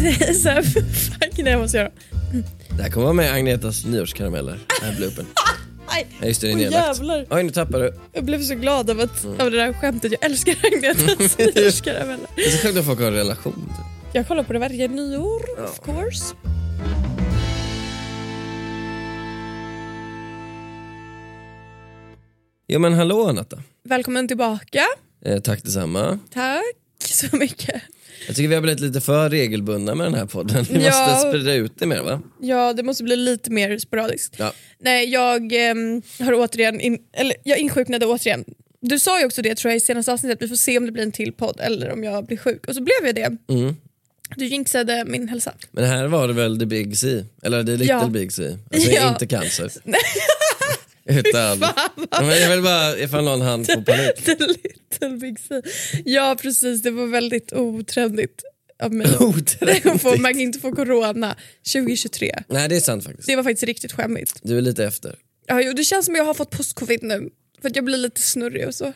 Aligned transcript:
Det 0.00 0.08
är 0.28 0.32
så 0.32 0.48
här, 0.48 0.62
fuck 0.62 1.36
det 1.36 1.50
jag 1.50 1.60
måste 1.60 1.76
göra. 1.76 1.90
Det 2.76 2.82
här 2.82 2.90
kommer 2.90 3.04
vara 3.04 3.14
med 3.14 3.32
Agnetas 3.32 3.84
nyårskarameller, 3.84 4.52
den 4.80 4.90
här 4.90 4.96
bloopen. 4.96 5.26
Aj, 5.86 6.06
Ja, 6.20 6.26
just 6.26 6.40
det, 6.40 6.46
det 6.46 6.52
är 6.52 6.56
nedlagt. 6.56 7.00
Oj, 7.30 7.42
nu 7.42 7.50
tappade 7.50 7.84
du. 7.84 7.94
Jag 8.12 8.24
blev 8.24 8.42
så 8.42 8.54
glad 8.54 8.90
av, 8.90 9.00
att, 9.00 9.24
av 9.24 9.50
det 9.50 9.56
där 9.56 9.72
skämtet. 9.72 10.12
Jag 10.12 10.24
älskar 10.30 10.54
Agnetas 10.62 11.38
nyårskarameller. 11.56 12.26
Det 12.36 12.42
är 12.44 12.50
så 12.50 12.58
sjukt 12.66 12.78
att 12.78 12.84
folk 12.86 12.98
har 13.00 13.06
en 13.06 13.12
relation. 13.12 13.52
typ. 13.76 13.86
Jag 14.12 14.28
kollar 14.28 14.42
på 14.42 14.52
det 14.52 14.58
varje 14.58 14.88
nyår, 14.88 15.42
of 15.64 15.80
course. 15.84 16.34
Jo 22.68 22.78
men 22.80 22.92
hallå 22.92 23.32
Natta. 23.32 23.62
Välkommen 23.84 24.28
tillbaka. 24.28 24.84
Eh, 25.24 25.40
tack 25.40 25.62
detsamma. 25.62 26.18
Tack 26.34 26.62
så 27.04 27.36
mycket. 27.36 27.82
Jag 28.26 28.36
tycker 28.36 28.48
vi 28.48 28.54
har 28.54 28.62
blivit 28.62 28.80
lite 28.80 29.00
för 29.00 29.30
regelbundna 29.30 29.94
med 29.94 30.06
den 30.06 30.14
här 30.14 30.26
podden. 30.26 30.66
Vi 30.70 30.84
Ja. 30.84 31.12
måste 31.12 31.28
sprida 31.28 31.54
ut 31.54 31.72
det 31.78 31.86
mer 31.86 32.02
va? 32.02 32.20
Ja, 32.40 32.72
det 32.72 32.82
måste 32.82 33.04
bli 33.04 33.16
lite 33.16 33.50
mer 33.50 33.78
sporadiskt. 33.78 34.34
Ja. 34.38 34.52
Nej, 34.78 35.08
jag 35.08 35.52
ehm, 35.52 36.02
har 36.20 36.32
återigen, 36.34 36.80
in, 36.80 36.98
eller 37.12 37.36
jag 37.44 37.58
insjuknade 37.58 38.06
återigen. 38.06 38.44
Du 38.80 38.98
sa 38.98 39.20
ju 39.20 39.26
också 39.26 39.42
det 39.42 39.54
tror 39.54 39.70
jag 39.70 39.76
i 39.76 39.80
senaste 39.80 40.12
avsnittet, 40.12 40.42
vi 40.42 40.48
får 40.48 40.56
se 40.56 40.78
om 40.78 40.86
det 40.86 40.92
blir 40.92 41.02
en 41.02 41.12
till 41.12 41.32
podd 41.32 41.60
eller 41.60 41.92
om 41.92 42.04
jag 42.04 42.26
blir 42.26 42.36
sjuk. 42.36 42.66
Och 42.68 42.74
så 42.74 42.82
blev 42.82 42.94
jag 43.04 43.14
det. 43.14 43.54
Mm. 43.54 43.76
Du 44.36 44.46
jinxade 44.46 45.04
min 45.06 45.28
hälsa. 45.28 45.52
Men 45.70 45.84
här 45.84 46.06
var 46.06 46.28
det 46.28 46.34
väl 46.34 46.58
the 46.58 46.66
big 46.66 46.96
C? 46.98 47.24
Eller 47.42 47.64
the 47.64 47.70
little 47.70 47.86
Ja. 47.86 48.06
big 48.08 48.32
C? 48.32 48.56
Alltså 48.74 48.90
Ja. 48.94 49.08
inte 49.08 49.26
cancer. 49.26 49.70
Utan, 51.08 51.58
men 52.26 52.40
jag 52.40 52.50
vill 52.50 52.62
bara 52.62 52.98
ifall 52.98 53.24
någon 53.24 53.40
hann 53.40 53.64
få 53.64 53.82
panik. 53.82 54.14
The 54.24 54.36
little 54.36 55.16
big 55.20 55.38
C. 55.48 55.62
Ja 56.04 56.36
precis, 56.42 56.82
det 56.82 56.90
var 56.90 57.06
väldigt 57.06 57.52
otrendigt 57.52 58.42
av 58.82 58.92
mig. 58.92 59.06
Att 60.04 60.20
Man 60.20 60.40
inte 60.40 60.58
få 60.58 60.72
corona 60.72 61.36
2023. 61.72 62.32
Nej 62.48 62.68
det 62.68 62.76
är 62.76 62.80
sant 62.80 63.04
faktiskt. 63.04 63.28
Det 63.28 63.36
var 63.36 63.42
faktiskt 63.42 63.62
riktigt 63.62 63.92
skämmigt. 63.92 64.40
Du 64.42 64.58
är 64.58 64.62
lite 64.62 64.84
efter. 64.84 65.14
Ja, 65.46 65.60
jo, 65.62 65.72
det 65.72 65.84
känns 65.84 66.06
som 66.06 66.14
jag 66.14 66.24
har 66.24 66.34
fått 66.34 66.50
post-covid 66.50 67.02
nu. 67.02 67.30
För 67.62 67.68
att 67.70 67.76
jag 67.76 67.84
blir 67.84 67.98
lite 67.98 68.20
snurrig 68.20 68.66
och 68.66 68.74
så. 68.74 68.92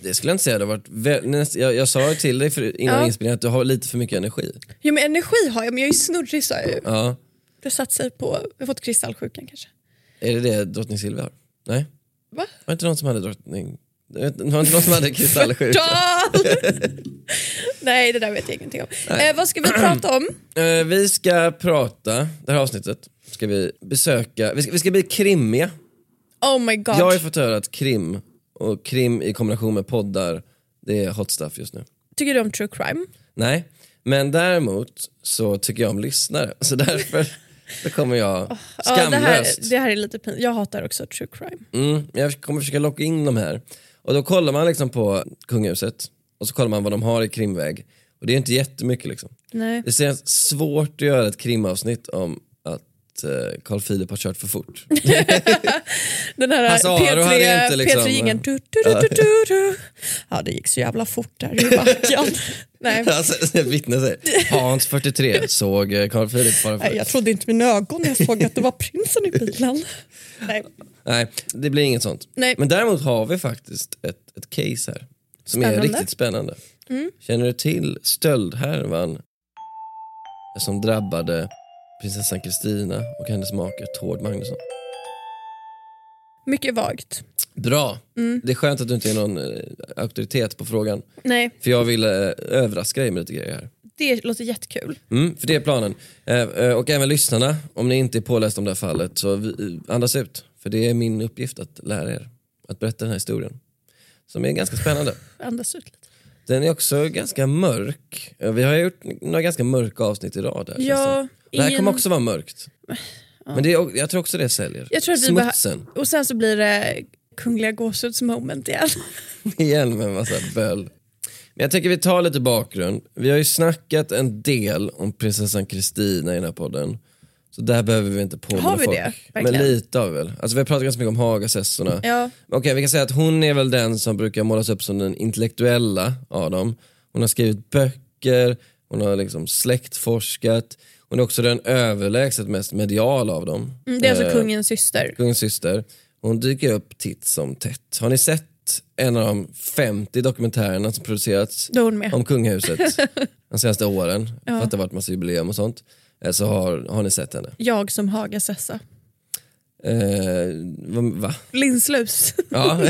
Det 0.00 0.14
skulle 0.14 0.30
jag 0.30 0.34
inte 0.34 0.44
säga, 0.44 0.58
det 0.58 0.64
har 0.64 0.78
varit 0.78 1.54
jag, 1.54 1.74
jag 1.74 1.88
sa 1.88 2.14
till 2.14 2.38
dig 2.38 2.50
för, 2.50 2.80
innan 2.80 3.00
Ja. 3.00 3.06
inspelningen 3.06 3.34
att 3.34 3.40
du 3.40 3.48
har 3.48 3.64
lite 3.64 3.88
för 3.88 3.98
mycket 3.98 4.16
energi. 4.16 4.52
Ja 4.80 4.92
men 4.92 5.04
energi 5.04 5.48
har 5.50 5.64
jag, 5.64 5.74
men 5.74 5.82
jag 5.82 5.88
är 5.88 5.92
snurrig 5.92 6.44
sa 6.44 6.54
jag 6.54 6.68
ju. 6.70 6.80
Ja. 6.84 7.16
Det 7.62 7.70
satt 7.70 7.92
sig 7.92 8.10
på, 8.10 8.38
jag 8.58 8.66
har 8.66 8.66
fått 8.66 8.80
kristallsjukan 8.80 9.46
kanske. 9.46 9.68
Är 10.20 10.34
det 10.34 10.40
det 10.40 10.64
drottning 10.64 10.98
Silvia 10.98 11.22
har? 11.22 11.32
Nej? 11.68 11.86
Va? 12.30 12.46
Var 12.64 12.66
det 12.66 12.72
inte 12.72 12.84
någon 12.84 12.96
som 12.96 13.08
hade 13.08 13.20
drottning... 13.20 13.78
Det 14.10 14.20
var 14.20 14.26
inte 14.26 14.44
någon 14.44 14.82
som 14.82 14.92
hade 14.92 15.10
kristallsjuka? 15.10 15.78
Tal! 15.80 16.42
Nej 17.80 18.12
det 18.12 18.18
där 18.18 18.30
vet 18.30 18.48
jag 18.48 18.54
ingenting 18.54 18.82
om. 18.82 18.88
Eh, 19.08 19.36
vad 19.36 19.48
ska 19.48 19.60
vi 19.60 19.68
prata 19.68 20.16
om? 20.16 20.28
Eh, 20.54 20.84
vi 20.84 21.08
ska 21.08 21.50
prata, 21.50 22.28
det 22.46 22.52
här 22.52 22.58
avsnittet, 22.58 23.08
ska 23.30 23.46
vi 23.46 23.72
besöka, 23.80 24.54
vi 24.54 24.62
ska, 24.62 24.72
vi 24.72 24.78
ska 24.78 24.90
bli 24.90 25.02
krimmiga. 25.02 25.70
Oh 26.40 26.58
my 26.58 26.76
god. 26.76 26.94
Jag 26.98 27.04
har 27.04 27.12
ju 27.12 27.18
fått 27.18 27.36
höra 27.36 27.56
att 27.56 27.70
krim, 27.70 28.20
och 28.54 28.84
krim 28.84 29.22
i 29.22 29.32
kombination 29.32 29.74
med 29.74 29.86
poddar, 29.86 30.42
det 30.86 31.04
är 31.04 31.10
hot 31.10 31.30
stuff 31.30 31.58
just 31.58 31.74
nu. 31.74 31.84
Tycker 32.16 32.34
du 32.34 32.40
om 32.40 32.50
true 32.50 32.68
crime? 32.72 33.06
Nej, 33.34 33.64
men 34.04 34.30
däremot 34.30 34.92
så 35.22 35.58
tycker 35.58 35.82
jag 35.82 35.90
om 35.90 35.98
lyssnare, 35.98 36.54
så 36.60 36.76
därför 36.76 37.26
så 37.82 37.90
kommer 37.90 38.16
jag 38.16 38.40
Ja, 38.50 38.56
det, 39.10 39.16
här, 39.16 39.42
skamlöst. 39.42 39.70
det 39.70 39.78
här 39.78 39.90
är 39.90 39.96
lite 39.96 40.18
pinsamt. 40.18 40.42
Jag 40.42 40.52
hatar 40.52 40.82
också 40.82 41.06
true 41.06 41.28
crime. 41.32 41.56
Mm, 41.90 42.08
jag 42.12 42.40
kommer 42.40 42.60
försöka 42.60 42.78
locka 42.78 43.02
in 43.02 43.24
de 43.24 43.36
här. 43.36 43.60
Och 44.02 44.14
då 44.14 44.22
kollar 44.22 44.52
man 44.52 44.66
liksom 44.66 44.88
på 44.88 45.24
kungahuset 45.48 46.04
och 46.38 46.48
så 46.48 46.54
kollar 46.54 46.68
man 46.68 46.82
vad 46.82 46.92
de 46.92 47.02
har 47.02 47.22
i 47.22 47.28
krimväg. 47.28 47.86
Och 48.20 48.26
det 48.26 48.32
är 48.32 48.36
inte 48.36 48.52
jättemycket 48.52 49.06
liksom. 49.06 49.28
Nej. 49.52 49.82
Det 49.86 50.00
är 50.00 50.16
svårt 50.28 50.94
att 50.94 51.00
göra 51.00 51.28
ett 51.28 51.36
krimavsnitt 51.38 52.08
om 52.08 52.40
att 53.18 53.24
eh, 53.24 53.60
Carl 53.64 53.80
Philip 53.80 54.10
har 54.10 54.16
kört 54.16 54.36
för 54.36 54.46
fort. 54.46 54.86
Den 56.36 56.50
här 56.50 56.68
Hans 56.68 56.84
Aro 56.84 57.22
hade 57.22 57.40
P3, 57.40 57.64
inte 57.64 57.76
liksom- 57.76 58.02
P3-jingeln. 58.02 58.40
Du, 58.44 58.58
du, 58.70 58.82
du, 58.84 58.94
du, 58.94 59.08
du, 59.10 59.44
du. 59.48 59.76
Ja 60.28 60.42
det 60.42 60.50
gick 60.50 60.68
så 60.68 60.80
jävla 60.80 61.04
fort 61.04 61.32
där 61.36 61.72
i 61.72 61.76
backen. 61.76 62.26
Nej. 62.80 63.04
alltså, 63.08 63.62
vittne 63.62 64.00
säger, 64.00 64.50
Hans 64.50 64.86
43 64.86 65.48
såg 65.48 65.92
eh, 65.92 66.08
Carl 66.08 66.28
Philip 66.28 66.54
fara 66.54 66.76
Nej, 66.76 66.96
jag 66.96 67.06
trodde 67.06 67.30
inte 67.30 67.44
mina 67.46 67.64
ögon 67.64 68.02
när 68.02 68.08
jag 68.08 68.26
såg 68.26 68.44
att 68.44 68.54
det 68.54 68.60
var 68.60 68.70
prinsen 68.70 69.26
i 69.26 69.30
bilen. 69.30 69.84
Nej. 70.38 70.64
Nej, 71.04 71.26
det 71.54 71.70
blir 71.70 71.82
inget 71.82 72.02
sånt. 72.02 72.28
Nej. 72.34 72.54
Men 72.58 72.68
däremot 72.68 73.02
har 73.02 73.26
vi 73.26 73.38
faktiskt 73.38 73.98
ett, 74.02 74.36
ett 74.36 74.50
case 74.50 74.90
här 74.92 75.06
som 75.44 75.62
är 75.62 75.66
Spännande. 75.66 75.86
Mm. 75.86 75.92
riktigt 75.92 76.10
spännande. 76.10 76.54
Känner 77.20 77.44
du 77.46 77.52
till 77.52 77.98
stöldhärvan 78.02 79.18
som 80.60 80.80
drabbade 80.80 81.48
prinsessan 82.02 82.40
Kristina 82.40 83.02
och 83.20 83.28
hennes 83.28 83.52
make 83.52 83.86
Tord 84.00 84.20
Magnusson? 84.20 84.56
Mycket 86.46 86.74
vagt. 86.74 87.24
Bra. 87.54 87.98
Mm. 88.16 88.40
Det 88.44 88.52
är 88.52 88.54
skönt 88.54 88.80
att 88.80 88.88
du 88.88 88.94
inte 88.94 89.10
är 89.10 89.14
någon 89.14 89.38
eh, 89.38 89.62
auktoritet 89.96 90.56
på 90.56 90.64
frågan. 90.64 91.02
Nej, 91.22 91.50
För 91.60 91.70
jag 91.70 91.84
vill 91.84 92.04
eh, 92.04 92.10
överraska 92.38 93.00
dig 93.00 93.10
med 93.10 93.20
lite 93.20 93.32
grejer 93.32 93.54
här. 93.54 93.70
det 93.96 94.24
låter 94.24 94.44
jättekul. 94.44 94.98
Mm, 95.10 95.36
för 95.36 95.46
det 95.46 95.54
är 95.54 95.60
planen. 95.60 95.94
Eh, 96.24 96.36
eh, 96.40 96.72
och 96.72 96.90
även 96.90 97.08
lyssnarna, 97.08 97.56
om 97.74 97.88
ni 97.88 97.94
inte 97.94 98.18
är 98.18 98.22
pålästa 98.22 98.60
om 98.60 98.64
det 98.64 98.70
här 98.70 98.76
fallet, 98.76 99.18
så 99.18 99.36
vi, 99.36 99.48
eh, 99.48 99.94
andas 99.94 100.16
ut. 100.16 100.44
För 100.58 100.70
det 100.70 100.88
är 100.90 100.94
min 100.94 101.22
uppgift 101.22 101.58
att 101.58 101.80
lära 101.82 102.12
er 102.12 102.28
att 102.68 102.78
berätta 102.78 103.04
den 103.04 103.08
här 103.08 103.16
historien. 103.16 103.60
Som 104.26 104.44
är 104.44 104.52
ganska 104.52 104.76
spännande. 104.76 105.14
Andas 105.38 105.74
ut 105.74 105.84
lite. 105.84 105.97
Den 106.48 106.62
är 106.62 106.70
också 106.70 107.08
ganska 107.08 107.46
mörk. 107.46 108.34
Vi 108.38 108.62
har 108.62 108.74
gjort 108.74 109.00
några 109.20 109.42
ganska 109.42 109.64
mörka 109.64 110.04
avsnitt 110.04 110.36
i 110.36 110.40
rad. 110.40 110.66
Känns 110.66 110.88
Ja, 110.88 111.28
det. 111.50 111.60
här 111.62 111.68
ingen- 111.68 111.78
kommer 111.78 111.90
också 111.90 112.08
vara 112.08 112.20
mörkt. 112.20 112.66
Men 113.46 113.62
det 113.62 113.72
är, 113.72 113.96
jag 113.96 114.10
tror 114.10 114.20
också 114.20 114.38
det 114.38 114.48
säljer. 114.48 114.88
Jag 114.90 115.02
tror 115.02 115.14
att 115.14 115.20
vi 115.22 115.26
Smutsen, 115.26 115.86
och 115.94 116.08
sen 116.08 116.24
så 116.24 116.34
blir 116.36 116.56
det 116.56 117.02
kungliga 117.36 117.72
gåshudsmoment 117.72 118.68
igen. 118.68 118.88
igen 119.58 119.98
med 119.98 120.06
en 120.06 120.14
massa 120.14 120.34
böl. 120.54 120.78
Men 121.54 121.64
jag 121.64 121.70
tänker 121.70 121.88
vi 121.88 121.98
tar 121.98 122.22
lite 122.22 122.40
bakgrund. 122.40 123.02
Vi 123.14 123.30
har 123.30 123.36
ju 123.36 123.44
snackat 123.44 124.12
en 124.12 124.42
del 124.42 124.88
om 124.90 125.12
prinsessan 125.12 125.66
Kristina 125.66 126.32
i 126.32 126.34
den 126.34 126.44
här 126.44 126.52
podden. 126.52 126.98
Så 127.50 127.60
där 127.62 127.82
behöver 127.82 128.10
vi 128.10 128.22
inte 128.22 128.38
påminna 128.38 128.68
Har 128.68 128.76
vi 128.76 128.84
folk. 128.84 128.96
det? 128.96 129.12
Men 129.34 129.44
Verkligen? 129.44 129.66
lite 129.66 129.98
har 129.98 130.08
vi 130.08 130.12
väl. 130.16 130.32
Alltså 130.40 130.54
vi 130.54 130.60
har 130.60 130.64
pratat 130.64 130.82
ganska 130.82 130.98
mycket 130.98 131.08
om 131.08 131.16
Hagasessorna. 131.16 132.00
Ja. 132.02 132.30
Okej, 132.52 132.74
vi 132.74 132.82
kan 132.82 132.88
säga 132.88 133.02
att 133.02 133.10
hon 133.10 133.42
är 133.42 133.54
väl 133.54 133.70
den 133.70 133.98
som 133.98 134.16
brukar 134.16 134.42
målas 134.42 134.68
upp 134.68 134.82
som 134.82 134.98
den 134.98 135.14
intellektuella 135.16 136.14
av 136.28 136.50
dem. 136.50 136.76
Hon 137.12 137.22
har 137.22 137.28
skrivit 137.28 137.70
böcker, 137.70 138.56
hon 138.88 139.00
har 139.00 139.16
liksom 139.16 139.46
släktforskat. 139.46 140.78
Hon 141.08 141.18
är 141.18 141.22
också 141.22 141.42
den 141.42 141.60
överlägset 141.64 142.48
mest 142.48 142.72
mediala 142.72 143.32
av 143.32 143.46
dem. 143.46 143.72
Mm, 143.86 144.00
det 144.00 144.06
är 144.06 144.10
alltså 144.10 144.24
Eh, 144.26 144.32
kungens 144.32 144.66
syster. 144.66 145.14
kungens 145.16 145.38
syster. 145.38 145.84
Hon 146.20 146.40
dyker 146.40 146.72
upp 146.72 146.98
titt 146.98 147.24
som 147.24 147.54
tätt. 147.56 147.98
Har 148.00 148.08
ni 148.08 148.18
sett 148.18 148.44
en 148.96 149.16
av 149.16 149.26
de 149.26 149.48
50 149.54 150.20
dokumentärerna 150.22 150.92
som 150.92 151.04
producerats 151.04 151.70
om 152.12 152.24
kungahuset 152.24 152.80
de 153.50 153.58
senaste 153.58 153.86
åren? 153.86 154.30
För 154.46 154.52
att 154.60 154.70
det 154.70 154.76
har 154.76 154.84
varit 154.84 154.92
massa 154.92 155.12
jubileum 155.12 155.48
och 155.48 155.54
sånt. 155.54 155.84
Eh, 156.24 156.30
Så 156.32 156.46
har, 156.46 156.86
har 156.90 157.02
ni 157.02 157.10
sett 157.10 157.34
henne. 157.34 157.48
Jag 157.56 157.90
som 157.92 158.08
Hagasessa. 158.08 158.78
Eh, 159.84 159.92
va? 161.12 161.34
Linslus. 161.52 162.34
Ja. 162.50 162.80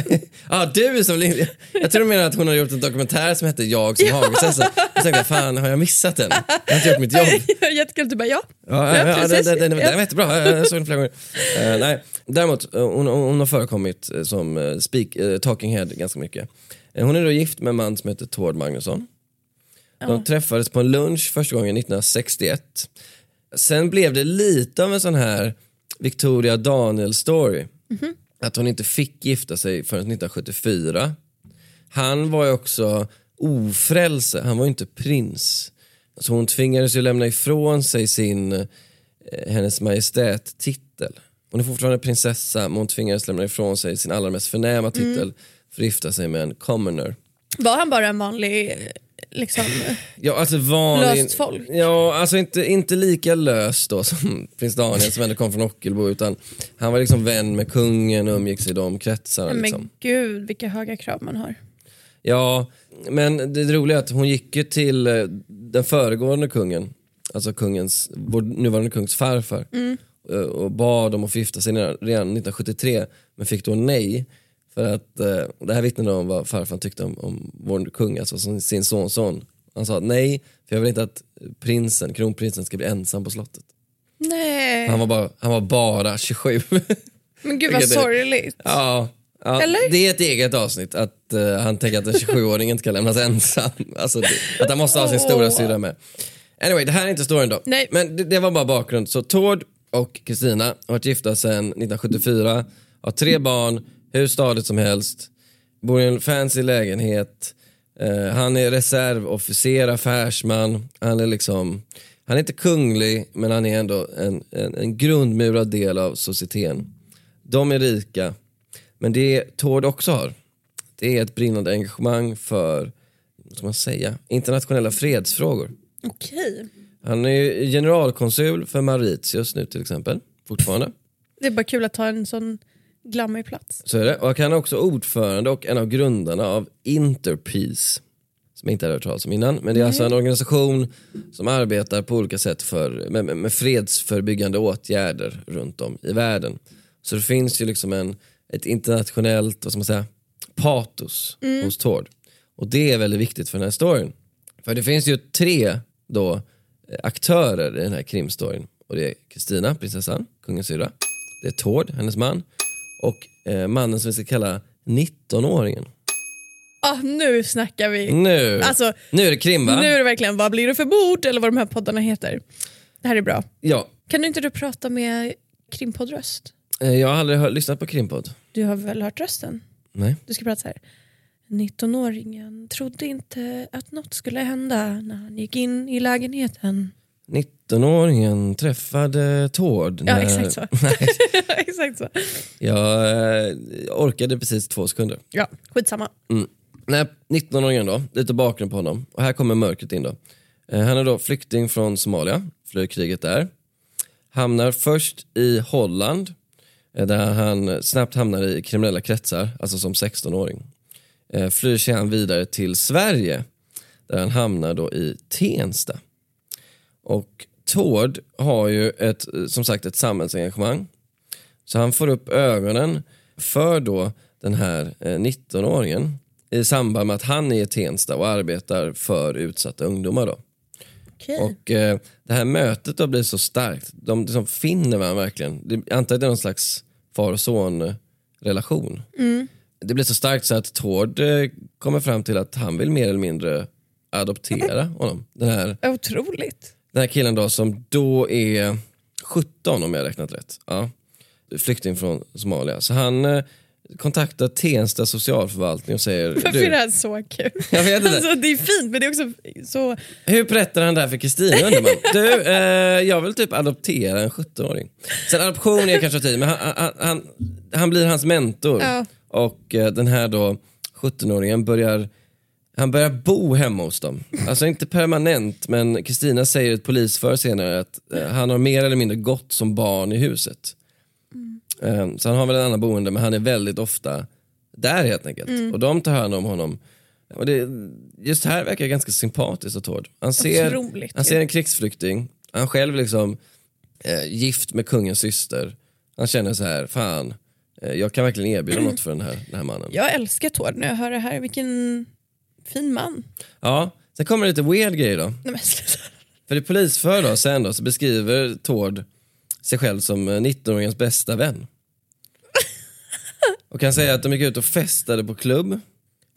ja, 0.50 0.70
du 0.74 1.04
som 1.04 1.16
Lin- 1.18 1.46
Jag 1.72 1.90
tror 1.90 2.02
du 2.02 2.08
menar 2.08 2.24
att 2.24 2.34
hon 2.34 2.46
har 2.48 2.54
gjort 2.54 2.70
en 2.72 2.80
dokumentär 2.80 3.34
som 3.34 3.46
hette 3.46 3.64
Jag 3.64 3.98
som 3.98 4.08
Hagasessa. 4.12 4.70
Jag 4.94 5.02
tänkte, 5.04 5.24
fan 5.24 5.56
har 5.56 5.68
jag 5.68 5.78
missat 5.78 6.16
den? 6.16 6.30
Jag 6.66 6.72
har 6.74 6.76
inte 6.76 6.88
gjort 6.88 6.98
mitt 6.98 7.12
jobb. 7.12 7.26
Jättekul, 7.72 8.08
du 8.08 8.16
bara 8.16 8.28
ja. 8.28 8.42
Ja, 8.68 8.96
ja, 8.96 9.08
ja, 9.08 9.28
den, 9.28 9.44
den, 9.44 9.58
den, 9.58 9.70
den 9.70 9.78
var 9.94 10.00
jättebra, 10.00 10.48
jag 10.48 10.68
såg 10.68 10.78
den 10.78 10.86
flera 10.86 10.96
gånger. 10.96 11.12
Eh, 11.58 11.78
nej. 11.78 12.04
Däremot, 12.26 12.74
eh, 12.74 12.88
hon, 12.88 13.06
hon 13.06 13.38
har 13.38 13.46
förekommit 13.46 14.10
eh, 14.14 14.22
som 14.22 14.78
speak, 14.80 15.08
talking 15.42 15.76
head 15.76 15.84
ganska 15.86 16.18
mycket. 16.18 16.48
Hon 16.94 17.16
är 17.16 17.24
då 17.24 17.30
gift 17.30 17.60
med 17.60 17.70
en 17.70 17.76
man 17.76 17.96
som 17.96 18.08
heter 18.08 18.26
Tord 18.26 18.56
Magnusson. 18.56 19.06
De 20.06 20.24
träffades 20.24 20.68
på 20.68 20.80
en 20.80 20.90
lunch 20.90 21.30
första 21.34 21.56
gången 21.56 21.76
1961. 21.76 22.62
Sen 23.56 23.90
blev 23.90 24.12
det 24.12 24.24
lite 24.24 24.84
av 24.84 24.94
en 24.94 25.00
sån 25.00 25.14
här 25.14 25.54
Victoria 25.98 26.56
Daniel 26.56 27.14
story. 27.14 27.66
Att 28.40 28.56
hon 28.56 28.66
inte 28.66 28.84
fick 28.84 29.24
gifta 29.24 29.56
sig 29.56 29.84
förrän 29.84 30.00
1974. 30.00 31.14
han 31.90 32.30
var 32.30 32.44
ju 32.44 32.52
också 32.52 33.06
ofrälse, 33.38 34.40
han 34.40 34.58
var 34.58 34.64
ju 34.64 34.68
inte 34.68 34.86
prins. 34.86 35.72
Så 36.20 36.34
hon 36.34 36.46
tvingades 36.46 36.96
ju 36.96 37.02
lämna 37.02 37.26
ifrån 37.26 37.82
sig 37.82 38.08
sin, 38.08 38.52
eh, 38.52 38.66
hennes 39.46 39.80
majestät 39.80 40.58
titel. 40.58 41.12
Hon 41.50 41.60
är 41.60 41.64
fortfarande 41.64 41.98
prinsessa 41.98 42.68
men 42.68 42.76
hon 42.78 42.86
tvingades 42.86 43.28
lämna 43.28 43.44
ifrån 43.44 43.76
sig 43.76 43.96
sin 43.96 44.12
allra 44.12 44.30
mest 44.30 44.46
förnäma 44.46 44.90
titel 44.90 45.32
för 45.72 45.82
att 45.82 45.84
gifta 45.84 46.12
sig 46.12 46.28
med 46.28 46.42
en 46.42 46.54
commoner. 46.54 47.16
Var 47.58 47.76
han 47.76 47.90
bara 47.90 48.06
en 48.06 48.18
vanlig 48.18 48.78
liksom, 49.30 49.64
Ja, 50.16 50.36
alltså 50.36 50.58
vanlig, 50.58 51.22
Löst 51.22 51.34
folk? 51.34 51.62
Ja, 51.68 52.14
alltså 52.14 52.36
inte, 52.36 52.64
inte 52.64 52.96
lika 52.96 53.34
lös 53.34 53.88
då 53.88 54.04
som 54.04 54.48
prins 54.58 54.74
Daniel 54.74 55.12
som 55.12 55.22
ändå 55.22 55.34
kom 55.34 55.52
från 55.52 55.62
Ockelbo 55.62 56.08
utan 56.08 56.36
han 56.78 56.92
var 56.92 57.00
liksom 57.00 57.24
vän 57.24 57.56
med 57.56 57.72
kungen 57.72 58.28
och 58.28 58.36
umgicks 58.36 58.66
i 58.66 58.72
de 58.72 58.98
kretsarna. 58.98 59.52
Liksom. 59.52 59.80
men 59.80 59.90
gud 60.00 60.46
vilka 60.46 60.68
höga 60.68 60.96
krav 60.96 61.22
man 61.22 61.36
har. 61.36 61.54
Ja, 62.22 62.66
men 63.10 63.52
det 63.52 63.64
roliga 63.64 63.98
är 63.98 64.02
att 64.02 64.10
hon 64.10 64.28
gick 64.28 64.56
ju 64.56 64.64
till 64.64 65.06
eh, 65.06 65.24
den 65.48 65.84
föregående 65.84 66.48
kungen, 66.48 66.94
alltså 67.34 67.52
kungens, 67.52 68.10
vår 68.14 68.42
nuvarande 68.42 68.90
kungs 68.90 69.14
farfar 69.14 69.66
eh, 70.30 70.36
och 70.36 70.70
bad 70.70 71.14
om 71.14 71.24
att 71.24 71.32
få 71.32 71.38
gifta 71.38 71.60
sig 71.60 71.72
redan 71.72 71.96
1973 71.96 73.06
men 73.36 73.46
fick 73.46 73.64
då 73.64 73.74
nej. 73.74 74.26
För 74.78 74.94
att, 74.94 75.20
eh, 75.20 75.66
det 75.66 75.74
här 75.74 75.82
vittnar 75.82 76.12
om 76.12 76.26
vad 76.26 76.48
farfar 76.48 76.78
tyckte 76.78 77.04
om, 77.04 77.18
om 77.18 77.50
vår 77.54 77.84
kung, 77.84 78.18
alltså 78.18 78.38
som 78.38 78.60
sin 78.60 78.84
sonson. 78.84 79.44
Han 79.74 79.86
sa 79.86 80.00
nej, 80.00 80.42
för 80.68 80.76
jag 80.76 80.80
vill 80.80 80.88
inte 80.88 81.02
att 81.02 81.22
prinsen, 81.60 82.14
kronprinsen 82.14 82.64
ska 82.64 82.76
bli 82.76 82.86
ensam 82.86 83.24
på 83.24 83.30
slottet. 83.30 83.64
Nej, 84.18 84.88
Han 84.88 85.00
var 85.00 85.06
bara, 85.06 85.30
han 85.38 85.50
var 85.50 85.60
bara 85.60 86.18
27. 86.18 86.60
men 87.42 87.58
gud 87.58 87.72
vad 87.72 87.88
sorgligt. 87.88 88.56
Ja, 88.64 89.08
ja 89.44 89.62
Eller? 89.62 89.90
det 89.90 90.06
är 90.06 90.10
ett 90.10 90.20
eget 90.20 90.54
avsnitt 90.54 90.94
att 90.94 91.32
eh, 91.32 91.56
han 91.56 91.76
tänker 91.78 91.98
att 91.98 92.06
en 92.06 92.12
27-åring 92.12 92.70
inte 92.70 92.80
ska 92.82 92.90
lämnas 92.90 93.16
ensam. 93.16 93.70
Alltså, 93.96 94.20
det, 94.20 94.28
att 94.60 94.68
han 94.68 94.78
måste 94.78 94.98
ha 94.98 95.08
sin 95.08 95.20
stora 95.20 95.50
syra 95.50 95.78
med. 95.78 95.96
Anyway, 96.60 96.84
det 96.84 96.92
här 96.92 97.06
är 97.06 97.10
inte 97.10 97.24
storyn 97.24 97.48
då. 97.48 97.62
Nej. 97.64 97.88
Men 97.90 98.16
det, 98.16 98.24
det 98.24 98.38
var 98.38 98.50
bara 98.50 98.64
bakgrund. 98.64 99.08
Så 99.08 99.22
Tord 99.22 99.64
och 99.90 100.20
Kristina 100.24 100.64
har 100.64 100.74
varit 100.86 101.04
gifta 101.04 101.36
sedan 101.36 101.58
1974, 101.58 102.64
har 103.00 103.10
tre 103.10 103.38
barn, 103.38 103.84
hur 104.12 104.26
stadigt 104.26 104.66
som 104.66 104.78
helst, 104.78 105.30
bor 105.80 106.00
i 106.00 106.04
en 106.04 106.20
fancy 106.20 106.62
lägenhet. 106.62 107.54
Eh, 108.00 108.26
han 108.26 108.56
är 108.56 108.70
reservofficer, 108.70 109.88
affärsman. 109.88 110.88
Han 111.00 111.20
är 111.20 111.26
liksom, 111.26 111.82
han 112.24 112.36
är 112.36 112.40
inte 112.40 112.52
kunglig 112.52 113.28
men 113.32 113.50
han 113.50 113.66
är 113.66 113.78
ändå 113.78 114.08
en, 114.16 114.44
en, 114.50 114.74
en 114.74 114.96
grundmurad 114.96 115.70
del 115.70 115.98
av 115.98 116.14
societeten. 116.14 116.94
De 117.42 117.72
är 117.72 117.78
rika. 117.78 118.34
Men 118.98 119.12
det 119.12 119.56
Tord 119.56 119.84
också 119.84 120.12
har, 120.12 120.34
det 120.96 121.18
är 121.18 121.22
ett 121.22 121.34
brinnande 121.34 121.70
engagemang 121.70 122.36
för, 122.36 122.92
vad 123.36 123.56
ska 123.56 123.66
man 123.66 123.74
säga, 123.74 124.14
internationella 124.28 124.90
fredsfrågor. 124.90 125.70
Okej. 126.02 126.68
Han 127.02 127.24
är 127.24 127.30
ju 127.30 127.70
generalkonsul 127.70 128.66
för 128.66 128.80
Mauritius 128.80 129.54
nu 129.54 129.66
till 129.66 129.80
exempel, 129.80 130.20
fortfarande. 130.48 130.92
Det 131.40 131.46
är 131.46 131.50
bara 131.50 131.64
kul 131.64 131.84
att 131.84 131.92
ta 131.92 132.06
en 132.06 132.26
sån 132.26 132.58
glammig 133.10 133.46
plats. 133.46 133.82
Så 133.84 133.98
är 133.98 134.04
det. 134.04 134.16
Och 134.16 134.38
han 134.38 134.52
är 134.52 134.56
också 134.56 134.76
ordförande 134.76 135.50
och 135.50 135.66
en 135.66 135.78
av 135.78 135.86
grundarna 135.86 136.46
av 136.46 136.68
Interpeace. 136.82 138.00
Som 138.54 138.68
jag 138.68 138.72
inte 138.72 138.86
hade 138.86 138.94
hört 138.94 139.02
talas 139.02 139.26
om 139.26 139.32
innan. 139.32 139.54
Men 139.54 139.74
det 139.74 139.80
är 139.80 139.84
alltså 139.84 140.04
en 140.04 140.12
organisation 140.12 140.92
som 141.32 141.48
arbetar 141.48 142.02
på 142.02 142.16
olika 142.16 142.38
sätt 142.38 142.62
för, 142.62 143.06
med, 143.10 143.24
med, 143.24 143.52
fredsförebyggande 143.52 144.58
åtgärder 144.58 145.44
runt 145.46 145.80
om 145.80 145.98
i 146.02 146.12
världen. 146.12 146.58
Så 147.02 147.14
det 147.14 147.22
finns 147.22 147.60
ju 147.60 147.64
liksom 147.64 147.92
en, 147.92 148.16
ett 148.52 148.66
internationellt, 148.66 149.64
vad 149.64 149.72
ska 149.72 149.78
man 149.78 149.84
säga, 149.84 150.04
patos 150.54 151.38
hos 151.64 151.78
Tord. 151.78 152.08
Och 152.56 152.68
det 152.68 152.92
är 152.92 152.98
väldigt 152.98 153.20
viktigt 153.20 153.48
för 153.48 153.58
den 153.58 153.66
här 153.66 153.70
storyn. 153.70 154.12
För 154.64 154.74
det 154.74 154.82
finns 154.82 155.06
ju 155.06 155.16
tre 155.16 155.78
då 156.08 156.34
eh, 156.88 156.98
aktörer 157.02 157.78
i 157.78 157.80
den 157.80 157.92
här 157.92 158.02
krimstoryn. 158.02 158.66
Och 158.88 158.96
det 158.96 159.08
är 159.08 159.14
Kristina, 159.28 159.74
prinsessan, 159.74 160.26
kungens 160.42 160.66
syrra. 160.66 160.90
Det 161.42 161.48
är 161.48 161.52
Tord, 161.52 161.90
hennes 161.90 162.16
man. 162.16 162.42
Och 163.02 163.50
eh, 163.52 163.68
mannen 163.68 164.00
som 164.00 164.08
vi 164.08 164.12
ska 164.12 164.24
kalla 164.24 164.60
19-åringen. 164.86 165.84
Ah, 166.82 166.96
nu 167.02 167.42
snackar 167.44 167.88
vi. 167.88 168.12
Nu, 168.12 168.60
Alltså, 168.62 168.92
nu 169.10 169.22
är 169.22 169.30
det 169.30 169.36
krim 169.36 169.66
va? 169.66 169.80
Nu 169.80 169.86
är 169.86 169.98
det 169.98 170.04
verkligen 170.04 170.36
vad 170.36 170.50
blir 170.52 170.66
det 170.66 170.74
för 170.74 170.84
bord 170.84 171.24
eller 171.26 171.40
vad 171.40 171.52
de 171.52 171.56
här 171.56 171.66
poddarna 171.66 172.00
heter. 172.00 172.40
Det 173.02 173.08
här 173.08 173.16
är 173.16 173.22
bra. 173.22 173.42
Ja, 173.60 173.88
Kan 174.08 174.20
du 174.20 174.26
inte 174.26 174.40
du 174.40 174.50
prata 174.50 174.90
med 174.90 175.34
krimpoddröst? 175.72 176.52
eh, 176.80 176.94
jag 176.94 177.08
har 177.08 177.14
aldrig 177.14 177.38
hört, 177.38 177.52
lyssnat 177.52 177.78
på 177.78 177.86
krimpodd. 177.86 178.30
Du 178.52 178.64
har 178.64 178.76
väl 178.76 179.02
hört 179.02 179.20
rösten? 179.20 179.60
Nej. 179.92 180.16
Du 180.26 180.34
ska 180.34 180.44
prata 180.44 180.60
så 180.60 180.68
här. 180.68 180.76
19-åringen 181.50 182.68
trodde 182.68 183.06
inte 183.06 183.68
att 183.72 183.92
något 183.92 184.14
skulle 184.14 184.40
hända 184.40 185.00
när 185.00 185.14
han 185.14 185.38
gick 185.38 185.56
in 185.56 185.88
i 185.88 186.00
lägenheten. 186.00 186.90
19-åringen 187.28 188.54
träffade 188.54 189.48
Tord. 189.52 190.00
Ja, 190.00 190.04
när- 190.04 190.22
exakt 190.22 190.52
så. 190.52 190.60
Exakt 191.56 191.98
så. 191.98 192.08
jag 192.58 193.10
eh, 193.48 193.54
orkade 193.90 194.38
precis 194.38 194.68
två 194.68 194.88
sekunder. 194.88 195.18
Ja, 195.30 195.48
skitsamma. 195.74 196.08
Mm. 196.30 196.48
Nej, 196.86 197.06
19-åringen 197.28 197.86
då, 197.86 198.02
lite 198.12 198.34
bakgrund 198.34 198.70
på 198.70 198.76
honom. 198.76 199.06
Och 199.12 199.22
här 199.22 199.32
kommer 199.32 199.54
mörkret 199.54 199.92
in 199.92 200.02
då. 200.02 200.16
Eh, 200.68 200.80
han 200.84 200.96
är 200.96 201.04
då 201.04 201.18
flykting 201.18 201.68
från 201.68 201.96
Somalia, 201.96 202.42
flyr 202.66 202.86
kriget 202.86 203.20
där. 203.22 203.48
Hamnar 204.30 204.72
först 204.72 205.26
i 205.36 205.58
Holland, 205.58 206.34
eh, 206.98 207.06
där 207.06 207.32
han 207.32 207.82
snabbt 207.82 208.14
hamnar 208.14 208.42
i 208.42 208.62
kriminella 208.62 209.00
kretsar, 209.00 209.48
alltså 209.60 209.78
som 209.78 209.92
16-åring. 209.92 210.66
Eh, 211.32 211.48
flyr 211.50 211.78
sig 211.78 211.94
han 211.94 212.10
vidare 212.10 212.46
till 212.46 212.74
Sverige, 212.76 213.44
där 214.08 214.18
han 214.18 214.30
hamnar 214.30 214.74
då 214.74 214.92
i 214.92 215.16
Tensta. 215.28 215.98
Och 217.08 217.46
Tord 217.64 218.18
har 218.38 218.68
ju 218.68 218.90
ett, 218.90 219.34
eh, 219.34 219.46
som 219.46 219.64
sagt 219.64 219.86
ett 219.86 219.96
samhällsengagemang. 219.96 220.86
Så 221.64 221.78
han 221.78 221.92
får 221.92 222.08
upp 222.08 222.28
ögonen 222.28 223.02
för 223.36 223.80
då 223.80 224.12
den 224.42 224.54
här 224.54 224.94
eh, 225.00 225.18
19-åringen 225.18 226.14
i 226.50 226.64
samband 226.64 227.06
med 227.06 227.16
att 227.16 227.22
han 227.22 227.52
är 227.52 227.62
i 227.62 227.66
Tensta 227.66 228.16
och 228.16 228.28
arbetar 228.28 228.92
för 228.92 229.34
utsatta 229.34 229.84
ungdomar. 229.84 230.26
Då. 230.26 230.38
Okej. 231.14 231.38
Och 231.40 231.70
eh, 231.70 231.98
Det 232.24 232.34
här 232.34 232.44
mötet 232.44 232.96
då 232.96 233.06
blir 233.06 233.22
så 233.22 233.38
starkt. 233.38 233.90
De 233.92 234.22
liksom 234.22 234.46
finner 234.46 234.96
varandra 234.98 235.22
verkligen. 235.22 235.68
Det- 235.68 235.82
Jag 235.86 235.98
antar 235.98 236.14
att 236.14 236.20
det 236.20 236.26
är 236.26 236.28
någon 236.28 236.36
slags 236.36 236.84
far 237.16 237.32
och 237.32 237.40
son 237.40 237.94
relation. 238.40 239.02
Det 239.80 239.94
blir 239.94 240.04
så 240.04 240.14
starkt 240.14 240.46
så 240.46 240.54
att 240.54 240.72
Tord 240.74 241.20
eh, 241.20 241.50
kommer 241.78 242.00
fram 242.00 242.22
till 242.24 242.36
att 242.36 242.54
han 242.54 242.78
vill 242.78 242.90
mer 242.90 243.08
eller 243.08 243.18
mindre 243.18 243.66
adoptera 244.10 244.82
honom. 244.98 245.26
Den 245.32 245.48
här 245.48 245.76
Otroligt. 245.82 246.74
Den 246.92 247.00
här 247.00 247.06
killen 247.06 247.34
då 247.34 247.50
som 247.50 247.84
då 247.88 248.30
är 248.30 248.76
17 249.22 249.82
om 249.82 249.94
jag 249.94 250.06
räknat 250.06 250.32
rätt. 250.32 250.60
Ja. 250.66 250.90
Flykting 251.58 251.96
från 251.96 252.24
Somalia. 252.34 252.80
Så 252.80 252.94
han 252.94 253.24
eh, 253.24 253.44
kontaktar 253.96 254.48
Tensta 254.48 255.06
socialförvaltning 255.06 255.94
och 255.94 256.00
säger 256.00 256.28
Varför 256.28 256.62
är 256.62 256.70
det 256.70 256.76
här 256.76 256.90
så 256.90 257.22
kul? 257.28 257.50
Jag 257.70 257.84
vet 257.84 257.96
inte. 257.96 258.16
Alltså, 258.16 258.34
det 258.34 258.48
är 258.48 258.56
fint 258.56 258.92
men 258.92 259.00
det 259.00 259.06
är 259.06 259.10
också 259.10 259.32
så... 259.64 259.96
hur 260.24 260.44
berättar 260.44 260.82
han 260.82 260.94
det 260.94 261.00
här 261.00 261.08
för 261.08 261.16
Kristina 261.16 261.66
undrar 261.66 261.82
man. 261.82 261.92
Du, 262.12 262.42
eh, 262.42 263.08
jag 263.08 263.20
vill 263.20 263.34
typ 263.34 263.52
adoptera 263.52 264.20
en 264.20 264.30
17-åring. 264.30 264.90
Sen 265.30 265.40
adoption 265.40 265.88
är 265.88 265.98
kanske 265.98 266.20
tid, 266.20 266.38
men 266.38 266.48
han, 266.48 266.58
han, 266.76 266.92
han, 266.98 267.26
han 267.72 267.90
blir 267.90 268.06
hans 268.06 268.24
mentor. 268.24 268.82
Ja. 268.82 269.04
Och 269.28 269.74
eh, 269.74 269.92
den 269.92 270.06
här 270.06 270.28
då 270.28 270.56
17-åringen 271.00 271.64
börjar 271.64 272.08
han 272.78 272.90
börjar 272.90 273.10
bo 273.10 273.54
hemma 273.54 273.82
hos 273.82 274.00
dem. 274.00 274.24
Alltså 274.48 274.66
inte 274.66 274.86
permanent, 274.86 275.68
men 275.68 276.04
Kristina 276.04 276.44
säger 276.44 276.74
ett 276.74 276.84
polisförhör 276.84 277.36
senare 277.36 277.80
att 277.80 278.00
eh, 278.14 278.26
han 278.28 278.50
har 278.50 278.58
mer 278.58 278.84
eller 278.84 278.96
mindre 278.96 279.16
gått 279.16 279.52
som 279.52 279.74
barn 279.74 280.12
i 280.12 280.16
huset. 280.16 280.76
Eh, 281.82 282.16
så 282.16 282.28
han 282.28 282.38
har 282.38 282.46
väl 282.46 282.56
en 282.56 282.62
annan 282.62 282.80
boende, 282.80 283.10
men 283.10 283.22
han 283.22 283.34
är 283.34 283.38
väldigt 283.38 283.78
ofta 283.78 284.26
där 284.76 285.04
helt 285.04 285.26
enkelt. 285.26 285.72
Och 285.72 285.78
de 285.78 286.00
tar 286.00 286.12
hand 286.12 286.34
om 286.34 286.44
honom. 286.44 286.78
Och 287.34 287.46
det, 287.46 287.68
just 288.18 288.44
här 288.44 288.64
verkar 288.64 288.84
det 288.84 288.88
ganska 288.88 289.12
sympatiskt 289.12 289.76
och 289.76 289.84
Tord. 289.84 290.08
Han 290.20 290.32
ser, 290.32 290.76
Otroligt 290.76 291.12
han 291.14 291.24
ju. 291.24 291.28
ser 291.28 291.40
en 291.40 291.48
krigsflykting, 291.48 292.28
han 292.52 292.68
själv 292.68 292.94
liksom 292.94 293.36
eh, 294.04 294.24
gift 294.32 294.74
med 294.74 294.86
kungens 294.86 295.18
syster. 295.18 295.76
Han 296.16 296.26
känner 296.26 296.54
så 296.54 296.64
här, 296.64 296.86
fan, 296.86 297.34
eh, 297.82 297.92
jag 297.92 298.12
kan 298.12 298.24
verkligen 298.24 298.50
erbjuda 298.50 298.80
något 298.80 299.00
för 299.00 299.10
den 299.10 299.20
här, 299.20 299.38
den 299.46 299.54
här 299.56 299.64
mannen. 299.64 299.88
Jag 299.92 300.14
älskar 300.14 300.48
Tord 300.48 300.76
när 300.76 300.88
jag 300.88 300.94
hör 300.94 301.10
det 301.10 301.18
här. 301.18 301.40
Vilken 301.40 302.06
fin 302.72 302.92
man. 302.92 303.24
Ja, 303.60 303.90
sen 304.16 304.26
kommer 304.26 304.46
det 304.46 304.52
lite 304.52 304.62
weird 304.62 304.94
grejer 304.94 305.18
då. 305.18 305.24
Nej, 305.24 305.36
men, 305.44 305.58
sluta. 305.58 306.04
För 306.48 306.56
i 306.56 306.60
polisförhör 306.60 307.22
då, 307.22 307.36
sen 307.36 307.62
då, 307.62 307.72
så 307.72 307.82
beskriver 307.82 308.54
Tord 308.62 309.04
sig 309.62 309.78
själv 309.78 310.00
som 310.00 310.28
eh, 310.28 310.32
19-åringens 310.32 310.96
bästa 310.96 311.36
vän. 311.36 311.66
Och 313.68 313.80
kan 313.80 313.92
säga 313.92 314.14
att 314.14 314.22
de 314.22 314.32
gick 314.32 314.42
ut 314.42 314.56
och 314.56 314.64
festade 314.64 315.24
på 315.24 315.34
klubb. 315.34 315.80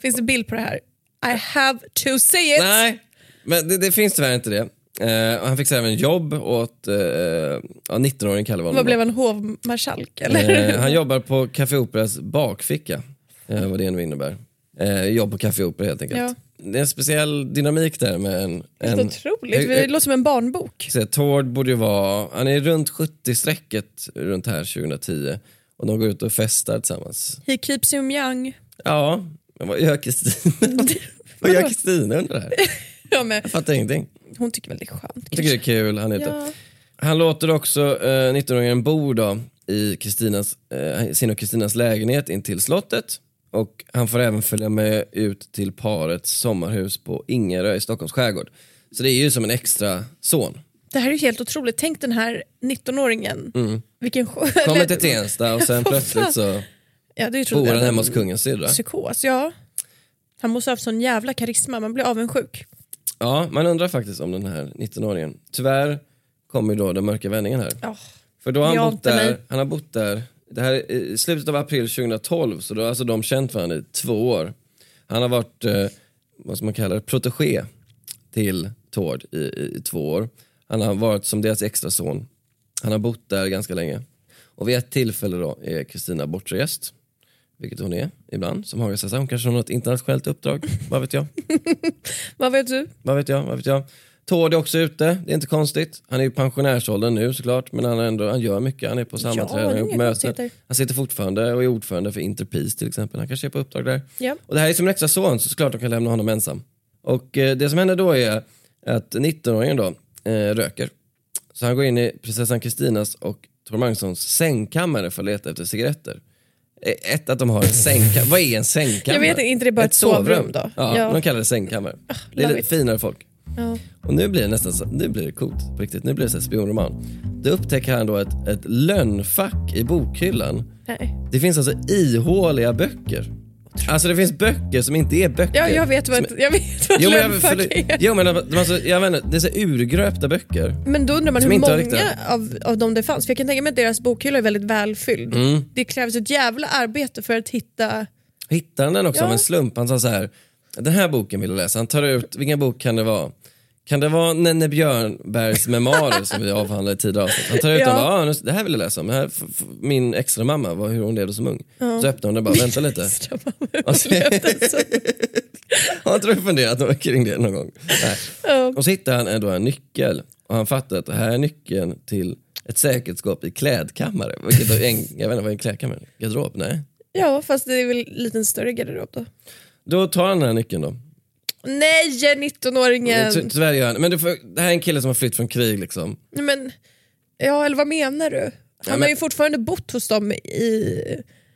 Finns 0.02 0.16
det 0.16 0.22
bild 0.22 0.48
på 0.48 0.56
det 0.56 0.62
här? 0.62 0.80
I 1.26 1.38
have 1.38 1.80
to 1.80 2.20
see 2.20 2.56
it! 2.56 2.60
Nej, 2.60 3.00
men 3.44 3.68
det, 3.68 3.78
det 3.78 3.92
finns 3.92 4.14
tyvärr 4.14 4.36
inte 4.36 4.50
det. 4.50 4.70
Eh, 5.00 5.42
och 5.42 5.48
han 5.48 5.58
fick 5.58 5.72
även 5.72 5.96
jobb 5.96 6.34
åt, 6.34 6.88
eh, 6.88 6.96
ja 6.96 7.62
19-åringen 7.90 8.46
kallar 8.46 8.64
vi 8.64 8.70
honom. 8.70 8.76
Vad 8.76 8.86
blev 8.86 9.00
han? 9.00 9.10
Hovmarskalk? 9.10 10.22
Eller? 10.22 10.70
Eh, 10.70 10.80
han 10.80 10.92
jobbar 10.92 11.20
på 11.20 11.48
Café 11.48 11.78
Operas 11.78 12.20
bakficka, 12.20 13.04
eh, 13.48 13.68
vad 13.68 13.80
det 13.80 13.92
nu 13.92 14.04
innebär. 14.04 14.38
Eh, 14.80 15.04
jobb 15.06 15.32
på 15.32 15.38
Café 15.38 15.64
Opera 15.64 15.88
helt 15.88 16.02
enkelt. 16.02 16.20
Ja. 16.20 16.36
Det 16.58 16.78
är 16.78 16.82
en 16.82 16.88
speciell 16.88 17.54
dynamik 17.54 18.00
där 18.00 18.18
med 18.18 18.44
en... 18.44 18.64
En 18.80 19.00
otroligt, 19.00 19.56
jag- 19.56 19.68
det 19.70 19.88
låter 19.88 20.04
som 20.04 20.12
en 20.14 20.24
barnbok. 20.24 20.88
Så 20.92 21.06
Tord 21.06 21.46
borde 21.48 21.70
ju 21.70 21.76
vara, 21.76 22.28
han 22.34 22.48
är 22.48 22.60
runt 22.60 22.90
70-strecket 22.92 24.10
runt 24.16 24.48
här 24.48 24.64
2010 24.74 25.40
och 25.78 25.88
de 25.88 26.00
går 26.00 26.08
ut 26.10 26.22
och 26.22 26.32
festar 26.34 26.80
tillsammans. 26.80 27.40
He 27.48 27.58
keeps 27.62 27.94
him 27.94 28.12
young. 28.12 28.58
Ja, 28.86 29.26
men 29.60 29.68
vad 29.68 29.80
gör 29.82 29.98
Kristina? 29.98 30.54
vad 31.40 31.54
gör 31.54 31.62
Kristina 31.68 32.16
under 32.16 32.34
det 32.34 32.40
här? 32.42 32.54
Ja, 33.14 33.24
men, 33.24 33.40
Jag 33.44 33.52
fattar 33.52 33.74
ingenting. 33.74 34.08
hon 34.38 34.52
tycker 34.52 34.70
väl 34.70 34.78
det 34.78 34.86
är 34.86 34.88
skönt. 34.88 35.14
Jag 35.16 35.32
tycker 35.38 35.44
det 35.50 35.56
är 35.56 35.58
kul, 35.58 35.98
han 35.98 36.12
heter. 36.12 36.28
Ja. 36.28 36.48
Han 36.96 37.18
låter 37.18 37.50
också 37.50 37.82
eh, 38.04 38.34
19-åringen 38.34 38.84
bo 38.84 39.14
då 39.14 39.38
i 39.68 39.96
Kristinas, 39.96 40.58
eh, 40.74 41.12
sin 41.14 41.30
och 41.30 41.38
Kristinas 41.38 41.76
lägenhet 41.76 42.30
in 42.30 42.44
till 42.44 42.62
slottet 42.62 43.20
och 43.52 43.86
han 43.94 44.08
får 44.08 44.20
även 44.20 44.42
följa 44.42 44.70
med 44.70 45.06
ut 45.12 45.52
till 45.52 45.72
parets 45.72 46.32
sommarhus 46.40 46.98
på 46.98 47.24
Ingerö 47.28 47.76
i 47.76 47.82
Stockholms 47.82 48.12
skärgård. 48.12 48.50
Så 48.92 49.04
det 49.04 49.10
är 49.10 49.14
ju 49.24 49.32
som 49.32 49.44
en 49.44 49.52
extra 49.52 50.04
son. 50.22 50.60
Det 50.92 51.00
här 51.00 51.08
är 51.08 51.12
ju 51.14 51.18
helt 51.20 51.42
otroligt. 51.42 51.78
Tänk 51.78 52.02
den 52.02 52.12
här 52.12 52.44
19-åringen. 52.62 53.52
Vilken 54.00 54.28
skö- 54.28 54.42
Mm. 54.42 54.52
Kommer 54.66 54.76
eller- 54.76 54.86
till 54.86 55.00
Tensta 55.10 55.56
och 55.56 55.62
sen 55.64 55.84
plötsligt 55.90 56.34
så 56.34 56.62
Ja, 57.16 57.30
det 57.30 57.38
är 57.40 57.52
ju 57.52 57.56
bor 57.56 57.68
han 57.68 57.78
hemma 57.84 58.02
hos 58.02 58.10
kungens 58.10 58.42
syrra. 58.42 58.68
Psykos, 58.68 59.24
ja. 59.24 59.52
Han 60.42 60.52
måste 60.52 60.70
ha 60.70 60.74
haft 60.74 60.84
sån 60.84 61.02
jävla 61.02 61.34
karisma, 61.34 61.80
man 61.80 61.94
blir 61.94 62.04
avundsjuk. 62.04 62.66
Ja, 63.20 63.48
man 63.52 63.66
undrar 63.68 63.88
faktiskt 63.88 64.22
om 64.22 64.32
den 64.32 64.46
här 64.46 64.72
19-åringen. 64.76 65.38
Tyvärr 65.52 66.00
kommer 66.48 66.74
ju 66.74 66.80
då 66.80 66.94
den 66.94 67.06
mörka 67.06 67.30
vändningen 67.30 67.60
här. 67.60 67.72
Ja. 67.82 67.98
För 68.44 68.52
då 68.52 68.64
har 68.64 68.76
han 68.76 68.92
bott 68.92 69.04
där, 69.04 69.16
mig. 69.16 69.38
han 69.48 69.58
har 69.60 69.66
bott 69.66 69.94
där, 69.94 70.24
det 70.52 70.62
här 70.62 70.74
är 70.74 70.92
i 70.92 71.18
slutet 71.18 71.50
av 71.50 71.56
april 71.56 71.90
2012, 71.90 72.60
så 72.60 72.74
då 72.74 72.82
har 72.82 72.90
alltså 72.90 73.04
de 73.04 73.24
känt 73.24 73.54
varandra 73.54 73.78
i 73.78 73.84
två 73.92 74.30
år. 74.30 74.54
Han 75.08 75.22
har 75.22 75.30
varit, 75.30 75.66
eh, 75.66 75.88
vad 76.38 76.58
ska 76.58 76.66
man 76.66 76.74
kalla 76.74 76.96
det, 76.96 77.02
protégé 77.02 77.66
till 78.34 78.70
Tord 78.90 79.26
i, 79.32 79.38
i, 79.38 79.74
i 79.78 79.82
två 79.82 80.10
år. 80.12 80.30
Han 80.68 80.82
har 80.82 80.96
varit 80.96 81.26
som 81.26 81.42
deras 81.42 81.62
extra 81.62 81.92
son. 81.92 82.28
Han 82.84 82.92
har 82.92 83.00
bott 83.00 83.30
där 83.30 83.48
ganska 83.48 83.76
länge. 83.76 84.02
Och 84.56 84.70
vid 84.70 84.78
ett 84.78 84.92
tillfälle 84.92 85.38
då 85.38 85.60
är 85.64 85.84
Kristina 85.84 86.28
bortrest, 86.28 86.94
vilket 87.58 87.80
hon 87.80 87.94
är 87.94 88.10
ibland 88.32 88.68
som 88.68 88.80
Hagasessa. 88.80 89.18
Hon 89.18 89.28
kanske 89.28 89.48
har 89.48 89.54
något 89.54 89.70
internationellt 89.70 90.28
uppdrag, 90.28 90.66
vad 90.90 91.02
vet 91.02 91.14
jag. 91.14 91.26
Vad 92.38 92.52
vet 92.52 92.68
du? 92.68 92.88
Vad 93.02 93.16
vet 93.16 93.30
jag, 93.30 93.44
vad 93.44 93.58
vet 93.58 93.66
jag. 93.66 93.84
Tord 94.32 94.54
är 94.54 94.58
också 94.58 94.78
ute, 94.78 95.18
det 95.26 95.32
är 95.32 95.34
inte 95.34 95.48
konstigt. 95.48 96.04
Han 96.10 96.20
är 96.20 96.24
i 96.24 96.30
pensionärsåldern 96.30 97.16
nu 97.16 97.34
såklart, 97.34 97.72
men 97.72 97.86
han, 97.86 98.00
är 98.00 98.04
ändå, 98.04 98.30
han 98.30 98.40
gör 98.40 98.60
mycket. 98.60 98.90
Han 98.90 98.98
är 98.98 99.04
på 99.04 99.18
sammanträden, 99.18 99.70
är 99.70 99.76
är 99.76 99.82
på 99.82 99.88
inga 99.90 99.98
möten. 99.98 100.50
Han 100.68 100.76
sitter 100.76 100.94
fortfarande 100.94 101.54
och 101.54 101.64
är 101.64 101.68
ordförande 101.68 102.12
för 102.12 102.20
Interpeace 102.20 102.78
till 102.78 102.88
exempel. 102.88 103.20
Han 103.20 103.28
kanske 103.28 103.48
är 103.48 103.50
på 103.50 103.60
uppdrag 103.60 103.86
där. 103.86 104.02
Ja. 104.18 104.36
Och 104.48 104.56
det 104.56 104.62
här 104.62 104.70
är 104.70 104.74
som 104.74 104.86
en 104.88 104.92
extra 104.92 105.08
son, 105.08 105.40
så 105.40 105.50
såklart 105.50 105.72
de 105.72 105.78
kan 105.78 105.90
lämna 105.90 106.10
honom 106.10 106.30
ensam. 106.30 106.64
Och 107.04 107.38
eh, 107.38 107.58
det 107.58 107.70
som 107.70 107.78
händer 107.80 107.96
då 107.96 108.12
är 108.16 108.44
att 108.86 109.16
19-åringen 109.16 109.78
då 109.78 109.94
eh, 110.32 110.56
röker. 110.56 110.90
Så 111.54 111.66
han 111.66 111.76
går 111.76 111.86
in 111.86 111.98
i 111.98 112.12
prinsessan 112.22 112.60
Kristinas 112.60 113.16
och 113.16 113.38
Tor 113.70 113.78
Magnussons 113.78 114.20
sängkammare 114.22 115.12
för 115.12 115.22
att 115.22 115.26
leta 115.26 115.50
efter 115.50 115.66
cigaretter. 115.66 116.20
Eh, 116.82 117.14
Ett, 117.14 117.30
att 117.30 117.40
de 117.40 117.50
har 117.50 117.64
en 117.64 117.70
sängkammare. 117.70 118.30
Vad 118.30 118.40
är 118.40 118.58
en 118.58 118.64
sängkammare? 118.64 119.16
Jag 119.16 119.22
vet 119.22 119.30
inte, 119.30 119.44
inte 119.44 119.66
det 119.66 119.72
bara 119.72 119.86
ett 119.86 119.94
sovrum 119.94 120.52
då? 120.52 120.72
Ja, 120.76 120.98
Ja. 120.98 121.12
de 121.14 121.22
kallar 121.22 121.40
det 121.40 121.46
sängkammare. 121.46 121.96
det 122.36 122.44
är 122.44 122.48
lite 122.48 122.60
it. 122.60 122.68
finare 122.68 123.00
folk. 123.00 123.28
Ja. 123.58 123.78
Och 124.08 124.14
nu 124.14 124.28
blir 124.28 124.42
det 124.42 124.48
nästan 124.48 124.74
så, 124.74 124.86
nu 124.86 125.10
blir 125.10 125.26
det 125.26 125.32
coolt 125.32 125.76
på 125.76 125.82
riktigt. 125.82 126.04
Nu 126.04 126.14
blir 126.14 126.26
det 126.26 126.32
så 126.32 126.38
här 126.38 126.44
spionroman. 126.44 127.04
Då 127.44 127.50
upptäcker 127.50 127.94
han 127.98 128.06
då 128.08 128.18
ett, 128.18 128.48
ett 128.48 128.62
lönnfack 128.66 129.74
i 129.76 129.84
bokhyllan. 129.84 130.72
Nej. 130.88 131.16
Det 131.32 131.40
finns 131.40 131.58
alltså 131.58 131.74
ihåliga 131.88 132.74
böcker. 132.74 133.32
Alltså 133.90 134.08
det 134.08 134.16
finns 134.16 134.38
böcker 134.38 134.82
som 134.82 134.96
inte 134.96 135.16
är 135.16 135.30
böcker. 135.30 135.60
Ja, 135.60 135.70
jag 135.70 135.88
vet 135.88 136.10
vad, 136.10 136.18
Som- 136.28 136.38
jag 136.40 136.52
vet 136.52 136.90
vad 136.90 137.02
Jo 137.02 137.10
men, 137.10 137.20
jag, 137.20 137.32
för, 137.34 137.78
är. 137.78 137.98
jo, 138.00 138.14
men 138.14 138.28
alltså, 138.28 138.80
jag 138.80 139.00
vet 139.02 139.14
inte, 139.16 139.28
det 139.32 139.38
är 139.38 139.40
så 139.40 139.48
urgröpta 139.56 140.28
böcker. 140.28 140.76
Men 140.86 141.06
då 141.06 141.14
undrar 141.14 141.32
man 141.32 141.42
hur 141.44 141.50
många 141.60 141.78
riktigt- 141.78 142.00
av, 142.30 142.58
av 142.66 142.78
dem 142.78 142.94
det 142.94 143.04
fanns. 143.04 143.26
För 143.26 143.32
jag 143.32 143.38
kan 143.38 143.48
tänka 143.48 143.62
mig 143.62 143.70
att 143.70 143.76
deras 143.76 144.02
bokhylla 144.02 144.38
är 144.38 144.42
väldigt 144.42 144.64
välfylld. 144.64 145.36
Mm. 145.36 145.64
Det 145.74 145.84
krävs 145.84 146.16
ett 146.16 146.30
jävla 146.30 146.68
arbete 146.68 147.22
för 147.22 147.38
att 147.38 147.50
hitta... 147.50 148.06
Hittar 148.50 148.84
han 148.84 148.94
den 148.94 149.06
också 149.06 149.22
Ja. 149.22 149.26
av 149.26 149.32
en 149.32 149.40
slump? 149.40 149.78
Han 149.78 149.88
sa 149.88 150.00
så 150.00 150.08
här, 150.08 150.30
den 150.78 150.94
här 150.94 151.08
boken 151.10 151.42
vill 151.42 151.50
jag 151.50 151.58
läsa. 151.58 151.80
Han 151.80 151.88
tar 151.88 152.04
ut, 152.04 152.36
vilken 152.36 152.60
bok 152.60 152.82
kan 152.82 152.96
det 152.96 153.04
vara? 153.04 153.32
Kan 153.86 154.00
det 154.00 154.10
vara 154.10 154.34
Nenne 154.34 154.68
Björnbergs 154.70 155.68
memoarer 155.68 156.24
som 156.24 156.42
vi 156.42 156.52
avhandlade 156.52 156.94
i 156.94 156.98
tidigare 156.98 157.24
avsnitt? 157.26 157.46
Han 157.50 157.60
tar 157.60 157.72
ut 157.72 157.80
Ja. 157.80 157.86
den 157.86 157.96
och 157.96 158.02
bara, 158.02 158.30
ah, 158.30 158.34
det 158.44 158.52
här 158.52 158.64
vill 158.64 158.74
jag 158.74 158.80
läsa 158.80 159.02
om. 159.02 159.08
Det 159.08 159.14
här, 159.14 159.30
min 159.82 160.14
extra 160.14 160.44
mamma 160.44 160.74
var 160.74 160.90
hur 160.90 161.02
hon 161.04 161.16
levde 161.16 161.34
som 161.34 161.48
ung. 161.48 161.64
Så 161.80 162.08
öppnar 162.08 162.28
hon 162.28 162.34
den 162.36 162.44
bara, 162.44 162.54
vänta 162.54 162.80
lite. 162.80 163.02
Har 166.04 166.16
inte 166.16 166.28
du 166.28 166.36
funderat 166.36 167.00
kring 167.00 167.24
det 167.24 167.38
någon 167.38 167.54
gång? 167.54 167.72
Nej. 168.04 168.18
Ja. 168.44 168.74
Och 168.76 168.84
så 168.86 168.90
hittar 168.90 169.16
han 169.18 169.28
ändå 169.28 169.50
en 169.50 169.64
nyckel 169.64 170.22
och 170.48 170.56
han 170.56 170.68
fattar 170.68 170.98
att 170.98 171.06
det 171.06 171.14
här 171.14 171.30
är 171.32 171.38
nyckeln 171.38 172.00
till 172.06 172.36
ett 172.66 172.78
säkerhetsskåp 172.78 173.44
i 173.44 173.52
klädkammare. 173.52 174.36
Vilket 174.48 174.72
är 174.72 174.84
en, 174.84 174.98
jag 174.98 175.30
vet 175.30 175.36
inte 175.36 175.36
vad 175.36 175.46
är 175.46 175.50
en 175.50 175.58
klädkammare? 175.58 176.00
Garderob? 176.18 176.52
Nej. 176.56 176.80
Ja, 177.14 177.42
fast 177.42 177.66
det 177.66 177.74
är 177.82 177.86
väl 177.86 178.06
lite 178.08 178.38
en 178.38 178.46
större 178.46 178.74
garderob 178.74 179.10
då. 179.14 179.26
Då 179.86 180.08
tar 180.08 180.28
han 180.28 180.40
den 180.40 180.48
här 180.48 180.54
nyckeln 180.54 180.82
då. 180.82 180.96
Nej, 181.64 182.10
19-åringen! 182.38 183.34
Ty, 183.34 183.50
tyvärr 183.50 183.74
gör 183.74 183.88
han 183.88 184.02
men 184.02 184.12
det, 184.12 184.20
får, 184.20 184.56
det 184.56 184.62
här 184.62 184.68
är 184.70 184.74
en 184.74 184.80
kille 184.80 185.02
som 185.02 185.08
har 185.10 185.14
flytt 185.16 185.36
från 185.36 185.48
krig 185.48 185.80
liksom. 185.80 186.18
Nej, 186.36 186.44
Men, 186.46 186.72
ja, 187.38 187.66
eller 187.66 187.76
vad 187.76 187.88
menar 187.88 188.30
du? 188.30 188.40
Han 188.42 188.52
Ja, 188.86 188.92
har 188.92 188.98
men- 188.98 189.10
ju 189.10 189.16
fortfarande 189.16 189.58
bott 189.58 189.92
hos 189.92 190.08
dem 190.08 190.32
i... 190.32 191.04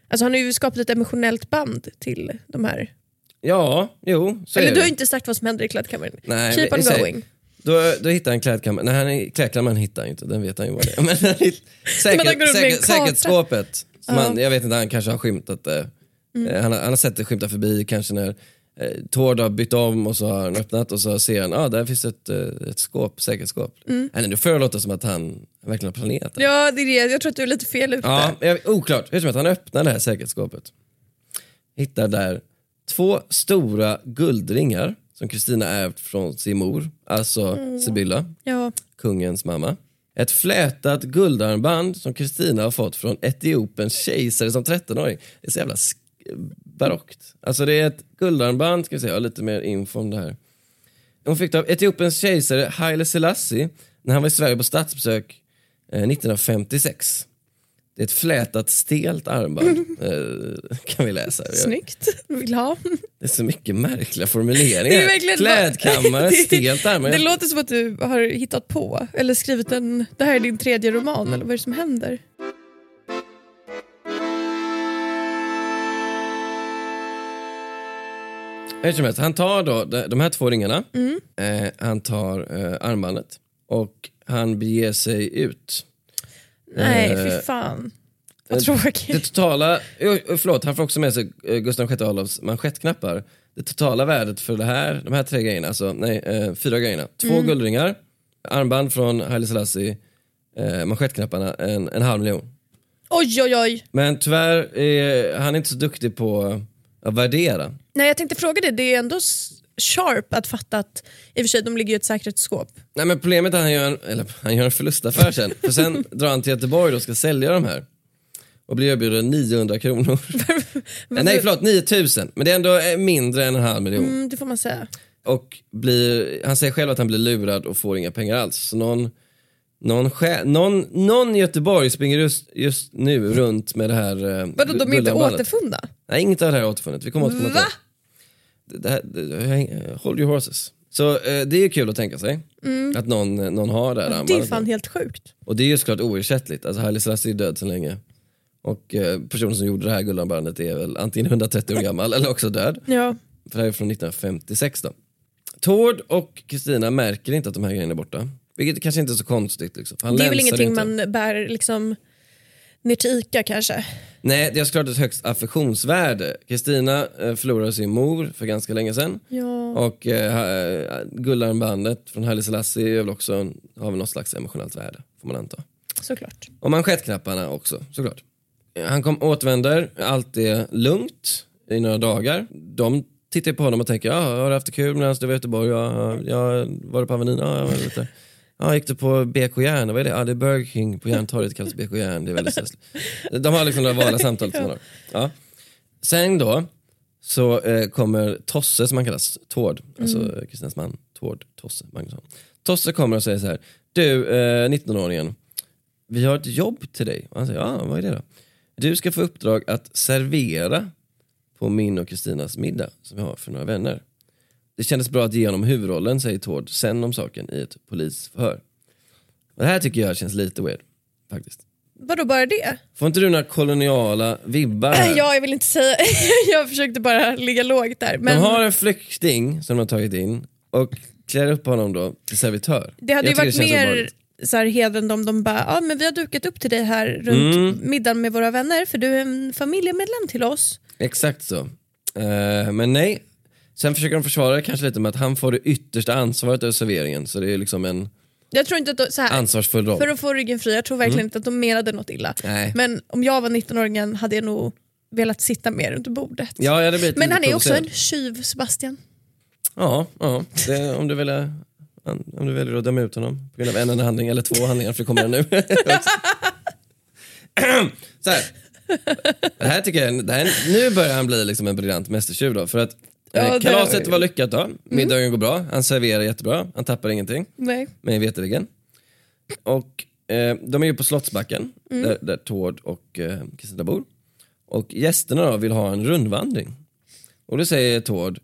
Alltså 0.10 0.26
han 0.26 0.32
har 0.34 0.40
ju 0.40 0.54
skapat 0.54 0.80
ett 0.80 0.90
emotionellt 0.90 1.50
band 1.50 1.88
till 2.00 2.32
de 2.48 2.66
här. 2.66 2.94
Ja, 3.42 3.96
jo, 4.06 4.44
så 4.48 4.60
eller 4.60 4.70
är 4.72 4.74
du 4.76 4.80
har 4.82 4.86
det. 4.86 4.90
inte 4.90 5.06
sagt 5.08 5.28
vad 5.28 5.38
som 5.38 5.48
händer 5.48 5.66
i 5.66 5.68
klädkammaren. 5.68 6.14
Nej, 6.24 6.56
Keep 6.56 6.70
on 6.72 6.84
säger- 6.84 7.00
going. 7.00 7.26
Då, 7.58 7.94
då 8.02 8.10
hittar 8.10 8.32
han 8.32 8.40
klädkammaren, 8.40 8.86
nej 8.86 8.96
han 8.96 9.10
är, 9.10 9.30
klädkammaren 9.30 9.78
hittar 9.78 10.02
han 10.02 10.10
inte, 10.10 10.26
den 10.26 10.42
vet 10.42 10.58
han 10.58 10.68
ju 10.68 10.74
vad 10.74 10.86
det 10.86 10.98
är. 10.98 11.02
Men 11.02 11.18
han 11.18 11.34
hitt, 11.40 11.62
säker, 12.04 12.18
Men 12.18 12.28
han 12.28 12.40
går 12.40 12.46
runt 12.46 12.54
med 12.62 12.64
en 12.64 12.72
säker, 12.72 12.88
karta. 12.88 12.94
säkerhetsskåpet, 12.94 13.76
som 14.02 14.16
Ja. 14.16 14.22
han, 14.22 14.38
jag 14.38 14.50
vet 14.50 14.64
inte, 14.64 14.76
han 14.76 14.90
kanske 14.90 15.12
har 15.12 15.18
skymtat 15.18 15.64
det. 15.64 15.90
Mm. 16.36 16.48
Eh, 16.48 16.62
Han, 16.62 16.72
har, 16.72 16.80
han 16.80 16.90
har 16.90 16.96
sett 16.98 17.16
det 17.16 17.26
skymta 17.26 17.50
förbi, 17.50 17.86
kanske 17.86 18.14
när 18.14 18.36
eh, 18.80 18.90
Tord 19.12 19.40
har 19.40 19.50
bytt 19.50 19.74
om 19.74 20.08
och 20.08 20.18
så 20.18 20.28
har 20.28 20.44
han 20.44 20.56
öppnat 20.56 20.92
och 20.92 21.02
så 21.02 21.20
ser 21.20 21.42
han, 21.42 21.54
ah, 21.54 21.70
där 21.70 21.86
finns 21.86 22.06
ett, 22.06 22.30
eh, 22.30 22.70
ett 22.70 22.80
skåp, 22.80 23.22
säkerhetsskåp. 23.22 23.76
Nej, 23.86 24.28
då 24.30 24.38
får 24.38 24.50
det 24.50 24.60
låta 24.60 24.80
som 24.80 24.92
att 24.92 25.04
han 25.04 25.46
verkligen 25.66 25.88
har 25.96 26.02
planerat 26.02 26.34
det. 26.34 26.44
Mm. 26.44 26.56
Ja, 26.56 26.72
det 26.72 26.82
är 26.82 26.86
det. 27.08 27.12
Jag 27.12 27.22
tror 27.22 27.30
att 27.30 27.36
du 27.36 27.44
är 27.44 27.48
lite 27.48 27.66
fel 27.66 27.94
ute. 27.94 28.08
Ja, 28.08 28.36
jag, 28.42 28.60
oklart. 28.66 29.06
Hur 29.14 29.20
som 29.20 29.26
helst, 29.26 29.38
han 29.38 29.46
öppnar 29.48 29.84
det 29.84 29.90
här 29.92 30.00
säkerhetsskåpet. 30.00 30.64
Hittar 31.78 32.08
där 32.08 32.42
två 32.96 33.22
stora 33.30 34.00
guldringar 34.04 34.96
som 35.14 35.28
Kristina 35.28 35.66
ärvt 35.66 36.00
från 36.00 36.38
sin 36.38 36.58
mor, 36.58 36.90
alltså 37.06 37.42
Mm. 37.42 37.80
Sibylla, 37.80 38.26
Ja. 38.44 38.72
kungens 38.98 39.46
mamma. 39.46 39.76
Ett 40.20 40.32
flätat 40.32 41.04
guldarmband 41.04 41.98
som 41.98 42.14
Kristina 42.14 42.64
har 42.64 42.72
fått 42.72 42.96
från 42.96 43.18
Etiopiens 43.22 43.94
kejsare 43.94 44.52
som 44.52 44.64
13-åring. 44.64 45.18
Det 45.42 45.48
är 45.48 45.52
så 45.52 45.60
jävla 45.60 45.76
barockt. 46.66 47.34
Alltså 47.42 47.66
det 47.66 47.74
är 47.74 47.88
ett 47.88 48.04
guldarmband, 48.20 48.86
ska 48.86 48.98
vi 48.98 49.10
har 49.10 49.20
lite 49.20 49.44
mer 49.44 49.62
info 49.62 50.00
om 50.00 50.10
det 50.10 50.18
här. 50.18 50.36
Hon 51.26 51.38
fick 51.38 51.52
det 51.52 51.60
av 51.60 51.70
Etiopiens 51.70 52.18
kejsare 52.18 52.66
Haile 52.74 53.06
Selassie 53.06 53.70
när 54.02 54.14
han 54.14 54.24
var 54.24 54.28
i 54.28 54.32
Sverige 54.32 54.58
på 54.58 54.64
statsbesök 54.64 55.42
eh, 55.92 56.04
1956. 56.04 57.26
Det 57.96 58.02
är 58.02 58.04
ett 58.04 58.12
flätat 58.12 58.70
stelt 58.70 59.28
armband, 59.28 59.68
eh, 60.02 60.78
kan 60.86 61.06
vi 61.06 61.12
läsa. 61.12 61.44
Snyggt. 61.54 62.08
Vill 62.28 62.54
ha. 62.54 62.78
Det 63.20 63.26
är 63.26 63.30
så 63.30 63.44
mycket 63.44 63.76
märkliga 63.76 64.28
formuleringar. 64.28 65.38
Klädkammare, 65.38 66.30
Det- 66.30 66.36
stelt 66.46 66.86
armband. 66.86 67.14
Det 67.14 67.18
låter 67.18 67.46
som 67.48 67.60
att 67.60 67.68
du 67.68 67.98
har 68.02 68.20
hittat 68.34 68.68
på 68.68 69.08
eller 69.14 69.34
skrivit 69.34 69.72
en... 69.72 70.06
Det 70.18 70.24
här 70.24 70.36
är 70.36 70.40
din 70.40 70.58
tredje 70.58 70.92
roman 70.92 71.28
eller 71.34 71.46
vad 71.46 71.54
är 71.54 71.58
det 71.58 71.64
som 71.64 71.74
händer? 71.74 72.20
Hur 78.86 78.92
som 78.94 79.06
helst, 79.06 79.20
han 79.20 79.34
tar 79.34 79.64
då 79.64 79.86
de 79.86 80.20
här 80.20 80.30
två 80.30 80.50
ringarna, 80.50 80.84
Mm. 80.94 81.20
eh, 81.64 81.70
han 81.78 82.02
tar 82.02 82.40
eh, 82.40 82.78
armbandet 82.90 83.40
och 83.70 83.94
han 84.26 84.60
beger 84.60 84.92
sig 84.94 85.38
ut. 85.40 85.86
Nej, 86.76 87.12
Eh, 87.12 87.24
fy 87.24 87.30
fan. 87.46 87.92
Vad 88.50 88.60
Det 88.60 88.64
tråkigt. 88.66 89.24
totala, 89.24 89.80
jo, 90.00 90.18
förlåt, 90.38 90.64
han 90.64 90.76
får 90.76 90.84
också 90.84 91.00
med 91.00 91.14
sig 91.14 91.32
eh, 91.44 91.58
Gustav 91.58 91.88
VI 91.88 91.94
Adolfs 92.04 92.42
manschettknappar. 92.42 93.24
Det 93.56 93.64
totala 93.64 94.06
värdet 94.06 94.40
för 94.40 94.58
det 94.58 94.64
här, 94.66 95.02
de 95.06 95.14
här 95.14 95.24
tre 95.24 95.44
grejerna, 95.44 95.68
alltså, 95.68 95.94
nej, 95.94 96.18
eh, 96.18 96.54
fyra 96.54 96.80
grejerna. 96.80 97.08
Två 97.22 97.28
Mm. 97.34 97.46
guldringar, 97.46 97.96
armband 98.50 98.94
från 98.94 99.22
Haile 99.22 99.48
Selassie, 99.48 99.98
eh, 100.58 100.86
manschettknapparna, 100.86 101.54
en, 101.54 101.90
en 101.90 102.02
halv 102.02 102.24
miljon. 102.24 102.52
Oj, 103.10 103.42
oj, 103.42 103.56
oj. 103.56 103.86
Men 103.92 104.20
tyvärr 104.20 104.78
är 104.78 105.40
han 105.40 105.56
inte 105.56 105.70
så 105.70 105.76
duktig 105.76 106.16
på 106.16 106.62
att 107.06 107.14
värdera. 107.14 107.74
Nej, 107.96 108.08
jag 108.08 108.18
tänkte 108.18 108.36
fråga 108.36 108.62
det. 108.62 108.72
Det 108.72 108.94
är 108.96 109.00
ändå 109.00 109.20
sharp 109.82 110.34
att 110.34 110.48
fatta 110.48 110.78
att 110.78 111.04
i 111.34 111.42
och 111.42 111.44
för 111.44 111.48
sig 111.48 111.62
de 111.62 111.78
ligger 111.78 111.94
i 111.94 111.96
ett 111.96 112.06
säkerhetsskåp. 112.06 112.68
Nej 112.96 113.06
men 113.06 113.20
problemet 113.20 113.54
är 113.54 113.58
att 113.58 113.64
han 113.64 113.72
gör 113.72 113.88
en, 113.88 113.98
eller, 114.08 114.26
han 114.42 114.56
gör 114.56 114.66
en 114.66 114.72
förlustaffär 114.72 115.32
sen. 115.32 115.54
För 115.62 115.72
sen 115.72 116.04
drar 116.12 116.30
han 116.30 116.42
till 116.42 116.50
Göteborg 116.54 116.96
och 116.96 117.02
ska 117.02 117.16
sälja 117.16 117.52
de 117.52 117.64
här. 117.66 117.86
och 118.68 118.76
blir 118.76 118.92
erbjuden 118.92 119.30
900 119.30 119.80
kronor. 119.80 120.20
Nej 121.24 121.40
förlåt, 121.42 121.62
9000. 121.62 122.32
Men 122.36 122.46
det 122.46 122.52
är 122.52 122.56
ändå 122.56 122.78
eh, 122.78 122.98
mindre 122.98 123.46
än 123.46 123.56
en 123.56 123.62
halv 123.62 123.82
miljon. 123.84 124.04
Mm, 124.06 124.30
det 124.30 124.38
får 124.38 124.46
man 124.46 124.58
säga. 124.58 124.88
Och 125.26 125.58
blir, 125.72 126.42
han 126.46 126.56
säger 126.56 126.74
själv 126.74 126.92
att 126.92 126.98
han 126.98 127.08
blir 127.08 127.18
lurad 127.18 127.66
och 127.66 127.78
får 127.78 127.98
inga 127.98 128.12
pengar 128.12 128.36
alls. 128.36 128.56
Så 128.56 128.78
någon, 128.78 129.12
någon, 129.86 130.12
någon, 130.46 130.86
någon 130.92 131.36
i 131.36 131.40
Göteborg 131.40 131.90
springer 131.90 132.20
just, 132.20 132.50
just 132.56 132.94
nu 132.94 133.34
runt 133.34 133.76
med 133.76 133.90
det 133.90 133.94
här 133.94 134.40
eh, 134.40 134.48
Vadå, 134.56 134.74
de 134.74 134.94
är 134.94 134.98
inte 134.98 135.14
återfunna? 135.14 135.80
Nej, 136.10 136.22
inget 136.22 136.42
av 136.42 136.52
det 136.52 136.58
här 136.58 136.64
är 136.66 136.70
återfunnet. 136.70 137.04
Vi 137.04 137.12
kommer 137.12 137.26
återkomma 137.26 137.50
till 138.66 138.80
det. 138.80 138.80
det. 138.80 138.90
här, 138.90 139.02
det 139.04 140.00
hold 140.02 140.20
your 140.20 140.34
horses. 140.34 140.72
Så 140.90 141.12
eh, 141.12 141.42
det 141.46 141.58
är 141.58 141.62
ju 141.62 141.70
kul 141.70 141.90
att 141.90 141.96
tänka 141.96 142.18
sig. 142.18 142.40
Att 142.96 143.08
någon, 143.08 143.36
någon 143.36 143.70
har 143.70 143.96
det 143.96 144.02
här 144.02 144.12
Mm. 144.12 144.26
Det 144.26 144.34
är 144.34 144.36
armbandet. 144.36 144.50
fan 144.50 144.66
helt 144.66 144.88
sjukt. 144.88 145.34
Och 145.46 145.56
det 145.56 145.64
är 145.64 145.68
ju 145.68 145.78
såklart 145.78 146.02
oersättligt. 146.02 146.66
Alltså 146.66 146.82
Haile 146.82 147.00
Selassie 147.00 147.32
är 147.32 147.36
död 147.36 147.58
så 147.58 147.66
länge. 147.66 147.98
Och 148.62 148.96
eh, 148.96 149.20
personen 149.20 149.56
som 149.56 149.68
gjorde 149.68 149.86
det 149.86 149.92
här 149.92 150.02
guldarmbandet 150.02 150.60
är 150.60 150.76
väl 150.76 150.98
antingen 150.98 151.26
130 151.26 151.76
år 151.78 151.82
gammal 151.82 152.14
eller 152.14 152.30
också 152.30 152.50
död. 152.50 152.80
Ja. 152.86 153.16
För 153.52 153.58
det 153.58 153.62
här 153.62 153.68
är 153.68 153.72
från 153.72 153.92
1956 153.92 154.82
då. 154.82 154.94
Tord 155.60 156.02
och 156.08 156.44
Kristina 156.48 156.92
märker 156.92 157.34
inte 157.34 157.50
att 157.50 157.56
de 157.56 157.64
här 157.64 157.72
grejerna 157.72 157.92
är 157.92 157.96
borta. 157.96 158.30
Vilket 158.58 158.84
kanske 158.84 159.02
inte 159.02 159.14
är 159.14 159.16
så 159.16 159.26
konstigt. 159.26 159.78
Liksom. 159.78 159.98
Han 160.02 160.16
Det 160.16 160.26
är 160.26 160.30
väl 160.30 160.40
ingenting 160.40 160.70
inte. 160.70 160.86
man 160.86 161.12
bär 161.12 161.48
liksom 161.50 161.96
ner 162.82 162.96
till 162.96 163.10
Ica 163.20 163.44
kanske? 163.44 163.86
Nej, 164.22 164.52
det 164.54 164.60
är 164.60 164.66
såklart 164.66 164.90
ett 164.90 164.98
högst 164.98 165.26
affektionsvärde. 165.26 166.38
Kristina 166.48 167.08
eh, 167.20 167.36
förlorade 167.36 167.74
sin 167.74 167.90
mor 167.90 168.32
för 168.36 168.46
ganska 168.46 168.74
länge 168.74 168.94
sedan. 168.94 169.20
Ja. 169.28 169.72
Och 169.72 170.08
eh, 170.08 171.04
guldarmbandet 171.12 172.10
från 172.10 172.24
Haile 172.24 172.44
Selassie 172.44 172.90
är 172.90 172.98
väl 172.98 173.10
också, 173.10 173.52
har 173.80 173.92
väl 173.92 174.00
något 174.00 174.10
slags 174.10 174.34
emotionellt 174.34 174.76
värde, 174.76 175.00
får 175.22 175.28
man 175.28 175.38
anta. 175.38 175.64
Såklart. 176.02 176.48
Och 176.60 176.72
manschettknapparna 176.72 177.50
också, 177.50 177.86
såklart. 177.92 178.24
Han 178.88 179.04
kom, 179.04 179.24
återvänder, 179.24 179.90
allt 180.00 180.38
är 180.38 180.68
lugnt 180.72 181.46
i 181.72 181.80
några 181.80 181.98
dagar. 181.98 182.48
De 182.52 183.04
tittar 183.32 183.54
på 183.54 183.64
honom 183.64 183.82
och 183.82 183.88
tänker, 183.88 184.10
ja, 184.10 184.22
har 184.22 184.48
du 184.50 184.54
haft 184.54 184.66
det 184.66 184.72
kul 184.72 184.96
medan 184.96 185.16
du 185.20 185.26
var 185.26 185.34
i 185.34 185.36
Göteborg? 185.36 185.70
Ja, 185.70 186.20
ja, 186.26 186.66
var 186.84 187.02
du 187.02 187.08
på 187.08 187.14
Avenyn? 187.14 187.38
Ja, 187.38 187.58
jag 187.60 187.66
var 187.66 187.76
lite. 187.76 188.08
Ja, 188.58 188.76
gick 188.76 188.88
du 188.88 188.96
på 188.96 189.26
BK 189.26 189.58
Järn? 189.58 189.88
Vad 189.88 190.00
är 190.00 190.04
det? 190.04 190.10
Ja, 190.10 190.24
det 190.24 190.32
är 190.32 190.36
Burger 190.36 190.66
King 190.66 191.00
på 191.00 191.10
Järntorget, 191.10 191.56
kallas 191.56 191.74
BK 191.74 191.92
Järn. 191.92 192.26
Det 192.26 192.32
är 192.32 192.36
väldigt 192.36 192.54
stressligt. 192.54 192.84
De 193.32 193.54
har 193.54 193.66
liksom 193.66 193.84
några 193.84 193.96
vanliga 193.96 194.20
samtal. 194.20 194.52
har. 194.54 194.80
Ja. 195.12 195.32
Sen 196.02 196.38
då 196.38 196.64
så 197.22 197.60
eh, 197.60 197.90
kommer 197.90 198.40
Tosse 198.46 198.88
som 198.88 198.98
han 198.98 199.06
kallas, 199.06 199.38
Tord, 199.48 199.82
alltså 200.00 200.18
mm. 200.18 200.48
Kristinas 200.48 200.76
man, 200.76 200.98
Tord 201.20 201.46
Tosse 201.56 201.86
Magnusson. 201.92 202.22
Tosse 202.64 202.94
kommer 202.94 203.18
och 203.18 203.24
säger 203.24 203.40
så 203.40 203.48
här, 203.48 203.60
du 203.94 204.28
eh, 204.28 204.70
19-åringen, 204.70 205.36
vi 206.08 206.26
har 206.26 206.36
ett 206.36 206.46
jobb 206.46 206.92
till 206.92 207.06
dig. 207.06 207.28
Och 207.30 207.38
han 207.38 207.48
säger, 207.48 207.60
ja 207.60 207.86
vad 207.86 207.98
är 207.98 208.02
det 208.02 208.10
då? 208.10 208.22
Du 208.76 208.96
ska 208.96 209.12
få 209.12 209.22
uppdrag 209.22 209.64
att 209.68 209.98
servera 209.98 210.92
på 211.60 211.70
min 211.70 212.00
och 212.00 212.08
Kristinas 212.08 212.58
middag 212.58 212.90
som 213.02 213.18
vi 213.18 213.24
har 213.24 213.36
för 213.36 213.52
några 213.52 213.66
vänner. 213.66 214.02
Det 214.78 214.84
kändes 214.84 215.10
bra 215.10 215.26
att 215.26 215.34
ge 215.34 215.46
honom 215.46 215.64
huvudrollen, 215.64 216.22
säger 216.22 216.40
Tord 216.40 216.70
sen 216.70 217.04
om 217.04 217.14
saken 217.14 217.50
i 217.54 217.62
ett 217.62 217.76
polisförhör. 217.90 218.62
Och 219.56 219.64
det 219.64 219.66
här 219.66 219.80
tycker 219.80 220.02
jag 220.02 220.18
känns 220.18 220.34
lite 220.34 220.62
weird, 220.62 220.80
faktiskt. 221.30 221.60
Vadå 222.00 222.26
bara 222.26 222.46
det? 222.46 222.78
Får 222.96 223.08
inte 223.08 223.20
du 223.20 223.30
några 223.30 223.44
koloniala 223.44 224.38
vibbar 224.46 224.94
här? 224.94 225.14
Ja, 225.18 225.34
jag 225.34 225.42
vill 225.42 225.54
inte 225.54 225.66
säga, 225.66 225.96
jag 226.52 226.70
försökte 226.70 227.00
bara 227.02 227.36
ligga 227.36 227.64
lågt 227.64 228.00
där. 228.00 228.18
Men 228.18 228.36
De 228.36 228.42
har 228.44 228.64
en 228.64 228.72
flykting 228.72 229.64
som 229.64 229.78
de 229.78 229.80
har 229.82 229.88
tagit 229.88 230.14
in 230.14 230.48
och 230.70 230.94
klär 231.28 231.52
upp 231.52 231.66
honom 231.66 231.94
då 231.94 232.14
till 232.26 232.38
servitör. 232.38 232.94
det 232.98 233.14
hade 233.14 233.28
ju 233.28 233.32
Jag 233.32 233.38
varit 233.46 233.58
mer 233.60 234.10
så 234.44 234.58
här 234.58 234.66
hedrande 234.66 235.14
om 235.14 235.26
de 235.26 235.44
bara, 235.44 235.64
ja 235.68 235.82
men 235.82 235.98
vi 235.98 236.06
har 236.06 236.12
dukat 236.12 236.46
upp 236.46 236.60
till 236.60 236.70
dig 236.70 236.84
här 236.84 237.08
runt 237.08 237.56
Mm. 237.56 237.80
middagen 237.90 238.22
med 238.22 238.34
våra 238.34 238.52
vänner 238.52 238.86
för 238.86 238.98
du 238.98 239.08
är 239.08 239.22
en 239.22 239.54
familjemedlem 239.54 240.28
till 240.28 240.44
oss. 240.44 240.80
Exakt 240.98 241.44
så. 241.44 241.58
Eh, 242.16 242.72
men 242.72 242.94
nej, 242.94 243.24
sen 243.76 243.96
försöker 243.96 244.16
de 244.16 244.24
försvara 244.24 244.56
det 244.56 244.62
kanske 244.62 244.86
lite 244.86 245.00
med 245.00 245.10
att 245.10 245.16
han 245.16 245.36
får 245.36 245.52
det 245.52 245.60
yttersta 245.60 246.14
ansvaret 246.14 246.64
över 246.64 246.72
serveringen. 246.72 247.28
Så 247.28 247.40
det 247.40 247.52
är 247.52 247.58
liksom 247.58 247.86
en 247.86 248.10
Jag 248.50 248.66
tror 248.66 248.78
inte 248.78 248.92
att 248.92 248.98
de, 248.98 249.08
så 249.10 249.22
här, 249.22 249.38
ansvarsfull 249.40 249.86
roll. 249.86 249.98
för 249.98 250.08
att 250.08 250.20
få 250.20 250.34
ryggen 250.34 250.60
fri, 250.60 250.76
jag 250.76 250.86
tror 250.86 250.98
verkligen 250.98 251.26
inte 251.26 251.38
att 251.38 251.46
de 251.46 251.60
menade 251.60 251.92
något 251.92 252.10
illa. 252.10 252.34
Nej. 252.44 252.72
Men 252.76 253.02
om 253.08 253.24
jag 253.24 253.42
var 253.42 253.50
19-åringen 253.50 254.16
hade 254.16 254.36
jag 254.36 254.46
nog 254.46 254.74
velat 255.12 255.42
sitta 255.42 255.72
mer 255.72 255.92
runt 255.92 256.08
bordet. 256.08 256.50
Ja, 256.58 256.84
jag 256.84 256.92
hade 256.92 257.14
Men 257.16 257.32
han 257.32 257.44
är 257.44 257.56
också 257.56 257.74
en 257.74 257.90
tjuv, 257.90 258.42
Sebastian. 258.42 258.98
Ja, 259.76 260.08
ja. 260.20 260.44
Det, 260.68 260.96
om, 260.96 261.08
du 261.08 261.16
väljer, 261.16 261.54
om 262.34 262.48
du 262.48 262.54
väljer 262.54 262.76
att 262.76 262.84
döma 262.84 263.02
ut 263.02 263.16
honom 263.16 263.50
på 263.56 263.62
grund 263.62 263.76
av 263.76 263.82
en 263.82 263.90
enda 263.90 264.04
handling 264.04 264.28
eller 264.28 264.42
två 264.42 264.66
handlingar, 264.66 264.94
för 264.94 265.04
det 265.04 265.08
kommer 265.08 265.28
nu. 265.28 265.44
så 268.22 268.30
här. 268.30 268.44
Det 269.58 269.68
här 269.68 269.82
tycker 269.82 270.06
jag, 270.06 270.30
här, 270.30 270.50
nu 270.68 270.96
börjar 270.96 271.16
han 271.16 271.28
bli 271.28 271.46
liksom 271.46 271.68
en 271.68 271.76
briljant 271.76 272.10
mästertjuv 272.10 272.54
då. 272.54 272.68
För 272.68 272.80
att 272.80 272.96
eh, 273.36 273.46
Ja, 273.46 273.54
det- 273.54 273.60
kalaset 273.60 274.08
var 274.08 274.20
lyckat 274.20 274.52
då, 274.52 274.70
middagen 274.84 275.32
går 275.32 275.38
bra, 275.38 275.66
han 275.72 275.84
serverar 275.84 276.24
jättebra, 276.24 276.68
han 276.76 276.84
tappar 276.86 277.10
ingenting. 277.10 277.46
Nej. 277.56 277.88
mig 278.02 278.20
veterligen. 278.20 278.68
Och 279.64 280.06
eh, 280.36 280.56
de 280.62 280.84
är 280.84 280.88
ju 280.88 280.94
på 280.94 281.04
Slottsbacken, 281.04 281.74
där, 281.90 282.18
där 282.22 282.38
Tord 282.38 282.80
och 282.84 283.20
eh, 283.20 283.40
Kristina 283.58 283.84
bor. 283.84 284.04
Och 284.68 284.94
gästerna 284.94 285.52
då 285.52 285.58
vill 285.58 285.72
ha 285.72 285.94
en 285.94 286.06
rundvandring. 286.06 286.74
Och 287.46 287.58
då 287.58 287.66
säger 287.66 288.02
Tord, 288.02 288.40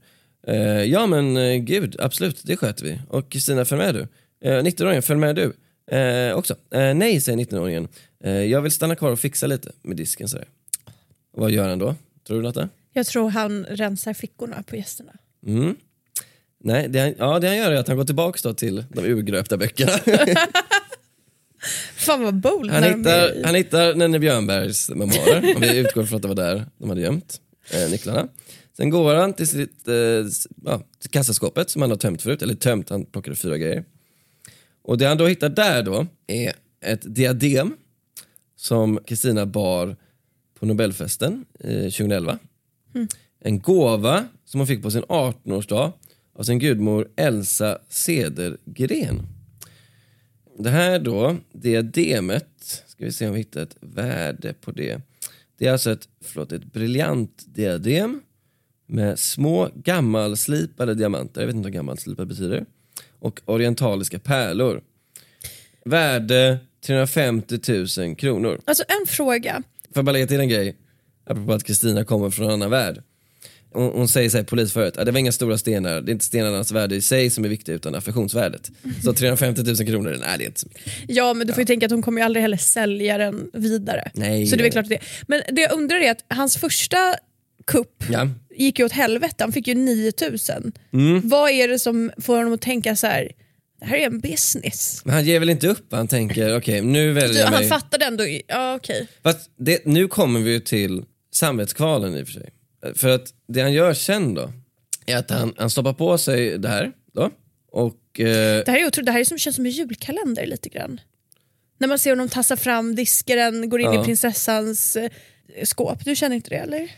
eh, 0.47 0.55
ja 0.83 1.05
men 1.07 1.37
eh, 1.37 1.55
gud, 1.57 1.95
absolut, 1.99 2.41
det 2.43 2.57
sköter 2.57 2.83
vi. 2.85 2.99
Och 3.09 3.31
Kristina, 3.31 3.65
följ 3.65 3.81
med 3.81 3.95
du. 3.95 4.07
Eh, 4.49 4.63
19-åringen, 4.63 5.01
följ 5.01 5.19
med 5.19 5.35
du. 5.35 5.53
Eh, 5.97 6.33
också. 6.37 6.55
Eh, 6.71 6.93
nej, 6.93 7.21
säger 7.21 7.37
19-åringen. 7.37 7.87
Eh, 8.23 8.31
jag 8.31 8.61
vill 8.61 8.71
stanna 8.71 8.95
kvar 8.95 9.11
och 9.11 9.19
fixa 9.19 9.47
lite 9.47 9.71
med 9.81 9.97
disken. 9.97 10.27
Sådär. 10.27 10.47
Och 11.33 11.41
vad 11.41 11.51
gör 11.51 11.69
han 11.69 11.79
då? 11.79 11.95
Tror 12.27 12.37
du 12.37 12.43
Lotta? 12.43 12.69
Jag 12.93 13.05
tror 13.05 13.29
han 13.29 13.65
rensar 13.65 14.13
fickorna 14.13 14.63
på 14.63 14.75
gästerna. 14.75 15.13
Mm. 15.47 15.75
Nej, 16.63 16.87
det 16.89 16.99
han, 16.99 17.13
ja, 17.17 17.39
det 17.39 17.47
han 17.47 17.57
gör 17.57 17.71
är 17.71 17.75
att 17.75 17.87
han 17.87 17.97
går 17.97 18.05
tillbaka 18.05 18.53
till 18.53 18.83
de 18.89 19.05
urgröpta 19.05 19.57
böckerna. 19.57 19.91
Fan 21.95 22.23
vad 22.23 22.35
bold. 22.35 22.71
Han 22.71 22.81
när 22.81 22.97
hittar, 22.97 23.43
han 23.45 23.55
hittar 23.55 23.95
Nenne 23.95 24.19
Björnbergs 24.19 24.89
memoarer, 24.89 25.55
om 25.55 25.61
vi 25.61 25.77
utgår 25.77 26.05
från 26.05 26.15
att 26.15 26.21
det 26.21 26.27
var 26.27 26.35
där 26.35 26.65
de 26.77 26.89
hade 26.89 27.01
gömt 27.01 27.41
eh, 27.73 27.89
nycklarna. 27.89 28.27
Sen 28.77 28.89
går 28.89 29.15
han 29.15 29.33
till 29.33 29.47
sitt 29.47 29.87
eh, 29.87 29.95
ja, 30.65 30.83
till 30.99 31.09
kassaskåpet 31.09 31.69
som 31.69 31.81
han 31.81 31.91
har 31.91 31.97
tömt 31.97 32.21
förut, 32.21 32.41
eller 32.41 32.55
tömt, 32.55 32.89
han 32.89 33.05
plockade 33.05 33.35
fyra 33.35 33.57
grejer. 33.57 33.83
Och 34.81 34.97
det 34.97 35.05
han 35.05 35.17
då 35.17 35.27
hittar 35.27 35.49
där 35.49 35.83
då 35.83 36.07
är 36.27 36.53
ett 36.85 37.15
diadem 37.15 37.73
som 38.55 38.99
Kristina 39.05 39.45
bar 39.45 39.95
på 40.59 40.65
Nobelfesten 40.65 41.45
eh, 41.59 41.83
2011. 41.83 42.39
En 43.39 43.59
gåva 43.59 44.27
som 44.45 44.59
hon 44.59 44.67
fick 44.67 44.81
på 44.81 44.91
sin 44.91 45.03
18-årsdag 45.03 45.91
av 46.35 46.43
sin 46.43 46.59
gudmor 46.59 47.07
Elsa 47.15 47.77
Cedergren. 47.89 49.21
Det 50.59 50.69
här 50.69 50.99
då, 50.99 51.37
diademet, 51.53 52.83
ska 52.87 53.05
vi 53.05 53.11
se 53.11 53.27
om 53.27 53.33
vi 53.33 53.39
hittar 53.39 53.61
ett 53.61 53.77
värde 53.81 54.53
på 54.53 54.71
det. 54.71 55.01
Det 55.57 55.67
är 55.67 55.71
alltså 55.71 55.91
ett, 55.91 56.07
förlåt, 56.23 56.51
ett 56.51 56.73
briljant 56.73 57.43
diadem 57.45 58.21
med 58.85 59.19
små 59.19 59.69
gammalslipade 59.75 60.95
diamanter, 60.95 61.41
jag 61.41 61.47
vet 61.47 61.55
inte 61.55 61.65
vad 61.65 61.73
gammalslipad 61.73 62.27
betyder, 62.27 62.65
och 63.19 63.41
orientaliska 63.45 64.19
pärlor. 64.19 64.81
Värde 65.85 66.57
350 66.85 67.59
000 67.97 68.15
kronor. 68.15 68.61
Alltså 68.65 68.83
en 68.87 69.07
fråga. 69.07 69.63
Får 69.83 69.91
jag 69.93 70.05
bara 70.05 70.11
lägga 70.11 70.27
till 70.27 70.39
en 70.39 70.49
grej, 70.49 70.75
apropå 71.31 71.53
att 71.53 71.63
Kristina 71.63 72.03
kommer 72.05 72.29
från 72.29 72.45
en 72.45 72.51
annan 72.51 72.69
värld. 72.69 73.01
Hon, 73.73 73.91
hon 73.91 74.07
säger 74.07 74.29
så 74.29 74.37
här 74.37 74.43
i 74.43 74.47
polisförhöret, 74.47 74.97
"Ah, 74.97 75.03
det 75.03 75.11
var 75.11 75.19
inga 75.19 75.31
stora 75.31 75.57
stenar, 75.57 76.01
det 76.01 76.09
är 76.11 76.13
inte 76.13 76.25
stenarnas 76.25 76.71
värde 76.71 76.95
i 76.95 77.01
sig 77.01 77.29
som 77.29 77.45
är 77.45 77.49
viktigt 77.49 77.75
utan 77.75 77.95
affektionsvärdet. 77.95 78.71
Så 79.03 79.13
350 79.17 79.63
000 79.63 79.75
kronor, 79.75 80.17
nej 80.21 80.37
det 80.37 80.43
är 80.43 80.47
inte 80.47 80.59
så 80.59 80.67
mycket. 80.67 80.81
Ja 81.07 81.33
men 81.33 81.47
du 81.47 81.53
får 81.53 81.61
ju 81.61 81.65
tänka 81.65 81.85
att 81.85 81.91
hon 81.91 82.01
kommer 82.01 82.21
ju 82.21 82.25
aldrig 82.25 82.41
heller 82.41 82.57
sälja 82.57 83.17
den 83.17 83.49
vidare. 83.53 84.11
Nej. 84.13 84.47
Så 84.47 84.55
det 84.55 84.61
är 84.61 84.63
väl 84.63 84.71
klart 84.71 84.89
det 84.89 84.99
Men 85.27 85.41
det 85.51 85.61
jag 85.61 85.71
undrar 85.73 85.97
är 85.97 86.11
att 86.11 86.25
hans 86.27 86.57
första 86.57 87.15
kupp 87.67 88.03
Ja. 88.11 88.27
gick 88.57 88.79
ju 88.79 88.85
åt 88.85 88.91
helvete, 88.91 89.35
han 89.39 89.51
fick 89.51 89.67
ju 89.67 89.75
9000. 89.75 90.71
Mm. 90.93 91.21
Vad 91.29 91.51
är 91.51 91.67
det 91.67 91.79
som 91.79 92.11
får 92.17 92.37
honom 92.37 92.53
att 92.53 92.61
tänka 92.61 92.95
så 92.95 93.07
här? 93.07 93.31
det 93.79 93.87
här 93.87 93.97
är 93.97 94.05
en 94.05 94.19
business. 94.19 95.01
Men 95.05 95.13
han 95.13 95.25
ger 95.25 95.39
väl 95.39 95.49
inte 95.49 95.67
upp, 95.67 95.87
han 95.91 96.07
tänker 96.07 96.57
okej 96.57 96.81
nu 96.81 97.13
väljer 97.13 97.39
jag 97.39 97.47
Han 97.47 97.59
mig. 97.59 97.69
fattade 97.69 98.05
ändå, 98.05 98.23
ja 98.47 98.75
okej. 98.75 99.07
Fast 99.23 99.49
det, 99.59 99.85
nu 99.85 100.07
kommer 100.07 100.39
vi 100.39 100.51
ju 100.51 100.59
till 100.59 101.03
samvetskvalen 101.31 102.15
i 102.17 102.23
och 102.23 102.27
för 102.27 102.33
sig. 102.33 102.49
För 102.95 103.09
att 103.09 103.33
det 103.47 103.61
han 103.61 103.73
gör 103.73 103.93
sen 103.93 104.33
då, 104.33 104.53
är 105.05 105.17
att 105.17 105.29
han, 105.29 105.53
han 105.57 105.69
stoppar 105.69 105.93
på 105.93 106.17
sig 106.17 106.57
det 106.57 106.67
här 106.67 106.91
då. 107.13 107.29
Och 107.71 108.19
eh, 108.19 108.25
Det 108.65 108.71
här 108.71 108.79
är 108.79 108.87
otroligt, 108.87 109.05
det 109.05 109.11
här 109.11 109.19
är 109.19 109.23
som, 109.23 109.37
känns 109.37 109.55
som 109.55 109.65
en 109.65 109.71
julkalender 109.71 110.45
lite 110.45 110.69
grann. 110.69 111.01
När 111.77 111.87
man 111.87 111.99
ser 111.99 112.09
honom 112.09 112.29
tassa 112.29 112.57
fram 112.57 112.95
diskaren, 112.95 113.69
går 113.69 113.81
in 113.81 113.93
Ja. 113.93 114.01
i 114.01 114.05
prinsessans 114.05 114.95
eh, 114.95 115.09
skåp. 115.63 116.05
Du 116.05 116.15
känner 116.15 116.35
inte 116.35 116.49
det 116.49 116.55
eller? 116.55 116.91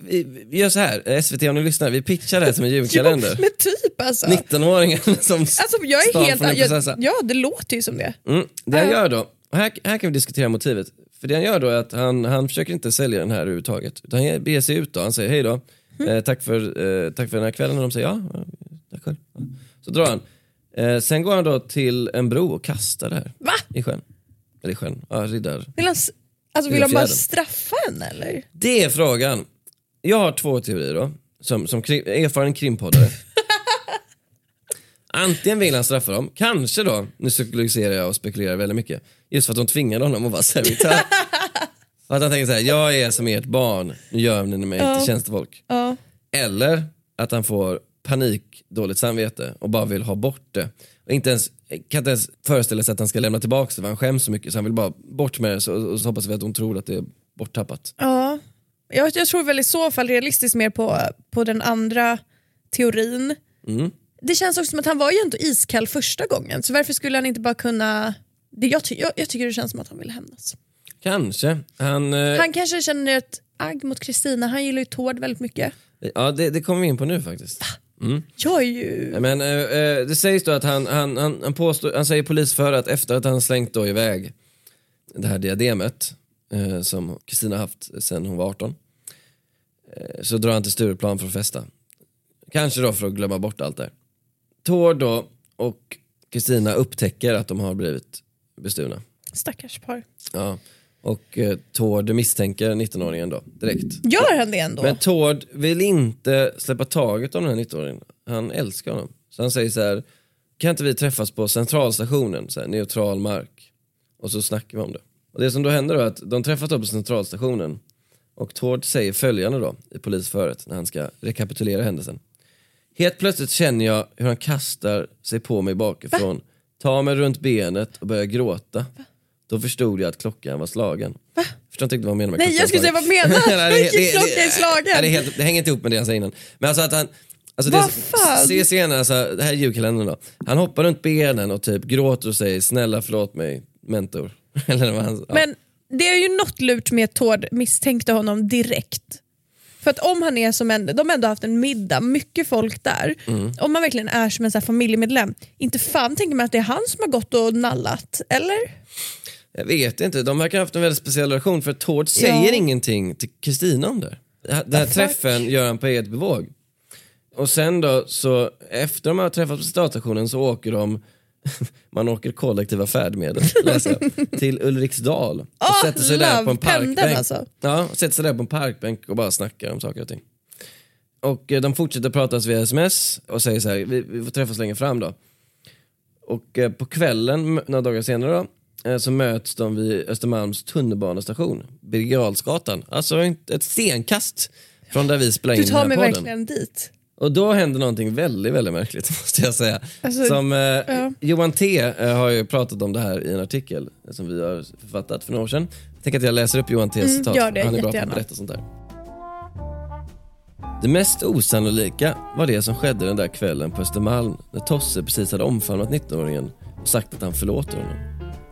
vi, 0.00 0.22
vi 0.50 0.58
gör 0.58 0.68
så 0.68 0.78
här, 0.80 1.20
SVT 1.22 1.42
om 1.42 1.54
ni 1.54 1.62
lyssnar, 1.62 1.90
vi 1.90 2.02
pitchar 2.02 2.40
det 2.40 2.46
här 2.46 2.52
som 2.52 2.64
en 2.64 2.70
julkalender. 2.74 3.28
Jo, 3.38 3.40
men 3.40 3.50
typ 3.58 4.00
alltså. 4.00 4.26
19-åringen 4.26 4.98
som 5.20 5.40
Alltså 5.40 5.76
jag 5.82 6.08
är 6.08 6.24
helt... 6.24 6.58
Jag, 6.86 6.96
ja 6.98 7.12
det 7.24 7.34
låter 7.34 7.76
ju 7.76 7.82
som 7.82 7.98
det. 7.98 8.14
Mm, 8.28 8.46
det 8.64 8.78
han 8.78 8.86
Ja. 8.88 8.92
gör 8.92 9.08
då, 9.08 9.30
här, 9.52 9.72
här 9.84 9.98
kan 9.98 10.10
vi 10.10 10.14
diskutera 10.14 10.48
motivet. 10.48 10.86
För 11.22 11.28
det 11.28 11.34
han 11.34 11.42
gör 11.44 11.60
då 11.60 11.68
är 11.68 11.76
att 11.76 11.92
han, 11.92 12.24
han 12.24 12.48
försöker 12.48 12.72
inte 12.72 12.92
sälja 12.92 13.18
den 13.18 13.30
här 13.30 13.38
överhuvudtaget. 13.40 14.00
Utan 14.04 14.26
han 14.26 14.42
beger 14.44 14.60
sig 14.60 14.76
ut 14.76 14.92
då, 14.92 15.00
han 15.00 15.12
säger 15.12 15.30
hej 15.30 15.42
då, 15.42 15.60
eh, 16.06 16.20
tack, 16.20 16.42
för, 16.42 16.60
eh, 17.06 17.10
tack 17.10 17.30
för 17.30 17.36
den 17.36 17.44
här 17.44 17.50
kvällen. 17.50 17.76
Och 17.76 17.82
de 17.82 17.90
säger 17.90 18.06
ja, 18.06 18.20
tack 18.90 19.02
själv. 19.02 19.16
Så 19.84 19.90
drar 19.90 20.06
han. 20.06 20.20
Eh, 20.76 21.00
sen 21.00 21.22
går 21.22 21.34
han 21.34 21.44
då 21.44 21.60
till 21.60 22.10
en 22.14 22.28
bro 22.28 22.48
och 22.48 22.64
kastar 22.64 23.10
det 23.10 23.16
här 23.16 23.32
Va? 23.38 23.52
i 23.74 23.82
sjön. 23.82 24.00
Eller 24.62 24.72
i 24.72 24.76
sjön, 24.76 25.04
ja 25.10 25.16
riddar. 25.26 25.64
Vill 25.76 25.84
han, 25.84 25.92
s- 25.92 26.10
alltså, 26.54 26.72
vill 26.72 26.82
han 26.82 26.92
bara 26.92 27.06
straffa 27.06 27.76
henne 27.88 28.06
eller? 28.06 28.42
Det 28.52 28.82
är 28.84 28.90
frågan. 28.90 29.44
Jag 30.02 30.18
har 30.18 30.32
två 30.32 30.60
teorier 30.60 30.94
då, 30.94 31.10
som, 31.40 31.66
som 31.66 31.82
krim, 31.82 32.02
erfaren 32.06 32.54
krimpoddare. 32.54 33.08
Antingen 35.12 35.58
vill 35.58 35.74
han 35.74 35.84
straffa 35.84 36.12
dem, 36.12 36.30
kanske 36.34 36.82
då, 36.82 37.06
nu 37.16 37.30
psykologiserar 37.30 37.94
jag 37.94 38.08
och 38.08 38.16
spekulerar 38.16 38.56
väldigt 38.56 38.76
mycket, 38.76 39.02
just 39.30 39.46
för 39.46 39.52
att 39.52 39.56
de 39.56 39.66
tvingade 39.66 40.04
honom 40.04 40.26
att 40.26 40.32
vara 40.32 40.42
servitör. 40.42 40.90
att 42.06 42.22
han 42.22 42.30
tänker 42.30 42.46
så 42.46 42.52
här, 42.52 42.60
jag 42.60 43.00
är 43.00 43.10
som 43.10 43.28
ert 43.28 43.44
barn, 43.44 43.94
nu 44.10 44.20
gör 44.20 44.42
ni 44.42 44.66
mig 44.66 44.78
till 44.78 45.06
tjänstefolk. 45.06 45.64
Ja. 45.66 45.96
Eller 46.32 46.84
att 47.16 47.32
han 47.32 47.44
får 47.44 47.80
panik, 48.02 48.62
dåligt 48.68 48.98
samvete 48.98 49.54
och 49.60 49.70
bara 49.70 49.84
vill 49.84 50.02
ha 50.02 50.14
bort 50.14 50.48
det. 50.50 50.68
Och 51.06 51.12
inte 51.12 51.30
ens, 51.30 51.50
kan 51.88 51.98
inte 51.98 52.10
ens 52.10 52.30
föreställa 52.46 52.82
sig 52.82 52.92
att 52.92 52.98
han 52.98 53.08
ska 53.08 53.20
lämna 53.20 53.40
tillbaka 53.40 53.72
det 53.76 53.82
för 53.82 53.88
han 53.88 53.96
skäms 53.96 54.24
så 54.24 54.30
mycket 54.30 54.52
så 54.52 54.58
han 54.58 54.64
vill 54.64 54.72
bara 54.72 54.92
bort 54.96 55.38
med 55.38 55.50
det 55.50 55.60
så, 55.60 55.74
och 55.74 56.00
så 56.00 56.08
hoppas 56.08 56.26
vi 56.26 56.34
att 56.34 56.42
hon 56.42 56.54
tror 56.54 56.78
att 56.78 56.86
det 56.86 56.94
är 56.94 57.04
borttappat. 57.38 57.94
Ja. 57.96 58.38
Jag, 58.88 59.10
jag 59.14 59.26
tror 59.26 59.42
väl 59.42 59.58
i 59.58 59.64
så 59.64 59.90
fall 59.90 60.08
realistiskt 60.08 60.54
mer 60.54 60.70
på, 60.70 60.98
på 61.30 61.44
den 61.44 61.62
andra 61.62 62.18
teorin. 62.70 63.34
Mm. 63.68 63.90
Det 64.22 64.34
känns 64.34 64.58
också 64.58 64.70
som 64.70 64.78
att 64.78 64.86
han 64.86 64.98
var 64.98 65.10
ju 65.10 65.20
inte 65.20 65.36
iskall 65.36 65.88
första 65.88 66.26
gången 66.26 66.62
så 66.62 66.72
varför 66.72 66.92
skulle 66.92 67.18
han 67.18 67.26
inte 67.26 67.40
bara 67.40 67.54
kunna... 67.54 68.14
Det, 68.50 68.66
jag, 68.66 68.84
ty, 68.84 68.94
jag, 68.94 69.12
jag 69.16 69.28
tycker 69.28 69.46
det 69.46 69.52
känns 69.52 69.70
som 69.70 69.80
att 69.80 69.88
han 69.88 69.98
vill 69.98 70.10
hämnas. 70.10 70.56
Kanske. 71.00 71.58
Han, 71.76 72.14
eh, 72.14 72.38
Han 72.38 72.52
kanske 72.52 72.82
känner 72.82 73.16
ett 73.16 73.40
agg 73.56 73.84
mot 73.84 74.00
Kristina, 74.00 74.46
han 74.46 74.64
gillar 74.64 74.78
ju 74.78 74.84
Tord 74.84 75.18
väldigt 75.18 75.40
mycket. 75.40 75.72
Ja, 76.14 76.32
det, 76.32 76.50
det 76.50 76.62
kommer 76.62 76.80
vi 76.80 76.86
in 76.86 76.96
på 76.96 77.04
nu 77.04 77.22
faktiskt. 77.22 77.64
Jag 78.36 78.62
är 78.62 78.66
ju... 78.66 79.16
Men 79.20 79.40
eh, 79.40 79.48
eh, 79.48 80.06
det 80.06 80.16
sägs 80.16 80.44
då 80.44 80.50
att 80.52 80.64
han, 80.64 80.86
han, 80.86 81.16
han, 81.16 81.40
han, 81.42 81.54
påstår, 81.54 81.92
han 81.94 82.06
säger 82.06 82.22
polisförare 82.22 82.78
att 82.78 82.88
efter 82.88 83.14
att 83.14 83.24
han 83.24 83.40
slängt 83.40 83.74
då 83.74 83.86
iväg 83.86 84.32
det 85.14 85.28
här 85.28 85.38
diademet 85.38 86.14
eh, 86.52 86.80
som 86.80 87.18
Kristina 87.24 87.56
haft 87.56 88.02
sedan 88.02 88.26
hon 88.26 88.36
var 88.36 88.50
18 88.50 88.74
eh, 89.96 90.22
så 90.22 90.38
drar 90.38 90.52
han 90.52 90.62
till 90.62 90.72
Stureplan 90.72 91.18
för 91.18 91.26
att 91.26 91.32
festa. 91.32 91.64
Kanske 92.50 92.80
då 92.80 92.92
för 92.92 93.06
att 93.06 93.12
glömma 93.12 93.38
bort 93.38 93.60
allt 93.60 93.76
det. 93.76 93.90
Tord 94.62 94.98
då 94.98 95.28
och 95.56 95.98
Kristina 96.30 96.74
upptäcker 96.74 97.34
att 97.34 97.48
de 97.48 97.60
har 97.60 97.74
blivit 97.74 98.22
bestulna. 98.60 99.02
Stackars 99.32 99.78
par. 99.78 100.02
Ja. 100.32 100.58
Och 101.02 101.38
eh, 101.38 101.58
Tord 101.72 102.10
misstänker 102.10 102.70
19-åringen 102.70 103.30
då 103.30 103.42
direkt. 103.44 104.12
Gör 104.12 104.38
han 104.38 104.50
det 104.50 104.58
ändå? 104.58 104.82
Men 104.82 104.96
Tord 104.96 105.44
vill 105.52 105.80
inte 105.80 106.54
släppa 106.58 106.84
taget 106.84 107.34
om 107.34 107.44
den 107.44 107.58
här 107.58 107.64
19-åringen. 107.64 108.00
Han 108.26 108.50
älskar 108.50 108.92
honom. 108.92 109.12
Så 109.30 109.42
han 109.42 109.50
säger 109.50 109.70
så 109.70 109.80
här, 109.80 110.02
kan 110.58 110.70
inte 110.70 110.84
vi 110.84 110.94
träffas 110.94 111.30
på 111.30 111.48
centralstationen, 111.48 112.50
så 112.50 112.60
här, 112.60 112.66
neutral 112.66 113.18
mark. 113.18 113.72
Och 114.18 114.30
så 114.30 114.42
snackar 114.42 114.78
vi 114.78 114.84
om 114.84 114.92
det. 114.92 115.00
Och 115.32 115.40
det 115.40 115.50
som 115.50 115.62
då 115.62 115.70
händer 115.70 115.94
då 115.94 116.00
är 116.00 116.06
att 116.06 116.30
de 116.30 116.42
träffas 116.42 116.68
då 116.68 116.78
på 116.78 116.86
centralstationen. 116.86 117.80
Och 118.34 118.54
Tord 118.54 118.84
säger 118.84 119.12
följande 119.12 119.58
då 119.58 119.76
i 119.90 119.98
polisföret 119.98 120.66
när 120.66 120.76
han 120.76 120.86
ska 120.86 121.10
rekapitulera 121.20 121.82
händelsen. 121.82 122.18
Helt 122.98 123.18
plötsligt 123.18 123.50
känner 123.50 123.84
jag 123.84 124.06
hur 124.16 124.26
han 124.26 124.36
kastar 124.36 125.06
sig 125.22 125.40
på 125.40 125.62
mig 125.62 125.74
bakifrån, 125.74 126.40
tar 126.82 127.02
mig 127.02 127.14
runt 127.14 127.40
benet 127.40 127.96
och 127.96 128.06
börjar 128.06 128.24
gråta. 128.24 128.86
Då 129.50 129.60
förstod 129.60 130.00
jag 130.00 130.08
att 130.08 130.18
klockan 130.18 130.58
var 130.58 130.66
slagen. 130.66 131.14
Va? 131.34 131.44
Förstår 131.70 131.86
inte 131.86 131.94
riktigt 131.96 132.04
vad 132.04 132.10
han 132.10 132.18
menar 132.18 132.30
med 132.30 132.38
Nej, 132.38 132.56
jag 132.56 132.68
skulle 132.68 132.80
säga, 132.82 132.92
vad 132.92 133.06
menar? 133.08 133.42
Nej, 133.70 133.82
Vilken 133.82 134.20
klocka 134.20 134.44
är 134.44 134.50
slagen? 134.50 134.84
nej, 134.86 135.02
det, 135.02 135.08
är 135.08 135.10
helt, 135.10 135.36
det 135.36 135.42
hänger 135.42 135.58
inte 135.58 135.70
ihop 135.70 135.82
med 135.82 135.92
det 135.92 135.96
han 135.96 136.06
sa 136.06 136.14
innan. 136.14 136.32
Men 136.58 136.68
alltså 136.68 136.82
att 136.82 136.92
han, 136.92 137.08
alltså 137.54 137.72
Vad 137.72 137.90
fan? 137.90 138.46
se 138.48 138.64
senare, 138.64 138.98
alltså, 138.98 139.34
det 139.36 139.42
här 139.42 139.52
är 139.52 139.56
julkalendern 139.56 140.06
då. 140.06 140.16
Han 140.46 140.58
hoppar 140.58 140.84
runt 140.84 141.02
benen 141.02 141.50
och 141.50 141.62
typ 141.62 141.84
gråter 141.84 142.28
och 142.28 142.36
säger 142.36 142.60
snälla 142.60 143.02
förlåt 143.02 143.34
mig, 143.34 143.62
mentor. 143.88 144.30
Eller 144.66 144.92
vad 144.92 145.04
han, 145.04 145.24
ja. 145.28 145.34
Men 145.34 145.54
det 145.98 146.08
är 146.08 146.16
ju 146.16 146.36
något 146.36 146.60
lurt 146.60 146.90
med 146.90 147.04
att 147.04 147.14
Tord 147.14 147.46
misstänkte 147.52 148.12
honom 148.12 148.48
direkt. 148.48 149.21
För 149.82 149.90
att 149.90 149.98
om 149.98 150.22
han 150.22 150.38
är 150.38 150.52
som 150.52 150.70
en, 150.70 150.86
de 150.86 151.08
har 151.08 151.14
ändå 151.14 151.28
haft 151.28 151.44
en 151.44 151.60
middag, 151.60 152.00
mycket 152.00 152.48
folk 152.48 152.82
där. 152.82 153.14
Mm. 153.26 153.52
Om 153.60 153.72
man 153.72 153.82
verkligen 153.82 154.08
är 154.08 154.30
som 154.30 154.44
en 154.44 154.50
så 154.50 154.58
här 154.58 154.66
familjemedlem, 154.66 155.34
inte 155.58 155.78
fan 155.78 156.16
tänker 156.16 156.36
man 156.36 156.44
att 156.46 156.52
det 156.52 156.58
är 156.58 156.62
han 156.62 156.80
som 156.88 157.00
har 157.00 157.08
gått 157.08 157.34
och 157.34 157.54
nallat, 157.54 158.20
eller? 158.28 158.58
Jag 159.58 159.64
vet 159.64 160.00
inte, 160.00 160.22
de 160.22 160.38
verkar 160.38 160.58
ha 160.58 160.62
haft 160.62 160.76
en 160.76 160.82
väldigt 160.82 160.98
speciell 160.98 161.30
relation 161.30 161.62
för 161.62 161.72
Tord 161.72 162.08
säger 162.08 162.44
Ja. 162.48 162.54
ingenting 162.54 163.14
till 163.14 163.28
Kristina 163.40 163.88
om 163.88 164.00
det. 164.00 164.16
Den 164.42 164.72
här- 164.74 164.86
fuck? 164.86 164.94
träffen 164.94 165.44
gör 165.44 165.66
han 165.66 165.78
på 165.78 165.86
eget 165.86 166.08
bevåg. 166.08 166.46
Och 167.36 167.50
sen 167.50 167.80
då, 167.80 168.04
så 168.06 168.50
efter 168.70 169.10
de 169.10 169.18
har 169.18 169.30
träffats 169.30 169.72
på 169.72 169.86
stationen 169.88 170.28
så 170.28 170.40
åker 170.40 170.72
de, 170.72 171.02
man 171.90 172.08
åker 172.08 172.32
kollektiva 172.32 172.86
färdmedel, 172.86 173.42
läser 173.64 173.96
jag, 174.00 174.30
till 174.40 174.62
Ulriksdal. 174.62 175.40
Och 175.40 175.46
Ah, 175.58 175.82
sätter 175.84 176.00
sig 176.02 176.18
där 176.18 176.44
på 176.44 176.50
en 176.50 176.56
parkbänk. 176.56 177.16
alltså. 177.16 177.46
Ja, 177.60 177.88
sätter 177.92 178.14
sig 178.14 178.22
där 178.22 178.34
på 178.34 178.40
en 178.40 178.46
parkbänk 178.46 179.08
och 179.08 179.16
bara 179.16 179.30
snackar 179.30 179.70
om 179.72 179.80
saker 179.80 180.02
och 180.02 180.08
ting. 180.08 180.20
Och 181.20 181.52
eh, 181.52 181.60
de 181.60 181.74
fortsätter 181.74 182.10
prata 182.10 182.38
via 182.38 182.60
sms 182.60 183.20
och 183.26 183.42
säger 183.42 183.60
så 183.60 183.68
här, 183.68 183.76
vi, 183.76 184.00
vi 184.00 184.24
får 184.24 184.30
träffas 184.30 184.58
längre 184.58 184.74
fram 184.74 185.00
då. 185.00 185.14
Och 186.26 186.58
eh, 186.58 186.72
på 186.72 186.86
kvällen, 186.86 187.54
några 187.54 187.80
dagar 187.82 188.02
senare 188.02 188.32
då, 188.84 188.90
eh, 188.90 188.98
så 188.98 189.10
möts 189.10 189.54
de 189.54 189.76
vid 189.76 190.08
Östermalms 190.08 190.64
tunnelbanestation, 190.64 191.66
Birger 191.80 192.18
Jarlsgatan. 192.18 192.82
Alltså 192.88 193.22
ett 193.50 193.62
stenkast 193.62 194.50
från 194.92 195.06
där 195.06 195.16
vi 195.16 195.32
spelar 195.32 195.54
in 195.54 195.60
Du 195.60 195.66
tar 195.66 195.86
mig 195.86 195.96
verkligen 195.96 196.46
dit. 196.46 196.92
Och 197.16 197.32
då 197.32 197.52
händer 197.52 197.80
någonting 197.80 198.14
väldigt, 198.14 198.52
väldigt 198.52 198.74
märkligt 198.74 199.10
måste 199.22 199.42
jag 199.42 199.54
säga. 199.54 199.80
Alltså, 200.00 200.24
som, 200.24 200.52
eh, 200.52 200.58
ja. 200.58 201.12
Johan 201.20 201.52
T 201.52 201.78
eh, 201.78 202.14
har 202.16 202.28
ju 202.28 202.44
pratat 202.44 202.82
om 202.82 202.92
det 202.92 203.00
här 203.00 203.26
i 203.26 203.32
en 203.32 203.40
artikel 203.40 203.88
som 204.10 204.28
vi 204.28 204.42
har 204.42 204.64
författat 204.80 205.24
för 205.24 205.32
några 205.32 205.42
år 205.44 205.48
sedan. 205.48 205.68
Tänker 206.02 206.18
att 206.18 206.24
jag 206.24 206.34
läser 206.34 206.58
upp 206.58 206.70
Johan 206.70 206.90
T's 206.90 206.98
Mm, 207.04 207.08
citat. 207.08 207.36
gör 207.36 207.50
det, 207.50 207.62
Han 207.64 207.74
är 207.74 207.82
bra 207.82 207.92
på 207.92 207.98
att 207.98 208.10
berätta 208.10 208.34
sånt 208.34 208.48
där. 208.50 208.60
Det 210.82 210.88
mest 210.88 211.22
osannolika 211.22 212.16
var 212.36 212.46
det 212.46 212.62
som 212.62 212.74
skedde 212.74 213.06
den 213.06 213.16
där 213.16 213.28
kvällen 213.28 213.70
på 213.70 213.82
Östermalm 213.82 214.36
när 214.52 214.60
Tosse 214.60 215.02
precis 215.02 215.32
hade 215.32 215.44
omfamnat 215.44 215.90
19-åringen 215.90 216.50
och 216.80 216.88
sagt 216.88 217.14
att 217.14 217.22
han 217.22 217.32
förlåter 217.32 217.76
honom. 217.76 217.96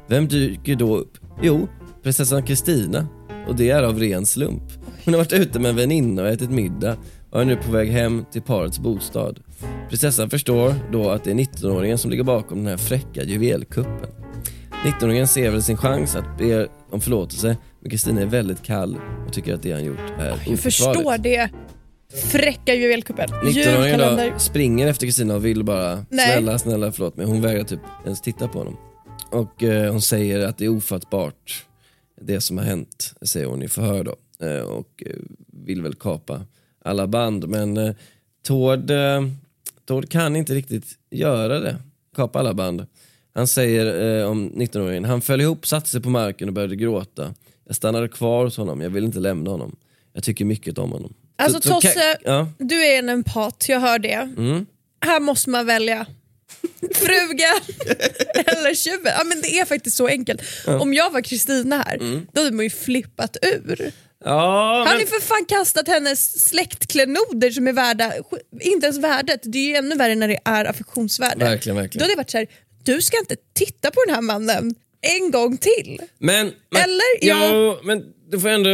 Vem 0.06 0.28
dyker 0.28 0.76
då 0.76 0.96
upp? 0.96 1.18
Jo, 1.42 1.68
prinsessan 2.02 2.42
Kristina. 2.42 3.06
Och 3.48 3.56
det 3.56 3.70
är 3.70 3.82
av 3.82 3.98
ren 3.98 4.26
slump. 4.26 4.62
Hon 5.04 5.14
har 5.14 5.18
varit 5.18 5.32
ute 5.32 5.58
med 5.58 5.68
en 5.68 5.76
väninna 5.76 6.22
och 6.22 6.28
ätit 6.28 6.50
middag 6.50 6.96
och 7.30 7.40
är 7.40 7.44
nu 7.44 7.56
på 7.56 7.70
väg 7.70 7.90
hem 7.90 8.24
till 8.32 8.42
parets 8.42 8.78
bostad. 8.78 9.40
Prinsessan 9.88 10.30
förstår 10.30 10.74
då 10.92 11.10
att 11.10 11.24
det 11.24 11.30
är 11.30 11.34
19-åringen 11.34 11.96
som 11.96 12.10
ligger 12.10 12.24
bakom 12.24 12.58
den 12.58 12.66
här 12.66 12.76
fräcka 12.76 13.22
juvelkuppen. 13.22 14.10
19-åringen 14.84 15.26
ser 15.26 15.50
väl 15.50 15.62
sin 15.62 15.76
chans 15.76 16.16
att 16.16 16.38
be 16.38 16.68
om 16.90 17.00
förlåtelse 17.00 17.56
men 17.80 17.90
Kristina 17.90 18.20
är 18.20 18.26
väldigt 18.26 18.62
kall 18.62 18.98
och 19.26 19.32
tycker 19.32 19.54
att 19.54 19.62
det 19.62 19.72
han 19.72 19.84
gjort 19.84 19.98
är 20.18 20.42
Jag 20.46 20.58
förstår 20.58 21.18
det. 21.18 21.50
Fräcka 22.32 22.74
juvelkuppen. 22.74 23.28
19-åringen 23.28 23.86
Julkalender. 23.86 24.30
då 24.32 24.38
springer 24.38 24.86
efter 24.86 25.06
Kristina 25.06 25.34
och 25.34 25.44
vill 25.44 25.64
bara 25.64 26.04
Nej. 26.10 26.26
snälla, 26.26 26.58
snälla 26.58 26.92
förlåt 26.92 27.16
mig. 27.16 27.26
Hon 27.26 27.40
vägrar 27.40 27.64
typ 27.64 27.80
ens 28.04 28.20
titta 28.20 28.48
på 28.48 28.58
honom. 28.58 28.76
Och 29.30 29.62
eh, 29.62 29.92
hon 29.92 30.02
säger 30.02 30.40
att 30.46 30.58
det 30.58 30.64
är 30.64 30.68
ofattbart 30.68 31.66
det 32.20 32.40
som 32.40 32.58
har 32.58 32.64
hänt, 32.64 33.14
säger 33.22 33.46
hon 33.46 33.62
i 33.62 33.68
förhör 33.68 34.04
då. 34.04 34.46
Eh, 34.46 34.60
och 34.60 35.02
eh, 35.06 35.16
vill 35.66 35.82
väl 35.82 35.94
kapa 35.94 36.40
alla 36.90 37.06
band. 37.06 37.48
Men 37.48 37.76
eh, 37.76 37.94
Tord, 38.46 38.90
eh, 38.90 39.22
Tord 39.86 40.08
kan 40.10 40.36
inte 40.36 40.54
riktigt 40.54 40.86
göra 41.10 41.60
det, 41.60 41.76
kapa 42.16 42.38
alla 42.38 42.54
band. 42.54 42.86
Han 43.34 43.46
säger 43.46 44.18
eh, 44.20 44.30
om 44.30 44.50
19-åringen, 44.52 45.04
han 45.04 45.20
föll 45.20 45.40
ihop, 45.40 45.66
satte 45.66 45.88
sig 45.88 46.00
på 46.02 46.10
marken 46.10 46.48
och 46.48 46.54
började 46.54 46.76
gråta. 46.76 47.34
Jag 47.66 47.76
stannade 47.76 48.08
kvar 48.08 48.44
hos 48.44 48.56
honom, 48.56 48.80
jag 48.80 48.90
vill 48.90 49.04
inte 49.04 49.18
lämna 49.20 49.50
honom. 49.50 49.76
Jag 50.12 50.24
tycker 50.24 50.44
mycket 50.44 50.78
om 50.78 50.92
honom. 50.92 51.14
Alltså 51.36 51.60
Så- 51.60 51.68
så 51.68 51.74
Tosse, 51.80 52.16
ja. 52.24 52.48
du 52.58 52.86
är 52.86 52.98
en 52.98 53.08
empat, 53.08 53.66
jag 53.68 53.80
hör 53.80 53.98
det. 53.98 54.12
Mm. 54.36 54.66
Här 55.06 55.20
måste 55.20 55.50
man 55.50 55.66
välja. 55.66 56.06
Fruga 56.94 57.52
eller 58.46 58.74
tjuven. 58.74 59.12
Ja, 59.18 59.24
men 59.24 59.40
det 59.40 59.58
är 59.58 59.64
faktiskt 59.64 59.96
så 59.96 60.06
enkelt. 60.06 60.42
Om 60.66 60.94
jag 60.94 61.10
var 61.10 61.20
Kristina 61.20 61.76
här, 61.76 61.98
då 62.32 62.40
hade 62.40 62.56
man 62.56 62.64
ju 62.64 62.70
flippat 62.70 63.36
ur. 63.42 63.92
Ja, 64.24 64.72
Han 64.76 64.78
men- 64.84 64.88
har 64.92 65.00
ju 65.00 65.06
för 65.06 65.20
fan 65.20 65.44
kastat 65.48 65.88
hennes 65.88 66.48
släktklenoder 66.48 67.50
som 67.50 67.68
är 67.68 67.72
värda, 67.72 68.12
inte 68.60 68.86
ens 68.86 68.98
värdet, 68.98 69.40
det 69.42 69.58
är 69.58 69.68
ju 69.68 69.74
ännu 69.74 69.96
värre 69.96 70.14
när 70.14 70.28
det 70.28 70.38
är 70.44 70.64
affektionsvärde. 70.64 71.44
Verkligen, 71.44 71.76
verkligen. 71.76 71.98
Då 71.98 72.04
hade 72.04 72.12
det 72.12 72.16
varit 72.16 72.30
så 72.30 72.38
här, 72.38 72.46
du 72.84 73.02
ska 73.02 73.18
inte 73.18 73.36
titta 73.54 73.90
på 73.90 74.00
den 74.06 74.14
här 74.14 74.22
mannen 74.22 74.74
en 75.00 75.30
gång 75.30 75.56
till. 75.56 76.00
Men, 76.18 76.52
men, 76.70 76.82
Eller? 76.82 77.02
Jo, 77.22 77.36
Ja. 77.36 77.78
men 77.84 78.02
du 78.30 78.40
får 78.40 78.48
ändå 78.48 78.70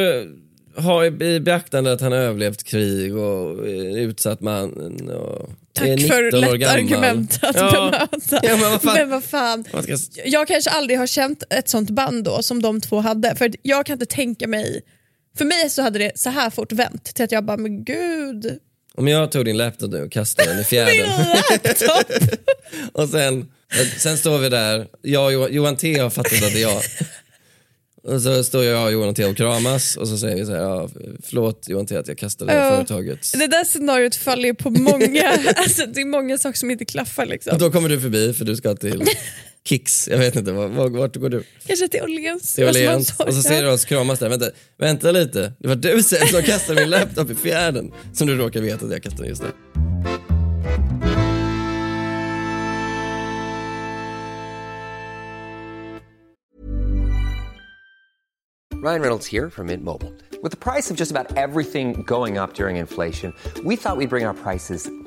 ha 0.76 1.04
i, 1.06 1.40
beaktande 1.40 1.92
att 1.92 2.00
han 2.00 2.12
har 2.12 2.18
överlevt 2.18 2.64
krig 2.64 3.16
och 3.16 3.68
är 3.68 3.98
utsatt 3.98 4.40
man. 4.40 4.72
Och, 5.10 5.50
Tack 5.72 5.88
är 5.88 5.96
19 5.96 6.08
för 6.10 6.30
lätt 6.32 6.68
argument 6.70 7.38
att 7.42 7.56
Ja. 7.56 7.90
bemöta. 7.90 8.40
Ja, 8.42 8.56
men 8.56 8.70
vad 8.70 8.82
fan. 8.82 8.94
Men 8.94 9.10
vad 9.10 9.24
fan. 9.24 9.64
Jag 10.24 10.48
kanske 10.48 10.70
aldrig 10.70 10.98
har 10.98 11.06
känt 11.06 11.42
ett 11.50 11.68
sånt 11.68 11.90
band 11.90 12.24
då 12.24 12.42
som 12.42 12.62
de 12.62 12.80
två 12.80 13.00
hade. 13.00 13.36
För 13.36 13.50
jag 13.62 13.86
kan 13.86 13.92
inte 13.94 14.06
tänka 14.06 14.46
mig... 14.48 14.82
För 15.38 15.44
mig 15.44 15.70
så 15.70 15.82
hade 15.82 15.98
det 15.98 16.12
så 16.18 16.30
här 16.30 16.50
fort 16.50 16.72
vänt 16.72 17.04
till 17.14 17.24
att 17.24 17.32
jag 17.32 17.44
bara, 17.44 17.56
men 17.56 17.84
gud. 17.84 18.58
Om 18.94 19.08
jag 19.08 19.32
tog 19.32 19.44
din 19.44 19.56
laptop 19.56 19.90
nu 19.90 20.02
och 20.02 20.12
kastade 20.12 20.50
den 20.50 20.60
i 20.60 20.64
fjärden 20.70 20.94
Min 21.18 21.26
laptop! 21.64 22.12
och 22.92 23.08
sen, 23.08 23.48
sen 23.98 24.18
står 24.18 24.38
vi 24.38 24.48
där, 24.48 24.86
jag 25.02 25.40
och 25.40 25.50
Johan, 25.50 25.76
T 25.76 25.98
har 25.98 26.10
fattat 26.10 26.32
att 26.32 26.52
det 26.52 26.58
är 26.58 26.62
jag. 26.62 26.82
Och 28.08 28.22
så 28.22 28.44
står 28.44 28.64
jag 28.64 28.84
och 28.86 28.92
Johan 28.92 29.14
T 29.14 29.24
och 29.24 29.36
kramas 29.36 29.96
och 29.96 30.08
så 30.08 30.18
säger 30.18 30.36
vi 30.36 30.46
så 30.46 30.52
här, 30.52 30.58
ja, 30.62 30.88
förlåt 31.24 31.68
Johan 31.68 31.86
T 31.86 31.96
att 31.96 32.08
jag 32.08 32.18
kastade 32.18 32.54
Ja. 32.54 32.70
företaget. 32.76 33.32
det 33.38 33.46
där 33.46 33.64
scenariot 33.64 34.16
faller 34.16 34.44
ju 34.44 34.54
på 34.54 34.70
många, 34.70 35.38
alltså 35.56 35.86
det 35.86 36.00
är 36.00 36.04
många 36.04 36.38
saker 36.38 36.58
som 36.58 36.70
inte 36.70 36.84
klaffar 36.84 37.26
liksom. 37.26 37.52
Och 37.52 37.58
då 37.58 37.70
kommer 37.70 37.88
du 37.88 38.00
förbi 38.00 38.34
för 38.34 38.44
du 38.44 38.56
ska 38.56 38.74
till 38.74 39.04
Kicks, 39.66 40.08
jag 40.08 40.18
vet 40.18 40.36
inte, 40.36 40.52
vart, 40.52 40.92
vart 40.92 41.16
går 41.16 41.28
du? 41.28 41.44
Kanske 41.66 41.88
till 41.88 42.02
Åhléns. 42.02 42.54
Till 42.54 42.68
och 43.18 43.34
så 43.34 43.42
ser 43.42 43.62
du 43.62 43.70
oss 43.70 43.84
kramas 43.84 44.18
där, 44.18 44.28
vänta, 44.28 44.46
vänta 44.78 45.10
lite, 45.10 45.52
det 45.58 45.68
var 45.68 45.76
du 45.76 46.02
sen 46.02 46.28
som 46.28 46.42
kastade 46.42 46.80
min 46.80 46.90
laptop 46.90 47.30
i 47.30 47.34
fjärden 47.34 47.92
som 48.12 48.26
du 48.26 48.36
råkar 48.36 48.60
veta 48.60 48.84
att 48.84 48.92
jag 48.92 49.02
kastade 49.02 49.28
just 49.28 49.42
där. 49.42 49.52
Ryan 58.82 59.00
Reynolds 59.00 59.26
here 59.26 59.50
from 59.50 59.66
Mint 59.66 59.82
Mobile. 59.82 60.12
With 60.42 60.52
the 60.52 60.72
price 60.72 60.92
of 60.92 60.96
just 60.96 61.10
about 61.10 61.36
everything 61.36 62.04
going 62.06 62.38
up 62.38 62.54
during 62.54 62.76
inflation, 62.76 63.32
we 63.64 63.76
thought 63.76 63.96
we'd 63.96 64.10
bring 64.10 64.26
our 64.26 64.34
prices 64.34 64.88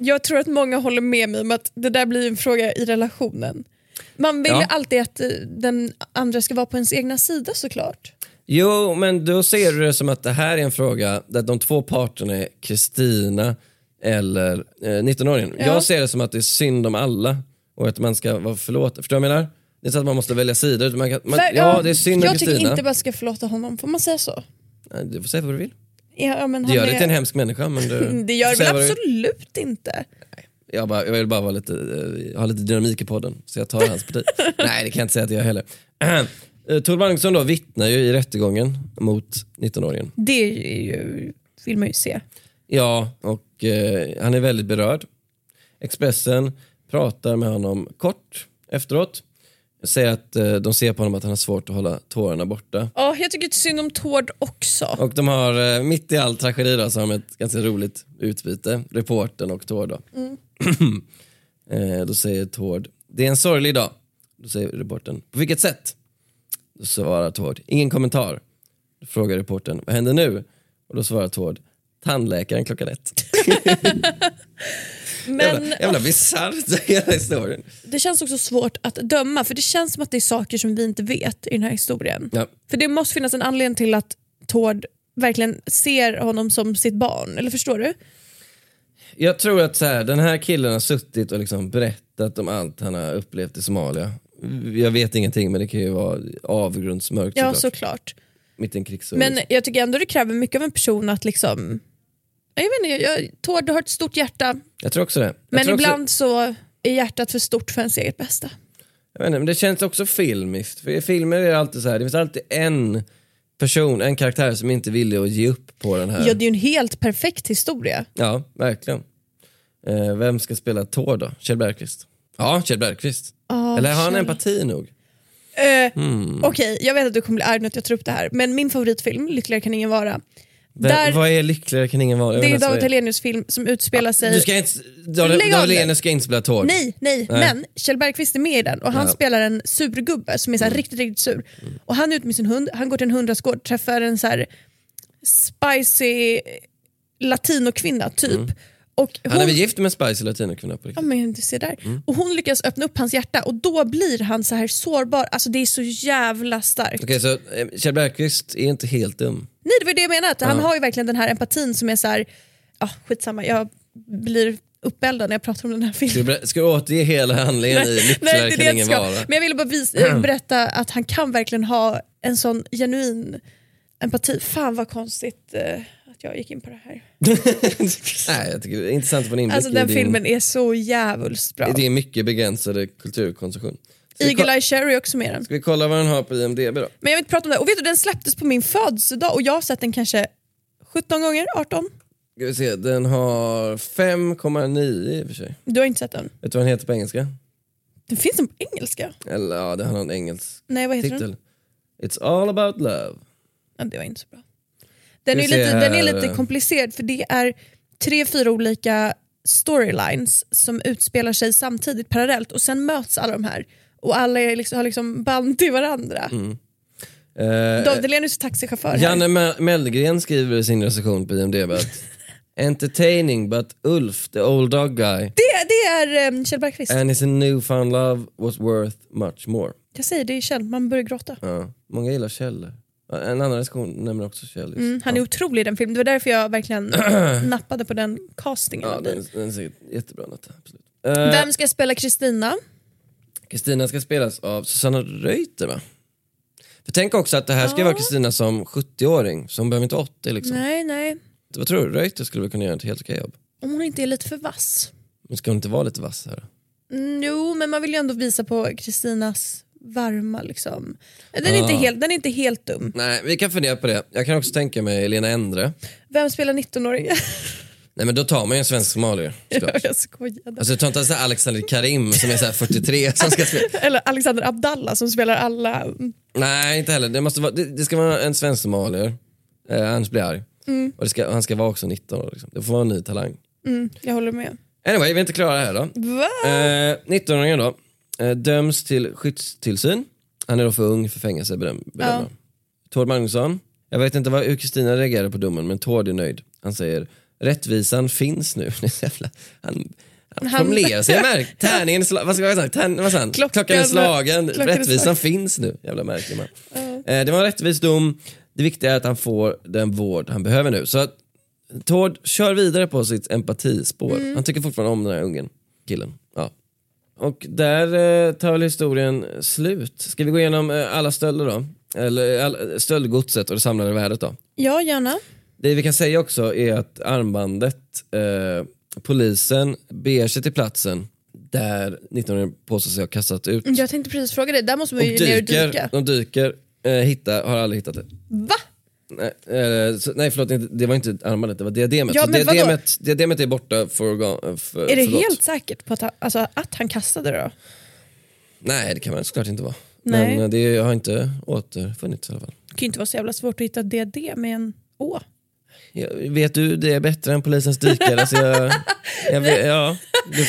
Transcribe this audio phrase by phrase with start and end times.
[0.00, 2.84] Jag tror att många håller med mig om att det där blir en fråga i
[2.84, 3.64] relationen.
[4.16, 4.60] Man vill Ja.
[4.60, 8.12] ju alltid att eh, den andra ska vara på ens egna sida såklart.
[8.46, 11.58] Jo, men då ser du det som att det här är en fråga där de
[11.58, 13.56] två parterna är Kristina
[14.02, 14.52] eller
[14.82, 15.54] eh, 19-åringen.
[15.58, 15.64] Ja.
[15.66, 17.36] Jag ser det som att det är synd om alla
[17.76, 18.96] och att man ska vara förlåt.
[18.96, 19.50] Förstår du vad jag menar?
[19.82, 20.86] Det är så att man måste välja sidor.
[20.86, 22.70] utan Man kan, man, För- ja, det är synd om jag tycker Kristina.
[22.70, 24.42] inte bara ska förlåta honom, får man säga så?
[24.90, 25.74] Nej, Du får säga vad du vill.
[26.14, 27.68] Ja, men han gör det är- till en hemsk människa.
[27.68, 30.04] Men du, Det gör säga väl vad du absolut inte.
[30.72, 33.68] Jag, bara, jag vill bara vara lite, eh, ha lite dynamik i podden, så jag
[33.68, 34.22] tar hans parti.
[34.58, 35.62] Nej, det kan jag inte säga att jag heller.
[36.68, 40.10] Eh, Tor Magnusson då vittnar ju i rättegången mot 19-åringen.
[40.14, 41.32] Det ju,
[41.66, 42.20] vill man ju se.
[42.66, 45.04] Ja, och eh, han är väldigt berörd.
[45.80, 46.52] Expressen
[46.90, 49.22] pratar med honom kort efteråt.
[49.84, 52.90] Säger att eh, de ser på honom att han har svårt att hålla tårarna borta.
[52.94, 54.96] Ja, jag tycker synd om Tord också.
[54.98, 58.06] Och de har, eh, mitt i all tragedi då, så har de ett ganska roligt
[58.18, 59.98] utbyte, reportern och Tord då.
[61.70, 63.90] eh, då säger Tord, det är en sorglig dag.
[64.36, 65.96] Då säger reportern, på vilket sätt?
[66.78, 68.40] Då svarar Tord, ingen kommentar.
[69.00, 70.44] Då frågar reportern, vad händer nu?
[70.88, 71.60] Och då svarar Tord,
[72.04, 73.24] tandläkaren klockan ett.
[75.26, 77.62] Men jävla jävla bisarrt hela historien.
[77.84, 80.74] det känns också svårt att döma för det känns som att det är saker som
[80.74, 82.30] vi inte vet i den här historien.
[82.32, 82.46] Ja.
[82.70, 87.38] För det måste finnas en anledning till att Tord verkligen ser honom som sitt barn,
[87.38, 87.94] eller förstår du?
[89.16, 92.80] Jag tror att så här, den här killen har suttit och liksom berättat om allt
[92.80, 94.10] han har upplevt i Somalia.
[94.74, 97.72] Jag vet ingenting men det kan ju vara avgrundsmörkt Ja, såklart.
[97.74, 98.14] såklart.
[98.56, 99.18] Mitt i en krigszon.
[99.18, 101.80] Men jag tycker ändå det kräver mycket av en person att liksom...
[102.54, 105.26] Jag vet inte, jag, Tord du har ett stort hjärta Jag tror också det.
[105.26, 108.50] Jag men tror också- ibland så är hjärtat för stort för ens eget bästa.
[109.14, 110.80] Jag vet inte, men det känns också filmiskt.
[110.80, 113.02] För i filmer är det alltid så här, det finns alltid en
[113.58, 116.18] person, en karaktär som inte är villig att ge upp på den här.
[116.28, 118.04] Ja, det är ju en helt perfekt historia.
[118.14, 119.02] Ja, verkligen.
[119.86, 121.30] Eh, vem ska spela Tor då?
[121.38, 122.06] Kjell Bergqvist?
[122.36, 123.34] Ja, Kjell Bergqvist.
[123.78, 124.20] Eller har han Kjell.
[124.20, 124.88] empati nog?
[125.54, 126.44] Eh, Hmm.
[126.44, 128.54] Okej, jag vet att du kommer bli arg när jag tar upp det här, men
[128.54, 130.20] min favoritfilm, Lyckligare kan ingen vara,
[130.74, 132.36] Där- vad är lyckligare kan ingen vara?
[132.40, 132.82] Det är David.
[132.82, 134.32] Hellenius film som utspelar sig...
[134.32, 134.70] Du ska inte,
[135.06, 135.40] David.
[135.40, 136.64] Hellenius ska inte spela Tor.
[136.64, 139.00] Nej, nej, men Kjell Bergqvist är med i den och han Ja.
[139.02, 139.14] Mm.
[139.14, 141.44] spelar en surgubbe som är så här riktigt, riktigt sur.
[141.84, 144.26] Och han är ute med sin hund, han går till en hundrastgård, träffar en så
[144.26, 144.46] här
[145.26, 146.40] spicy
[147.20, 148.40] latinokvinna typ.
[148.94, 151.04] Och Han är hon, väl gift med en spicy latinokvinna på ja, riktigt?
[151.04, 151.76] men du ser där.
[151.84, 152.02] Mm.
[152.06, 155.24] Och hon lyckas öppna upp hans hjärta och då blir han så här sårbar.
[155.32, 157.04] Alltså det är så jävla starkt.
[157.04, 157.38] Okej, så eh,
[157.76, 159.46] Kjell Bergqvist är inte helt dum.
[159.64, 161.88] Nej det var det jag menade, att han har ju verkligen den här empatin som
[161.88, 162.24] är så här,
[162.78, 163.68] ja skitsamma, jag
[164.06, 166.36] blir uppeldad när jag pratar om den här filmen.
[166.46, 169.10] ska du återge hela handlingen i Lyckligare det är kan ingen vara?
[169.10, 173.40] Men jag ville bara vis- eh, berätta att han kan verkligen ha en sån genuin
[174.00, 174.40] empati.
[174.40, 177.02] Fan vad konstigt eh, att jag gick in på det här.
[178.28, 180.40] Nej, jag tycker det är intressant att få en inblick Alltså den din, filmen är
[180.40, 181.68] så djävulskt bra.
[181.68, 183.76] i din mycket begränsade kulturkonsumtion.
[184.18, 185.44] Eagle Eye Cherry är också med den.
[185.44, 186.88] Ska vi kolla vad den har på IMDB då?
[187.00, 187.58] Men jag vill inte prata om det.
[187.58, 190.26] Och vet du, den släpptes på min födelsedag och jag har sett den kanske
[190.92, 191.88] 17 gånger, 18.
[192.36, 195.54] Ska vi se, den har 5,9 i och för sig.
[195.64, 196.30] Du har inte sett den?
[196.40, 197.26] Vet du vad den heter på engelska?
[198.08, 199.12] Den finns den på engelska?
[199.26, 201.18] Eller ja, det har någon engelsk Nej, vad heter den?
[201.18, 201.36] titel.
[202.02, 203.14] It's all about love.
[203.78, 204.42] Ja, det var inte så bra.
[205.24, 207.52] Den är, lite, den är lite komplicerad för det är
[208.04, 213.66] tre, fyra olika storylines som utspelar sig samtidigt parallellt och sen möts alla de här
[214.02, 216.30] och alla är liksom, har liksom band till varandra.
[217.38, 218.98] Eh, David Hellenius är taxichaufför här.
[218.98, 221.86] Janne Me- Mellgren skriver i sin recension på IMDB att
[222.60, 225.74] Entertaining but Ulf, the old dog guy, Det, det
[226.14, 226.92] är um, Kjell Bergqvist.
[226.92, 229.72] and his newfound love was worth much more.
[229.96, 231.36] Jag säger det är Kjell, man börjar gråta.
[231.42, 232.66] Ja, många gillar Kjell.
[233.12, 234.72] En annan recension nämner också Kjell.
[234.74, 235.22] Mm, han är ja.
[235.22, 236.86] otrolig i den filmen, det var därför jag verkligen
[237.48, 238.88] nappade på den castingen.
[238.88, 239.24] Ja, den.
[239.32, 240.48] den, ser jättebra ut.
[240.58, 240.84] Absolut.
[241.06, 242.54] Eh, Vem ska spela Kristina?
[243.52, 245.80] Kristina ska spelas av Susanna Reuter va?
[246.84, 247.84] För tänk också att det här ska Ja.
[247.84, 250.56] vara Kristina som 70-åring, så hon behöver inte 80 liksom.
[250.56, 251.16] Nej, nej.
[251.56, 251.92] Vad tror du?
[251.98, 253.34] Reuter skulle väl kunna göra ett helt okej jobb?
[253.62, 254.92] Om hon inte är lite för vass.
[255.28, 256.44] Men ska hon inte vara lite vass här?
[256.92, 260.96] Mm, jo, men man vill ju ändå visa på Kristinas varma liksom.
[261.32, 261.76] Den är, inte Ah.
[261.76, 262.92] helt, den är inte helt dum.
[262.94, 264.02] Nej, vi kan fundera på det.
[264.10, 265.72] Jag kan också tänka mig Lena Endre.
[266.08, 267.16] Vem spelar 19-åringen?
[267.94, 269.32] Nej men då tar man ju en svensk somalier.
[269.52, 269.84] såklart.
[269.84, 270.58] jag skojade.
[270.58, 273.78] Alltså ta inte så här Alexander Karim som är så här 43 som ska spela.
[273.80, 275.86] Eller Alexander Abdallah som spelar alla.
[276.34, 279.14] Nej inte heller, det, måste vara, det, det ska vara en svensk somalier.
[279.68, 280.42] Eh, annars blir jag arg.
[280.66, 280.92] Mm.
[280.96, 282.28] Och ska, han ska vara också 19 år.
[282.32, 282.50] Liksom.
[282.52, 283.36] Det får vara en ny talang.
[283.66, 284.56] Mm, jag håller med.
[284.88, 285.82] Anyway, vi är inte klara här då.
[285.82, 287.76] Eh, 19-åringen då,
[288.24, 290.04] eh, döms till skyddstillsyn.
[290.46, 292.20] Han är då för ung för fängelse bedöm- bedömer.
[292.20, 292.26] Ja.
[292.90, 296.40] Tord Magnusson, jag vet inte vad, hur Kristina reagerar på domen men Tord är nöjd.
[296.62, 297.06] Han säger
[297.42, 298.64] rättvisan finns nu.
[298.82, 299.10] Är
[299.62, 299.90] han,
[300.36, 301.60] han, Han- formulerar sig märkt.
[301.60, 302.68] Tärningen är sla- vad ska jag säga?
[302.68, 303.32] Tärn, vad han?
[303.32, 305.16] Klockan- Klockan är slagen, klockan är rättvisan slagen.
[305.16, 305.76] finns nu.
[305.82, 306.46] Jävla märklig man.
[307.06, 308.18] Eh, det var en rättvis dom.
[308.54, 310.86] Det viktiga är att han får den vård han behöver nu.
[310.86, 311.14] Så att
[311.84, 314.16] Tord kör vidare på sitt empatispår.
[314.16, 314.34] Mm.
[314.34, 315.48] Han tycker fortfarande om den här ungen,
[315.88, 316.14] killen.
[316.36, 316.50] Ja.
[317.18, 317.86] Och där
[318.28, 319.94] eh, tar väl historien slut.
[320.00, 321.64] Ska vi gå igenom eh, alla stölder då?
[321.94, 324.36] Eller all, stöldgodset och det samlade värdet då?
[324.54, 325.18] Ja, gärna.
[325.62, 327.76] Det vi kan säga också är att armbandet,
[328.10, 328.66] eh,
[329.02, 333.64] polisen beger sig till platsen där 19 påstår sig ha kastat ut.
[333.78, 335.88] Jag tänkte precis fråga dig, där måste man ju ner och dyker, dyka.
[335.92, 338.04] de dyker, eh, hitta, har aldrig hittat det.
[338.28, 338.54] Va?
[339.10, 342.14] Nej, eh, så, nej förlåt, det var inte armbandet, det var diademet.
[342.14, 342.32] Ja, vadå?
[342.52, 346.74] diademet, diademet är borta för, för, Är det helt säkert på att, han- alltså, att
[346.74, 347.50] han kastade det då?
[348.58, 349.74] Nej det kan man såklart inte vara.
[350.02, 350.36] Nej.
[350.36, 352.54] Men eh, det har inte återfunnits i alla fall.
[352.68, 355.20] Det kan ju inte vara så jävla svårt att hitta DD med en Å.
[355.92, 358.26] Jag, vet du det är bättre än polisens dykare?
[358.26, 358.72] så jag,
[359.32, 359.96] jag, vet, ja,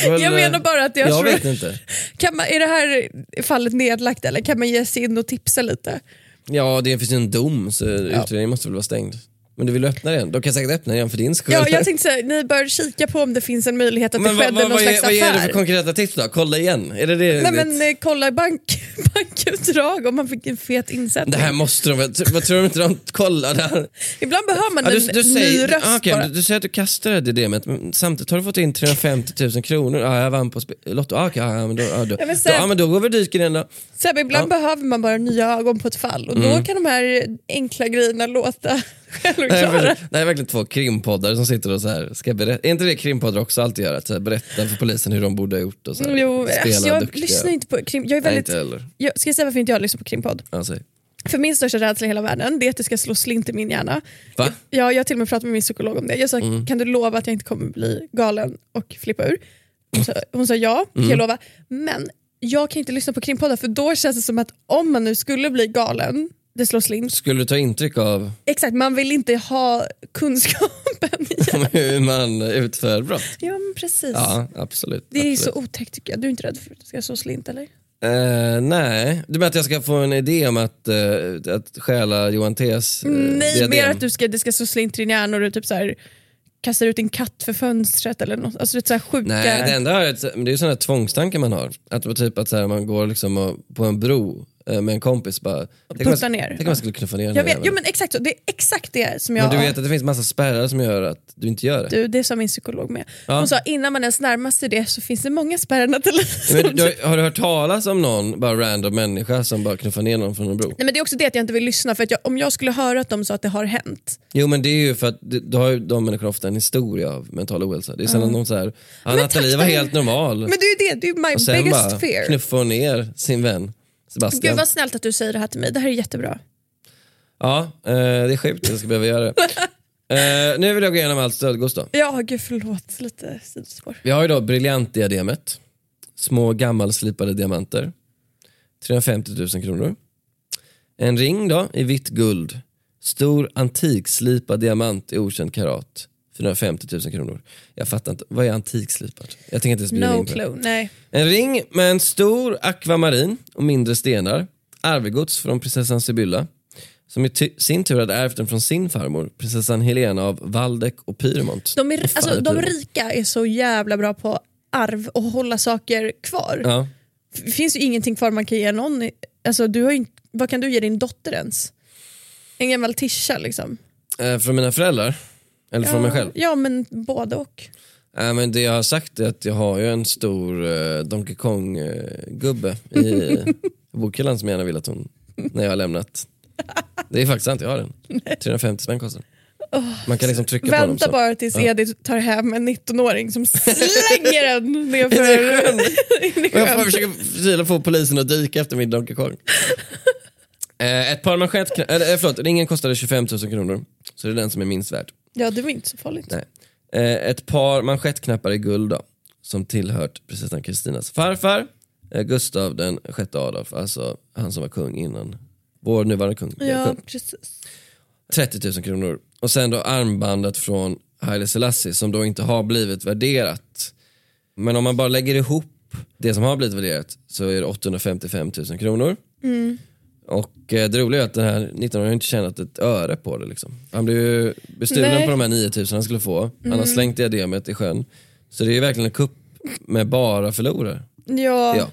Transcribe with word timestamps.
väl, 0.08 0.22
Jag 0.22 0.32
menar 0.32 0.58
bara 0.58 0.84
att 0.84 0.96
jag, 0.96 1.08
jag 1.08 1.14
tror... 1.14 1.32
vet 1.32 1.44
inte. 1.44 1.78
Kan 2.16 2.36
man, 2.36 2.46
är 2.46 2.60
det 2.60 2.66
här 2.66 3.08
fallet 3.42 3.72
nedlagt 3.72 4.24
eller 4.24 4.40
kan 4.40 4.58
man 4.58 4.68
ge 4.68 4.84
sig 4.84 5.04
in 5.04 5.18
och 5.18 5.26
tipsa 5.26 5.62
lite? 5.62 6.00
Ja 6.46 6.80
det 6.84 6.98
finns 6.98 7.12
ju 7.12 7.16
en 7.16 7.30
dom 7.30 7.72
så 7.72 7.84
utredningen 7.86 8.50
måste 8.50 8.68
väl 8.68 8.74
vara 8.74 8.82
stängd. 8.82 9.14
Men 9.56 9.66
du 9.66 9.72
vill 9.72 9.84
öppna 9.84 10.10
den? 10.10 10.32
De 10.32 10.42
kan 10.42 10.52
säkert 10.52 10.70
öppna 10.70 10.90
den 10.90 10.96
igen 10.96 11.10
för 11.10 11.16
din 11.16 11.34
skull. 11.34 11.54
Ja, 11.54 11.68
jag 11.68 11.84
tänkte 11.84 12.02
säga, 12.02 12.26
ni 12.26 12.44
bör 12.44 12.68
kika 12.68 13.06
på 13.06 13.20
om 13.20 13.34
det 13.34 13.40
finns 13.40 13.66
en 13.66 13.76
möjlighet 13.76 14.14
att 14.14 14.20
det 14.24 14.28
Men 14.28 14.36
vad, 14.36 14.44
skedde 14.46 14.54
vad, 14.54 14.62
någon 14.62 14.72
vad, 14.72 14.80
slags 14.80 14.94
ger, 14.96 15.02
vad 15.02 15.12
ger 15.12 15.20
du 15.22 15.28
affär. 15.28 15.40
för 15.46 15.52
konkreta 15.52 15.92
tips 15.92 16.14
då? 16.14 16.28
Kolla 16.32 16.58
igen? 16.58 16.92
Är 16.96 17.06
det 17.06 17.16
det? 17.16 17.42
Nej 17.42 17.52
men 17.52 17.82
eh, 17.82 17.86
kolla 18.00 18.32
bank, 18.32 18.60
bankutdrag 19.14 20.06
om 20.06 20.14
man 20.16 20.28
fick 20.28 20.46
en 20.46 20.56
fet 20.56 20.90
insättning. 20.90 21.32
det 21.32 21.38
här 21.38 21.52
måste 21.52 21.88
de 21.88 21.98
väl, 21.98 22.12
vad 22.32 22.42
tror 22.44 22.58
du 22.58 22.64
inte 22.64 22.78
de 22.78 22.98
kollar 23.12 23.54
där? 23.54 23.86
Ibland 24.20 24.46
behöver 24.46 24.74
man 24.74 24.84
Ja, 24.84 24.90
en 24.90 25.06
du, 25.06 25.22
du, 25.22 25.28
ny 25.28 25.34
säger, 25.34 25.68
röst 25.68 25.86
ah, 25.86 25.96
okej, 25.96 26.12
bara. 26.12 26.28
du, 26.28 26.34
du 26.34 26.42
säger 26.42 26.56
att 26.56 26.62
du 26.62 26.68
kastar 26.68 27.10
det 27.10 27.20
dilemmat 27.20 27.66
men 27.66 27.92
samtidigt 27.92 28.30
har 28.30 28.38
du 28.38 28.44
fått 28.44 28.56
in 28.56 28.72
350 28.72 29.32
000 29.54 29.62
kronor. 29.62 30.00
Ja, 30.00 30.20
jag 30.22 30.30
vann 30.30 30.50
på 30.50 30.60
Lotto. 30.86 31.16
Ah, 31.16 31.26
okej, 31.26 31.42
ja, 31.42 31.66
men 31.66 31.76
då, 31.76 31.82
ja, 31.82 32.04
då, 32.04 32.16
Ja, 32.20 32.26
men 32.26 32.28
då, 32.28 32.34
sen- 32.34 32.52
ja, 32.58 32.66
men 32.66 32.76
då 32.76 32.86
går 32.86 33.00
vi 33.00 33.08
dyker 33.08 33.38
igen 33.38 33.52
då. 33.52 33.68
Här, 34.04 34.18
ibland 34.18 34.48
behöver 34.48 34.82
man 34.84 35.02
bara 35.02 35.16
nya 35.16 35.52
ögon 35.58 35.78
på 35.78 35.88
ett 35.88 35.96
fall 35.96 36.28
och 36.28 36.40
då 36.40 36.62
kan 36.62 36.74
de 36.74 36.84
här 36.86 37.26
enkla 37.48 37.88
grejerna 37.88 38.26
låta 38.26 38.82
Verkligen, 39.22 39.50
det 40.10 40.16
här 40.16 40.20
är 40.20 40.24
verkligen 40.24 40.46
två 40.46 40.64
krimpoddar 40.64 41.34
som 41.34 41.46
sitter 41.46 41.72
och 41.72 41.80
så 41.82 41.88
här, 41.88 42.10
ska 42.14 42.34
berätta. 42.34 42.68
Är 42.68 42.70
inte 42.70 42.84
det 42.84 42.96
krimpoddar 42.96 43.40
också 43.40 43.62
alltid 43.62 43.84
gör? 43.84 43.94
Att 43.94 44.08
här, 44.08 44.20
berätta 44.20 44.66
för 44.68 44.76
polisen 44.76 45.12
hur 45.12 45.20
de 45.20 45.36
borde 45.36 45.56
ha 45.56 45.60
gjort 45.60 45.86
och 45.88 45.96
så 45.96 46.04
här, 46.04 46.16
Jo, 46.16 46.46
spela 46.46 46.62
alltså 46.62 46.88
jag 46.88 47.02
duktiga. 47.02 47.20
lyssnar 47.22 47.50
inte 47.52 47.66
på 47.66 47.84
krim. 47.84 48.02
Jag 48.04 48.16
är 48.16 48.20
Nej, 48.20 48.30
väldigt, 48.34 48.48
inte 48.48 48.58
heller. 48.58 48.84
jag, 48.96 49.12
ska 49.20 49.28
jag 49.28 49.36
säga 49.36 49.44
varför 49.46 49.60
inte 49.60 49.72
jag 49.72 49.82
lyssnar 49.82 49.98
på 49.98 50.04
krimpodd? 50.04 50.42
Alltså, 50.50 50.76
För 51.24 51.38
min 51.38 51.56
största 51.56 51.78
rädsla 51.78 52.04
i 52.06 52.08
hela 52.10 52.22
världen 52.22 52.58
det 52.58 52.66
är 52.66 52.70
att 52.70 52.76
det 52.76 52.84
ska 52.84 52.96
slå 52.98 53.14
slint 53.14 53.48
i 53.48 53.52
min 53.52 53.70
hjärna. 53.70 54.00
va? 54.36 54.44
Mm. 54.44 54.54
Ja, 54.70 54.92
jag 54.92 54.98
har 54.98 55.04
till 55.04 55.14
och 55.14 55.18
med 55.18 55.28
pratat 55.28 55.42
med 55.42 55.52
min 55.52 55.62
psykolog 55.62 55.96
om 55.96 56.06
det. 56.06 56.14
Jag 56.16 56.30
sa, 56.30 56.40
kan 56.68 56.78
du 56.78 56.84
lova 56.84 57.18
att 57.18 57.26
jag 57.26 57.34
inte 57.34 57.44
kommer 57.44 57.66
bli 57.66 58.08
galen 58.12 58.56
och 58.72 58.96
flippa 59.00 59.26
ur? 59.28 59.36
Hon 59.96 60.04
sa, 60.04 60.12
hon 60.32 60.46
sa 60.46 60.54
ja, 60.56 60.84
kan 60.94 61.02
Mm. 61.02 61.10
jag 61.10 61.18
lova. 61.18 61.38
Men 61.68 62.08
jag 62.40 62.70
kan 62.70 62.78
inte 62.80 62.92
lyssna 62.92 63.12
på 63.12 63.20
krimpoddar 63.20 63.56
för 63.56 63.68
då 63.68 63.94
känns 63.94 64.16
det 64.16 64.22
som 64.22 64.38
att 64.38 64.48
om 64.66 64.92
man 64.92 65.04
nu 65.04 65.14
skulle 65.14 65.50
bli 65.50 65.66
galen, 65.66 66.30
det 66.54 66.66
slår 66.66 66.80
slint. 66.80 67.12
Skulle 67.12 67.40
du 67.40 67.44
ta 67.44 67.56
intryck 67.56 67.98
av 67.98 68.30
Exakt, 68.46 68.74
man 68.74 68.94
vill 68.94 69.12
inte 69.12 69.36
ha 69.36 69.86
kunskapen 70.12 71.26
igen. 71.30 71.66
hur 71.72 72.00
man 72.00 72.42
utför 72.42 73.02
brott? 73.02 73.22
Ja 73.38 73.52
men 73.52 73.74
precis. 73.76 74.10
Ja, 74.14 74.48
absolut. 74.56 75.06
Det 75.10 75.18
är 75.18 75.32
absolut. 75.32 75.54
så 75.54 75.60
otäckt 75.60 75.94
tycker 75.94 76.12
jag. 76.12 76.20
Du 76.20 76.26
är 76.26 76.30
inte 76.30 76.42
rädd 76.42 76.58
för 76.58 76.72
att 76.72 76.80
det 76.80 76.86
ska 76.86 77.02
slå 77.02 77.16
slint 77.16 77.48
eller? 77.48 77.62
Eh, 78.04 78.60
nej, 78.60 79.22
du 79.28 79.38
menar 79.38 79.46
att 79.48 79.54
jag 79.54 79.64
ska 79.64 79.82
få 79.82 79.94
en 79.94 80.12
idé 80.12 80.48
om 80.48 80.56
att, 80.56 80.88
uh, 80.88 81.54
att 81.54 81.78
stjäla 81.78 82.30
Johan 82.30 82.54
T's 82.54 83.06
uh, 83.06 83.12
Nej, 83.12 83.54
diadem? 83.54 83.70
mer 83.70 83.88
att 83.88 84.00
du 84.00 84.10
ska, 84.10 84.28
det 84.28 84.38
ska 84.38 84.52
slå 84.52 84.66
slint 84.66 84.98
i 84.98 85.02
din 85.02 85.10
hjärna 85.10 85.36
och 85.36 85.42
du 85.42 85.50
typ 85.50 85.66
så 85.66 85.74
här, 85.74 85.94
kastar 86.60 86.86
ut 86.86 86.96
din 86.96 87.08
katt 87.08 87.42
för 87.44 87.52
fönstret 87.52 88.22
eller 88.22 88.36
något. 88.36 88.56
Alltså 88.56 88.76
det 88.76 88.84
är 88.84 88.88
så 88.88 88.94
här 88.94 89.00
sjuka... 89.00 89.28
Nej, 89.28 89.62
det 89.66 89.72
enda 89.72 90.08
är, 90.08 90.44
det 90.44 90.52
är 90.52 90.56
sådana 90.56 90.76
tvångstankar 90.76 91.38
man 91.38 91.52
har. 91.52 91.72
Att 91.90 92.16
typ 92.16 92.38
att 92.38 92.48
så 92.48 92.56
här, 92.56 92.66
man 92.66 92.86
går 92.86 93.06
liksom 93.06 93.36
och, 93.38 93.56
på 93.74 93.84
en 93.84 94.00
bro 94.00 94.46
med 94.66 94.88
en 94.88 95.00
kompis. 95.00 95.40
Bara, 95.40 95.66
Putta 95.98 96.28
ner. 96.28 96.46
Tänk 96.48 96.60
om 96.60 96.66
jag 96.66 96.76
skulle 96.76 96.92
knuffa 96.92 97.16
ner 97.16 97.26
den 97.26 97.36
Jag 97.36 97.44
vet, 97.44 97.50
jäveln. 97.50 97.66
jo, 97.66 97.74
men 97.74 97.84
exakt 97.84 98.12
så. 98.12 98.18
Det 98.18 98.30
är 98.30 98.36
exakt 98.46 98.92
det 98.92 99.22
som 99.22 99.36
jag... 99.36 99.48
Men 99.48 99.60
du 99.60 99.66
vet 99.66 99.78
att 99.78 99.84
det 99.84 99.90
finns 99.90 100.02
massa 100.02 100.22
spärrar 100.22 100.68
som 100.68 100.80
gör 100.80 101.02
att 101.02 101.18
du 101.34 101.48
inte 101.48 101.66
gör 101.66 101.82
det. 101.82 101.88
Du, 101.88 102.08
det 102.08 102.24
sa 102.24 102.36
min 102.36 102.48
psykolog 102.48 102.90
med. 102.90 103.04
Ja. 103.26 103.38
Hon 103.38 103.48
sa 103.48 103.58
innan 103.64 103.92
man 103.92 104.02
ens 104.02 104.20
närmar 104.20 104.50
sig 104.50 104.68
det 104.68 104.88
så 104.88 105.00
finns 105.00 105.22
det 105.22 105.30
många 105.30 105.58
spärrar 105.58 105.86
Men, 105.86 106.02
du, 106.76 106.94
har 107.02 107.16
du 107.16 107.22
hört 107.22 107.36
talas 107.36 107.86
om 107.86 108.02
någon 108.02 108.40
bara 108.40 108.60
random 108.60 108.94
människa 108.94 109.44
som 109.44 109.64
bara 109.64 109.76
knuffar 109.76 110.02
ner 110.02 110.18
någon 110.18 110.34
från 110.34 110.50
en 110.50 110.56
bro? 110.56 110.68
Nej, 110.68 110.76
men 110.78 110.94
Det 110.94 110.98
är 110.98 111.02
också 111.02 111.16
det 111.16 111.26
att 111.26 111.34
jag 111.34 111.42
inte 111.42 111.52
vill 111.52 111.64
lyssna, 111.64 111.94
för 111.94 112.02
att 112.02 112.10
jag, 112.10 112.20
om 112.22 112.38
jag 112.38 112.52
skulle 112.52 112.70
höra 112.72 113.00
att 113.00 113.08
de 113.08 113.24
sa 113.24 113.34
att 113.34 113.42
det 113.42 113.48
har 113.48 113.64
hänt. 113.64 114.20
Jo 114.32 114.46
men 114.46 114.62
det 114.62 114.68
är 114.68 114.86
ju 114.86 114.94
för 114.94 115.06
att 115.06 115.20
då 115.20 115.58
har 115.58 115.70
ju 115.70 115.78
de 115.78 116.04
människorna 116.04 116.28
ofta 116.28 116.48
en 116.48 116.54
historia 116.54 117.10
av 117.10 117.28
mental 117.34 117.62
ohälsa. 117.62 117.96
Det 117.96 118.04
är 118.04 118.08
sällan 118.08 118.32
någon 118.32 118.46
såhär, 118.46 118.72
Men 119.04 119.16
Nathalie 119.16 119.56
var 119.56 119.64
helt 119.64 119.92
normal. 119.92 120.38
Men 120.38 120.50
det 120.50 120.64
är 120.66 120.84
ju 120.84 120.94
det, 120.94 121.00
det 121.00 121.06
är 121.06 121.14
ju 121.14 121.20
my 121.20 121.62
biggest 121.62 121.90
bara 121.90 121.98
fear. 121.98 122.26
knuffar 122.26 122.58
hon 122.58 122.68
ner 122.68 123.08
sin 123.16 123.42
vän 123.42 123.72
Sebastian. 124.14 124.40
Gud 124.40 124.56
vad 124.56 124.68
snällt 124.68 124.94
att 124.94 125.02
du 125.02 125.12
säger 125.12 125.32
det 125.32 125.38
här 125.38 125.46
till 125.46 125.60
mig, 125.60 125.72
det 125.72 125.80
här 125.80 125.88
är 125.88 125.92
jättebra. 125.92 126.38
Ja, 127.38 127.60
eh, 127.86 127.92
det 127.94 128.32
är 128.32 128.36
sjukt 128.36 128.64
att 128.64 128.70
jag 128.70 128.78
ska 128.78 128.88
behöva 128.88 129.06
göra 129.06 129.24
det. 129.24 129.34
Eh, 130.08 130.58
nu 130.58 130.74
vill 130.74 130.82
jag 130.82 130.92
gå 130.92 130.96
igenom 130.96 131.18
allt 131.18 131.34
stödgods 131.34 131.74
då. 131.74 131.88
Ja, 131.92 132.20
gud 132.24 132.40
förlåt, 132.40 133.00
lite 133.00 133.40
sidospår. 133.42 133.96
Vi 134.02 134.10
har 134.10 134.22
ju 134.22 134.28
då 134.28 134.40
briljantdiademet, 134.40 135.60
små 136.14 136.52
gammalslipade 136.52 137.34
diamanter, 137.34 137.92
350 138.86 139.32
000 139.32 139.48
kronor. 139.48 139.96
En 140.96 141.18
ring 141.18 141.48
då 141.48 141.68
i 141.72 141.84
vitt 141.84 142.08
guld, 142.08 142.60
stor 143.02 143.50
antikslipad 143.54 144.60
diamant 144.60 145.12
i 145.12 145.18
okänd 145.18 145.54
karat, 145.54 146.08
450 146.36 146.86
000 146.92 147.00
kronor. 147.02 147.42
Jag 147.74 147.88
fattar 147.88 148.12
inte, 148.12 148.24
vad 148.28 148.46
är 148.46 148.52
antikslipad? 148.52 149.28
Jag 149.50 149.62
tänker 149.62 149.70
inte 149.72 149.80
ens 149.82 149.92
bjuda 149.92 150.12
No 150.12 150.18
in 150.18 150.26
på 150.26 150.32
clue, 150.32 150.56
nej. 150.62 150.90
En 151.10 151.26
ring 151.28 151.62
med 151.70 151.90
en 151.90 152.00
stor 152.00 152.58
akvamarin 152.62 153.36
och 153.54 153.62
mindre 153.64 153.96
stenar, 153.96 154.46
arvegods 154.80 155.38
från 155.38 155.60
prinsessan 155.60 156.00
Sibylla, 156.00 156.46
som 157.08 157.24
i 157.26 157.30
sin 157.58 157.84
tur 157.84 158.00
hade 158.00 158.14
ärvt 158.14 158.36
den 158.36 158.46
från 158.46 158.60
sin 158.60 158.90
farmor, 158.90 159.30
prinsessan 159.38 159.80
Helena 159.80 160.22
av 160.22 160.38
Waldeck 160.42 160.94
och 161.04 161.18
Pyrmont. 161.18 161.72
De, 161.76 161.92
är, 161.92 162.10
alltså, 162.14 162.40
de 162.40 162.62
rika 162.62 163.12
är 163.12 163.24
så 163.24 163.46
jävla 163.46 163.96
bra 163.96 164.14
på 164.14 164.38
arv 164.72 165.08
och 165.08 165.22
hålla 165.22 165.58
saker 165.58 166.12
kvar. 166.22 166.60
Ja. 166.64 166.88
Det 167.44 167.50
finns 167.50 167.76
ju 167.76 167.80
ingenting 167.80 168.16
kvar 168.16 168.30
man 168.30 168.46
kan 168.46 168.58
ge 168.58 168.72
någon. 168.72 169.10
Alltså, 169.44 169.66
du 169.68 169.82
har 169.82 169.92
inte- 169.92 170.12
vad 170.30 170.50
kan 170.50 170.60
du 170.60 170.70
ge 170.70 170.80
din 170.80 170.98
dotter 170.98 171.32
ens? 171.32 171.72
En 172.58 172.70
gammal 172.70 172.94
tischa 172.94 173.38
liksom. 173.38 173.76
Eh, 174.18 174.38
från 174.38 174.56
mina 174.56 174.72
föräldrar? 174.72 175.14
Eller 175.74 175.86
från 175.86 176.02
mig 176.02 176.10
själv? 176.10 176.30
Ja, 176.34 176.54
men 176.54 176.86
både 176.90 177.36
och. 177.36 177.62
Äh, 178.18 178.34
men 178.34 178.52
det 178.52 178.60
jag 178.60 178.72
har 178.72 178.82
sagt 178.82 179.20
är 179.20 179.28
att 179.28 179.44
jag 179.44 179.54
har 179.54 179.78
ju 179.78 179.88
en 179.88 180.04
stor 180.04 180.66
eh, 180.66 180.98
Donkey 181.00 181.34
Kong-gubbe 181.36 182.76
i 182.90 183.38
bokhyllan 183.92 184.38
som 184.38 184.48
jag 184.48 184.52
gärna 184.54 184.64
vill 184.64 184.76
att 184.76 184.86
hon, 184.86 185.08
när 185.36 185.62
jag 185.62 185.70
har 185.70 185.76
lämnat. 185.76 186.26
Det 187.08 187.22
är 187.22 187.26
faktiskt 187.26 187.44
sant, 187.44 187.60
jag 187.60 187.68
har 187.68 187.76
den. 187.78 187.92
350 188.40 188.82
spänn 188.84 188.98
kostar 188.98 189.20
den. 189.20 189.28
Man 190.08 190.18
kan 190.18 190.28
liksom 190.28 190.44
trycka 190.44 190.66
på 190.66 190.72
dem. 190.72 190.88
Vänta 190.88 191.10
bara 191.10 191.34
tills 191.34 191.56
Ja. 191.56 191.62
Edith 191.62 191.92
tar 192.02 192.16
hem 192.18 192.52
en 192.52 192.68
19-åring 192.68 193.32
som 193.32 193.46
slänger 193.46 194.54
den 194.54 194.90
nerför 194.90 195.32
In 195.34 195.50
i 195.50 195.62
sjön. 195.62 195.80
in 196.38 196.44
i 196.54 196.58
jag 196.58 196.68
sjön. 196.68 196.84
försöka 196.84 197.10
försöka 197.12 197.64
få 197.64 197.80
polisen 197.80 198.18
att 198.18 198.28
dyka 198.28 198.60
efter 198.60 198.76
min 198.76 198.90
Donkey 198.90 199.16
Kong. 199.16 199.36
Eh, 200.78 201.12
ett 201.12 201.22
par 201.22 201.36
manschettknappar, 201.36 201.94
eller 201.94 202.12
eh, 202.12 202.18
förlåt, 202.18 202.38
ringen 202.38 202.66
kostade 202.66 202.94
25 202.94 203.26
000 203.30 203.40
kronor. 203.40 203.84
Så 204.14 204.26
det 204.26 204.32
är 204.32 204.36
den 204.36 204.50
som 204.50 204.62
är 204.62 204.66
minst 204.66 204.92
värd. 204.92 205.12
Ja, 205.34 205.50
det 205.50 205.62
var 205.62 205.70
inte 205.70 205.88
så 205.88 205.96
farligt. 205.96 206.30
Nej. 206.30 206.44
Eh, 206.92 207.28
ett 207.30 207.46
par 207.46 207.82
manschettknappar 207.82 208.50
i 208.52 208.58
guld 208.58 208.90
då, 208.90 209.02
som 209.42 209.64
tillhört 209.64 210.26
prinsessan 210.26 210.62
Kristinas 210.62 211.10
farfar, 211.10 211.66
eh, 212.10 212.22
Gustav 212.22 212.76
den 212.76 212.98
sjätte 213.08 213.38
Adolf, 213.38 213.72
alltså 213.72 214.16
han 214.32 214.52
som 214.52 214.60
var 214.60 214.68
kung 214.68 214.96
innan 214.96 215.36
vår 215.80 216.04
nuvarande 216.04 216.36
kung. 216.36 216.50
blev 216.50 216.68
Ja, 216.68 216.84
kung. 216.84 216.96
precis. 217.06 217.60
30 218.34 218.68
000 218.72 218.82
kronor. 218.82 219.18
Och 219.40 219.50
sen 219.50 219.70
då 219.70 219.80
armbandet 219.80 220.56
från 220.56 220.98
Haile 221.20 221.46
Selassie 221.46 221.94
som 221.94 222.12
då 222.12 222.24
inte 222.24 222.42
har 222.42 222.62
blivit 222.62 223.04
värderat. 223.04 223.94
Men 224.56 224.76
om 224.76 224.84
man 224.84 224.96
bara 224.96 225.08
lägger 225.08 225.34
ihop 225.34 225.64
det 226.18 226.34
som 226.34 226.42
har 226.42 226.56
blivit 226.56 226.74
värderat 226.76 227.18
så 227.26 227.44
är 227.44 227.60
det 227.60 227.66
855 227.66 228.52
000 228.68 228.78
kronor. 228.78 229.16
Och 230.26 230.72
eh, 230.72 230.88
det 230.90 230.98
roliga 230.98 231.20
är 231.22 231.24
att 231.24 231.34
den 231.34 231.44
här 231.44 231.70
19 231.74 232.00
har 232.04 232.12
inte 232.12 232.26
tjänat 232.26 232.58
ett 232.58 232.78
öre 232.78 233.16
på 233.16 233.38
det. 233.38 233.46
Liksom. 233.46 233.72
Han 233.92 234.04
blev 234.04 234.16
ju 234.18 234.54
bestulen 234.78 235.14
Nej. 235.14 235.24
på 235.24 235.30
de 235.30 235.40
här 235.40 235.48
9 235.48 235.70
000 235.76 235.86
han 235.90 236.02
skulle 236.02 236.20
få. 236.20 236.50
Han 236.62 236.78
har 236.78 236.86
slängt 236.86 237.16
diademet 237.16 237.68
i 237.68 237.74
sjön. 237.74 238.04
Så 238.50 238.64
det 238.64 238.70
är 238.70 238.74
ju 238.74 238.80
verkligen 238.80 239.04
en 239.06 239.10
kupp 239.10 239.36
med 239.80 240.06
bara 240.08 240.52
förlorare. 240.52 241.02
Ja, 241.24 241.76
Ja. 241.76 241.90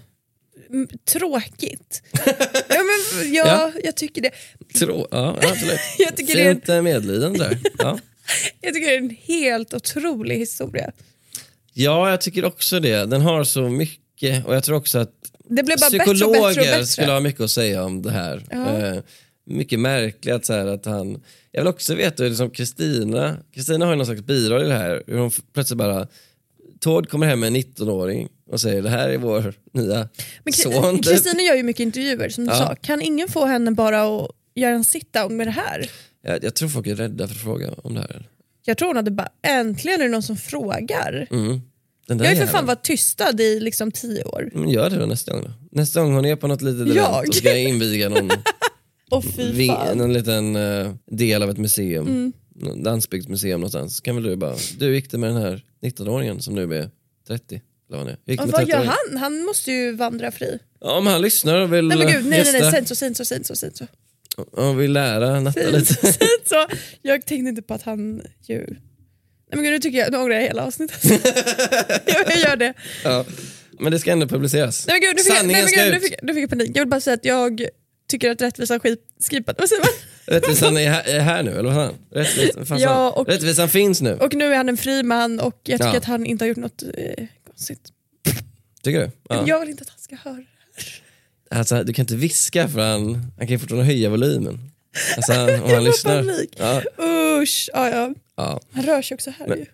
tråkigt. 1.06 2.02
ja, 2.70 2.78
men, 2.78 3.34
ja, 3.34 3.46
Ja. 3.46 3.72
Jag 3.84 3.96
tycker 3.96 4.22
det. 4.22 4.32
Tro, 4.80 5.08
ja, 5.12 5.38
absolut. 5.42 5.80
Jag 5.98 6.16
tycker 6.18 6.36
det 6.36 6.42
är- 6.42 6.54
Fint 6.54 6.70
eh, 6.70 6.82
medlidande 6.82 7.40
där. 7.40 7.58
Ja. 7.78 8.00
Jag 8.62 8.74
tycker 8.74 8.88
det 8.90 8.96
är 8.96 9.00
en 9.00 9.18
helt 9.24 9.74
otrolig 9.74 10.36
historia. 10.38 10.92
Ja, 11.74 12.10
jag 12.10 12.22
tycker 12.22 12.46
också 12.46 12.80
det. 12.80 13.06
Den 13.06 13.22
har 13.22 13.44
så 13.44 13.62
mycket 13.62 14.46
och 14.46 14.56
jag 14.56 14.64
tror 14.64 14.76
också 14.78 15.00
att 15.00 15.14
Det 15.56 15.64
blev 15.64 15.78
bara 15.80 15.90
bättre 15.90 16.10
och 16.12 16.16
psykologer 16.16 16.48
bättre 16.48 16.62
och 16.62 16.66
bättre. 16.68 16.86
skulle 16.86 17.12
ha 17.12 17.20
mycket 17.20 17.42
att 17.42 17.52
säga 17.52 17.84
om 17.84 18.02
det 18.02 18.12
här. 18.12 18.44
Eh, 18.52 19.02
mycket 19.46 19.80
märkligt 19.80 20.34
att, 20.36 20.46
så 20.46 20.54
här, 20.54 20.66
att 20.66 20.86
han... 20.86 21.24
Jag 21.52 21.62
vill 21.62 21.68
också 21.68 21.96
veta 21.96 22.24
hur 22.24 22.30
liksom 22.30 22.50
Kristina, 22.50 23.38
Kristina 23.54 23.86
har 23.86 23.92
ju 23.94 23.98
någon 23.98 24.06
slags 24.06 24.22
bidrag 24.22 24.62
i 24.66 24.68
det 24.68 24.74
här, 24.78 25.04
hur 25.08 25.18
hon 25.18 25.32
plötsligt 25.54 25.78
bara 25.78 26.08
Tord 26.80 27.10
kommer 27.10 27.28
hem 27.28 27.40
med 27.40 27.48
en 27.48 27.56
19-åring 27.56 28.28
och 28.52 28.62
säger 28.62 28.82
det 28.82 28.90
här 28.90 29.10
är 29.10 29.18
vår 29.18 29.54
nya 29.74 30.10
Men 30.44 30.54
son. 30.54 30.98
Kri-. 31.00 31.04
Kristina 31.14 31.42
gör 31.42 31.56
ju 31.56 31.64
mycket 31.64 31.80
intervjuer 31.80 32.30
som 32.30 32.46
du 32.46 32.52
Ja. 32.52 32.58
sa. 32.58 32.76
Kan 32.76 33.02
ingen 33.02 33.28
få 33.28 33.46
henne 33.46 33.72
bara 33.72 34.02
att 34.04 34.32
göra 34.56 34.76
en 34.76 34.84
sit-down 34.84 35.30
med 35.30 35.48
det 35.48 35.52
här? 35.52 35.90
Jag, 36.24 36.44
jag 36.44 36.56
tror 36.56 36.70
folk 36.70 36.88
är 36.88 36.96
rädda 36.96 37.28
för 37.28 37.36
att 37.36 37.42
fråga 37.42 37.70
om 37.84 37.94
det 37.96 38.02
här. 38.02 38.28
Jag 38.66 38.78
tror 38.78 38.88
hon 38.88 38.96
hade 38.96 39.12
bara, 39.12 39.30
äntligen 39.48 40.00
är 40.02 40.06
det 40.06 40.12
någon 40.12 40.24
som 40.24 40.38
frågar. 40.38 41.28
Mm. 41.32 41.62
Den 42.12 42.18
där 42.18 42.26
Jag 42.26 42.32
har 42.32 42.36
ju 42.42 42.46
för 42.46 42.54
fan 42.54 42.66
varit 42.66 42.84
tystad 42.84 43.42
i 43.42 43.60
liksom 43.60 43.92
tio 43.92 44.24
år. 44.24 44.50
Men 44.54 44.70
gör 44.70 44.90
det 44.90 44.98
då 45.00 45.06
nästa 45.06 45.34
gång 45.34 45.44
då. 45.44 45.52
Nästa 45.72 46.02
gång 46.02 46.14
hon 46.14 46.26
är 46.26 46.36
på 46.36 46.48
något 46.48 46.62
litet 46.62 46.88
event 46.98 47.28
och 47.28 47.36
ska 47.36 47.58
inviga 47.58 48.10
någon 48.10 48.30
Och 49.12 49.26
fy 49.26 49.52
vi, 49.52 49.68
fan. 49.68 49.98
någon 49.98 50.14
liten 50.14 50.56
eh, 50.56 50.94
del 51.12 51.44
av 51.44 51.50
ett 51.50 51.58
museum, 51.58 52.08
Mm. 52.08 52.34
mm. 52.62 52.84
landsbygdsmuseum 52.84 53.60
någonstans, 53.62 54.02
kan 54.02 54.16
väl 54.16 54.24
du 54.24 54.36
bara, 54.36 54.56
du 54.78 54.96
gick 54.96 55.12
det 55.12 55.18
med 55.18 55.30
den 55.30 55.42
här 55.42 55.64
19-åringen 55.84 56.40
som 56.40 56.56
nu 56.56 56.76
är 56.76 56.90
30? 57.28 57.62
Eller 57.90 58.04
vad. 58.04 58.16
Gick 58.26 58.40
vad 58.40 58.68
gör 58.70 58.78
30-åringen? 58.78 58.88
han? 59.10 59.18
Han 59.18 59.44
måste 59.44 59.72
ju 59.72 59.96
vandra 59.96 60.32
fri. 60.32 60.60
Ja, 60.82 60.98
om 60.98 61.08
han 61.08 61.22
lyssnar 61.22 61.56
och 61.62 61.74
vill 61.74 61.88
Nej 61.88 61.98
men 61.98 62.08
gud, 62.08 62.22
nej 62.26 62.30
nej 62.30 62.40
gästa 62.40 62.60
nej, 62.60 62.72
säg 62.72 62.80
inte 62.80 62.96
så, 62.96 63.06
inte 63.06 63.26
så, 63.26 63.36
inte 63.36 63.56
så, 63.56 63.66
inte 63.66 63.88
så. 64.36 64.44
och 64.44 64.82
vill 64.82 64.94
lära 64.94 65.40
Natta 65.40 65.60
lite. 65.60 66.08
inte 66.08 66.20
så. 66.46 66.66
Jag 67.02 67.26
tänkte 67.26 67.50
inte 67.50 67.62
på 67.62 67.74
att 67.74 67.84
han 67.84 68.22
ju... 68.48 68.66
Nej 69.52 69.56
men 69.58 69.64
gud 69.64 69.74
nu 69.74 69.80
tycker 69.80 70.00
jag, 70.00 70.12
nu 70.12 70.18
ångrar 70.18 70.36
jag 70.36 70.42
hela 70.42 70.64
avsnittet. 70.66 71.04
jag, 72.06 72.38
gör 72.38 72.56
det. 72.56 72.74
ja. 73.04 73.26
Men 73.80 73.92
det 73.92 74.00
ska 74.00 74.12
ändå 74.12 74.28
publiceras. 74.28 74.88
Nej 74.88 74.94
men 74.94 75.02
gud, 75.02 75.16
nu 75.18 75.24
fick, 75.24 75.30
jag, 75.30 75.46
nej, 75.46 75.56
Sanningen 75.56 75.66
men 75.76 75.92
gud, 75.92 75.94
nu, 75.94 76.08
fick, 76.10 76.22
nu 76.24 76.34
fick 76.34 76.44
jag 76.44 76.50
panik. 76.50 76.72
Jag 76.76 76.82
vill 76.82 76.90
bara 76.90 77.02
säga 77.02 77.14
att 77.14 77.26
jag 77.26 77.66
tycker 78.10 78.30
att 78.32 78.42
rättvisan 78.42 78.80
skit, 78.80 79.00
skipat, 79.30 79.56
vad 79.60 79.70
säger 79.70 79.82
man? 79.82 79.90
Rättvisan 80.26 80.78
är 80.78 80.90
här, 80.90 81.04
är 81.04 81.20
här 81.20 81.44
nu, 81.44 81.52
eller 81.52 81.64
vad 81.64 81.74
fan? 81.76 81.96
Rättvisan, 82.12 82.54
vad 82.58 82.68
fan 82.68 82.80
sa 82.80 82.84
Ja, 82.84 82.94
han? 83.04 83.14
och- 83.14 83.28
Rättvisan 83.28 83.70
finns 83.70 84.02
nu. 84.02 84.14
Och 84.14 84.34
nu 84.34 84.46
är 84.54 84.58
han 84.58 84.70
en 84.70 84.78
fri 84.78 85.04
man 85.04 85.40
och 85.40 85.60
jag 85.64 85.80
tycker 85.80 85.92
Ja. 85.92 85.98
att 85.98 86.06
han 86.06 86.26
inte 86.26 86.44
har 86.44 86.48
gjort 86.50 86.58
något 86.58 86.84
eh, 86.84 87.26
konstigt. 87.48 87.90
Tycker 88.84 89.00
du? 89.00 89.12
Ja. 89.30 89.44
Jag 89.48 89.60
vill 89.60 89.70
inte 89.70 89.82
att 89.82 89.90
han 89.90 90.00
ska 90.00 90.30
höra. 90.30 90.44
Alltså, 91.52 91.84
du 91.84 91.94
kan 91.94 92.04
inte 92.04 92.16
viska 92.16 92.68
för 92.68 92.80
han, 92.92 93.14
han 93.14 93.48
kan 93.48 93.48
ju 93.48 93.60
fortfarande 93.60 93.86
höja 93.86 94.10
volymen. 94.10 94.71
Alltså, 95.16 95.32
om 95.34 95.50
Jag 95.50 95.76
han 95.76 95.84
lyssnar. 95.84 96.24
panik. 96.24 96.54
Ja, 96.58 96.82
Usch, 97.42 97.70
ja, 97.74 97.90
ja. 97.90 98.14
ja. 98.38 98.60
Han 98.72 98.84
rör 98.86 99.02
sig 99.02 99.16
också 99.16 99.30
här 99.40 99.48
Men- 99.48 99.60
ju. 99.60 99.66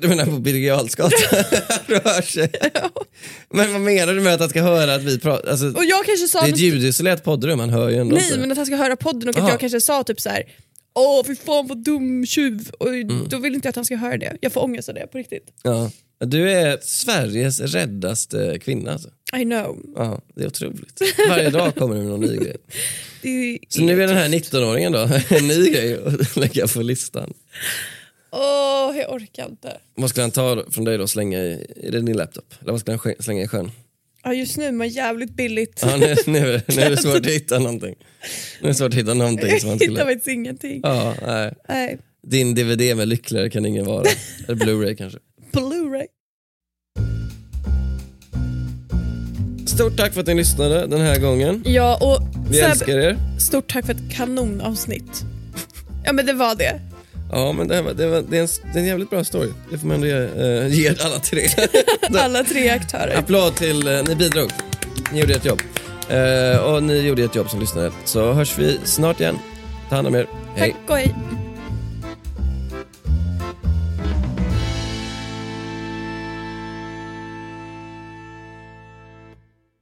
Du 0.00 0.08
menar 0.08 0.24
på 0.24 0.30
Birger 0.38 0.68
Jarlsgatan? 0.68 1.10
Rör 1.86 2.22
sig. 2.22 2.50
Men 3.50 3.72
vad 3.72 3.80
menar 3.80 4.14
du 4.14 4.20
med 4.20 4.34
att 4.34 4.40
han 4.40 4.48
ska 4.48 4.62
höra 4.62 4.94
att 4.94 5.02
vi 5.02 5.18
pratar? 5.20 5.50
Alltså, 5.50 5.66
Och 5.66 5.84
jag 5.84 6.04
kanske 6.06 6.28
sa 6.28 6.38
det 6.40 6.44
är 6.44 6.48
ett 6.48 6.50
något- 6.52 6.60
ljudisolerat 6.60 7.24
poddrum, 7.24 7.58
han 7.60 7.70
hör 7.70 7.88
ju 7.88 7.96
ändå 7.96 8.16
Nej 8.16 8.24
inte. 8.24 8.38
men 8.38 8.50
att 8.50 8.56
han 8.56 8.66
ska 8.66 8.76
höra 8.76 8.96
podden 8.96 9.28
och 9.28 9.36
Aha. 9.36 9.46
att 9.46 9.52
jag 9.52 9.60
kanske 9.60 9.80
sa 9.80 10.02
typ 10.04 10.20
så 10.20 10.28
här. 10.28 10.42
Åh 10.94 11.24
fy 11.26 11.36
fan 11.36 11.66
vad 11.66 11.78
dum 11.84 12.26
tjuv. 12.26 12.70
Och 12.78 12.88
Mm. 12.88 13.26
då 13.28 13.38
vill 13.38 13.54
inte 13.54 13.66
jag 13.66 13.70
att 13.70 13.76
han 13.76 13.84
ska 13.84 13.96
höra 13.96 14.16
det. 14.16 14.36
Jag 14.40 14.52
får 14.52 14.60
ångest 14.64 14.88
av 14.88 14.94
det 14.94 15.06
på 15.06 15.18
riktigt. 15.18 15.46
Ja. 15.62 15.90
Du 16.18 16.50
är 16.52 16.78
Sveriges 16.82 17.60
räddaste 17.60 18.58
kvinna. 18.60 18.92
Alltså. 18.92 19.08
I 19.36 19.44
know. 19.44 19.82
Ja, 19.96 20.20
det 20.34 20.42
är 20.42 20.46
otroligt. 20.46 21.00
Varje 21.28 21.50
dag 21.50 21.74
kommer 21.74 21.96
med 21.96 22.06
någon 22.06 22.20
ny 22.20 22.36
grej. 22.36 22.56
Det 23.22 23.28
är... 23.28 23.58
Så 23.68 23.82
nu 23.82 24.02
är 24.02 24.06
den 24.06 24.16
här 24.16 24.28
19-åringen 24.28 24.92
då 24.92 24.98
en 25.36 25.48
ny 25.48 25.70
grej 25.70 25.98
att 26.06 26.36
lägga 26.36 26.66
på 26.66 26.82
listan. 26.82 27.34
Åh 28.30 28.96
jag 28.98 29.12
orkar 29.12 29.48
inte. 29.48 29.76
Vad 29.94 30.10
skulle 30.10 30.24
han 30.24 30.30
ta 30.30 30.64
från 30.70 30.84
dig 30.84 30.96
då 30.96 31.02
och 31.02 31.10
slänga 31.10 31.38
i, 31.38 31.66
i 31.76 31.90
din 31.90 32.16
laptop? 32.16 32.54
Eller 32.60 32.72
vad 32.72 32.80
skulle 32.80 32.98
han 33.04 33.14
slänga 33.18 33.42
i 33.42 33.48
sjön? 33.48 33.70
Ja, 34.24 34.34
just 34.34 34.56
nu 34.56 34.64
är 34.64 34.72
man 34.72 34.88
jävligt 34.88 35.36
billigt. 35.36 35.80
Ja, 35.82 35.96
nu, 35.96 36.14
nu, 36.26 36.60
nu 36.68 36.82
är 36.82 36.90
det 36.90 36.96
svårt 37.02 37.16
att 37.16 37.26
hitta 37.26 37.58
någonting. 37.58 37.94
Nu 38.60 38.68
är 38.68 38.68
det 38.68 38.74
svårt 38.74 38.88
att 38.88 38.94
hitta 38.94 39.14
någonting 39.14 39.60
som 39.60 39.68
Jag 39.68 39.74
hittar 39.74 39.84
skulle... 39.84 40.00
faktiskt 40.04 40.28
ingenting. 40.28 40.80
Ja, 40.82 41.14
nej. 41.26 41.54
Nej. 41.68 41.98
Din 42.26 42.54
DVD 42.54 42.96
med 42.96 43.08
lyckligare 43.08 43.50
kan 43.50 43.66
ingen 43.66 43.84
vara. 43.84 44.04
Eller 44.48 44.56
Blu-ray 44.64 44.94
kanske. 44.94 45.18
Blu-ray. 45.52 46.06
Stort 49.74 49.96
tack 49.96 50.12
för 50.12 50.20
att 50.20 50.26
ni 50.26 50.34
lyssnade 50.34 50.86
den 50.86 51.00
här 51.00 51.18
gången. 51.18 51.62
Ja, 51.66 51.98
och 52.00 52.28
Vi 52.50 52.56
Seb, 52.56 52.70
älskar 52.70 52.98
er. 52.98 53.18
stort 53.38 53.72
tack 53.72 53.86
för 53.86 53.92
ett 53.92 54.12
kanonavsnitt. 54.16 55.24
Ja 56.04 56.12
men 56.12 56.26
det 56.26 56.32
var 56.32 56.54
det. 56.54 56.80
Ja, 57.32 57.52
men 57.52 57.68
det, 57.68 57.74
här 57.74 57.82
var, 57.82 57.92
det, 57.92 58.06
var, 58.06 58.22
det, 58.30 58.38
är 58.38 58.42
en, 58.42 58.48
det 58.72 58.78
är 58.78 58.82
en 58.82 58.86
jävligt 58.88 59.10
bra 59.10 59.24
story. 59.24 59.48
Det 59.70 59.78
får 59.78 59.86
man 59.86 59.94
ändå 59.94 60.06
ge, 60.06 60.14
eh, 60.14 60.66
ge 60.68 60.88
alla 60.88 61.18
tre. 61.18 61.48
Alla 62.18 62.44
tre 62.44 62.68
aktörer. 62.70 63.18
Applåd 63.18 63.54
till, 63.54 63.88
eh, 63.88 64.02
ni 64.08 64.14
bidrog. 64.14 64.50
Ni 65.12 65.20
gjorde 65.20 65.34
ett 65.34 65.44
jobb. 65.44 65.60
Eh, 66.08 66.56
och 66.58 66.82
ni 66.82 66.98
gjorde 67.00 67.24
ett 67.24 67.34
jobb 67.34 67.50
som 67.50 67.60
lyssnare. 67.60 67.90
Så 68.04 68.32
hörs 68.32 68.58
vi 68.58 68.78
snart 68.84 69.20
igen. 69.20 69.38
Ta 69.88 69.94
hand 69.96 70.08
om 70.08 70.14
er. 70.14 70.26
Hej. 70.56 70.70
Tack 70.86 70.90
och 70.90 70.96
hej. 70.96 71.14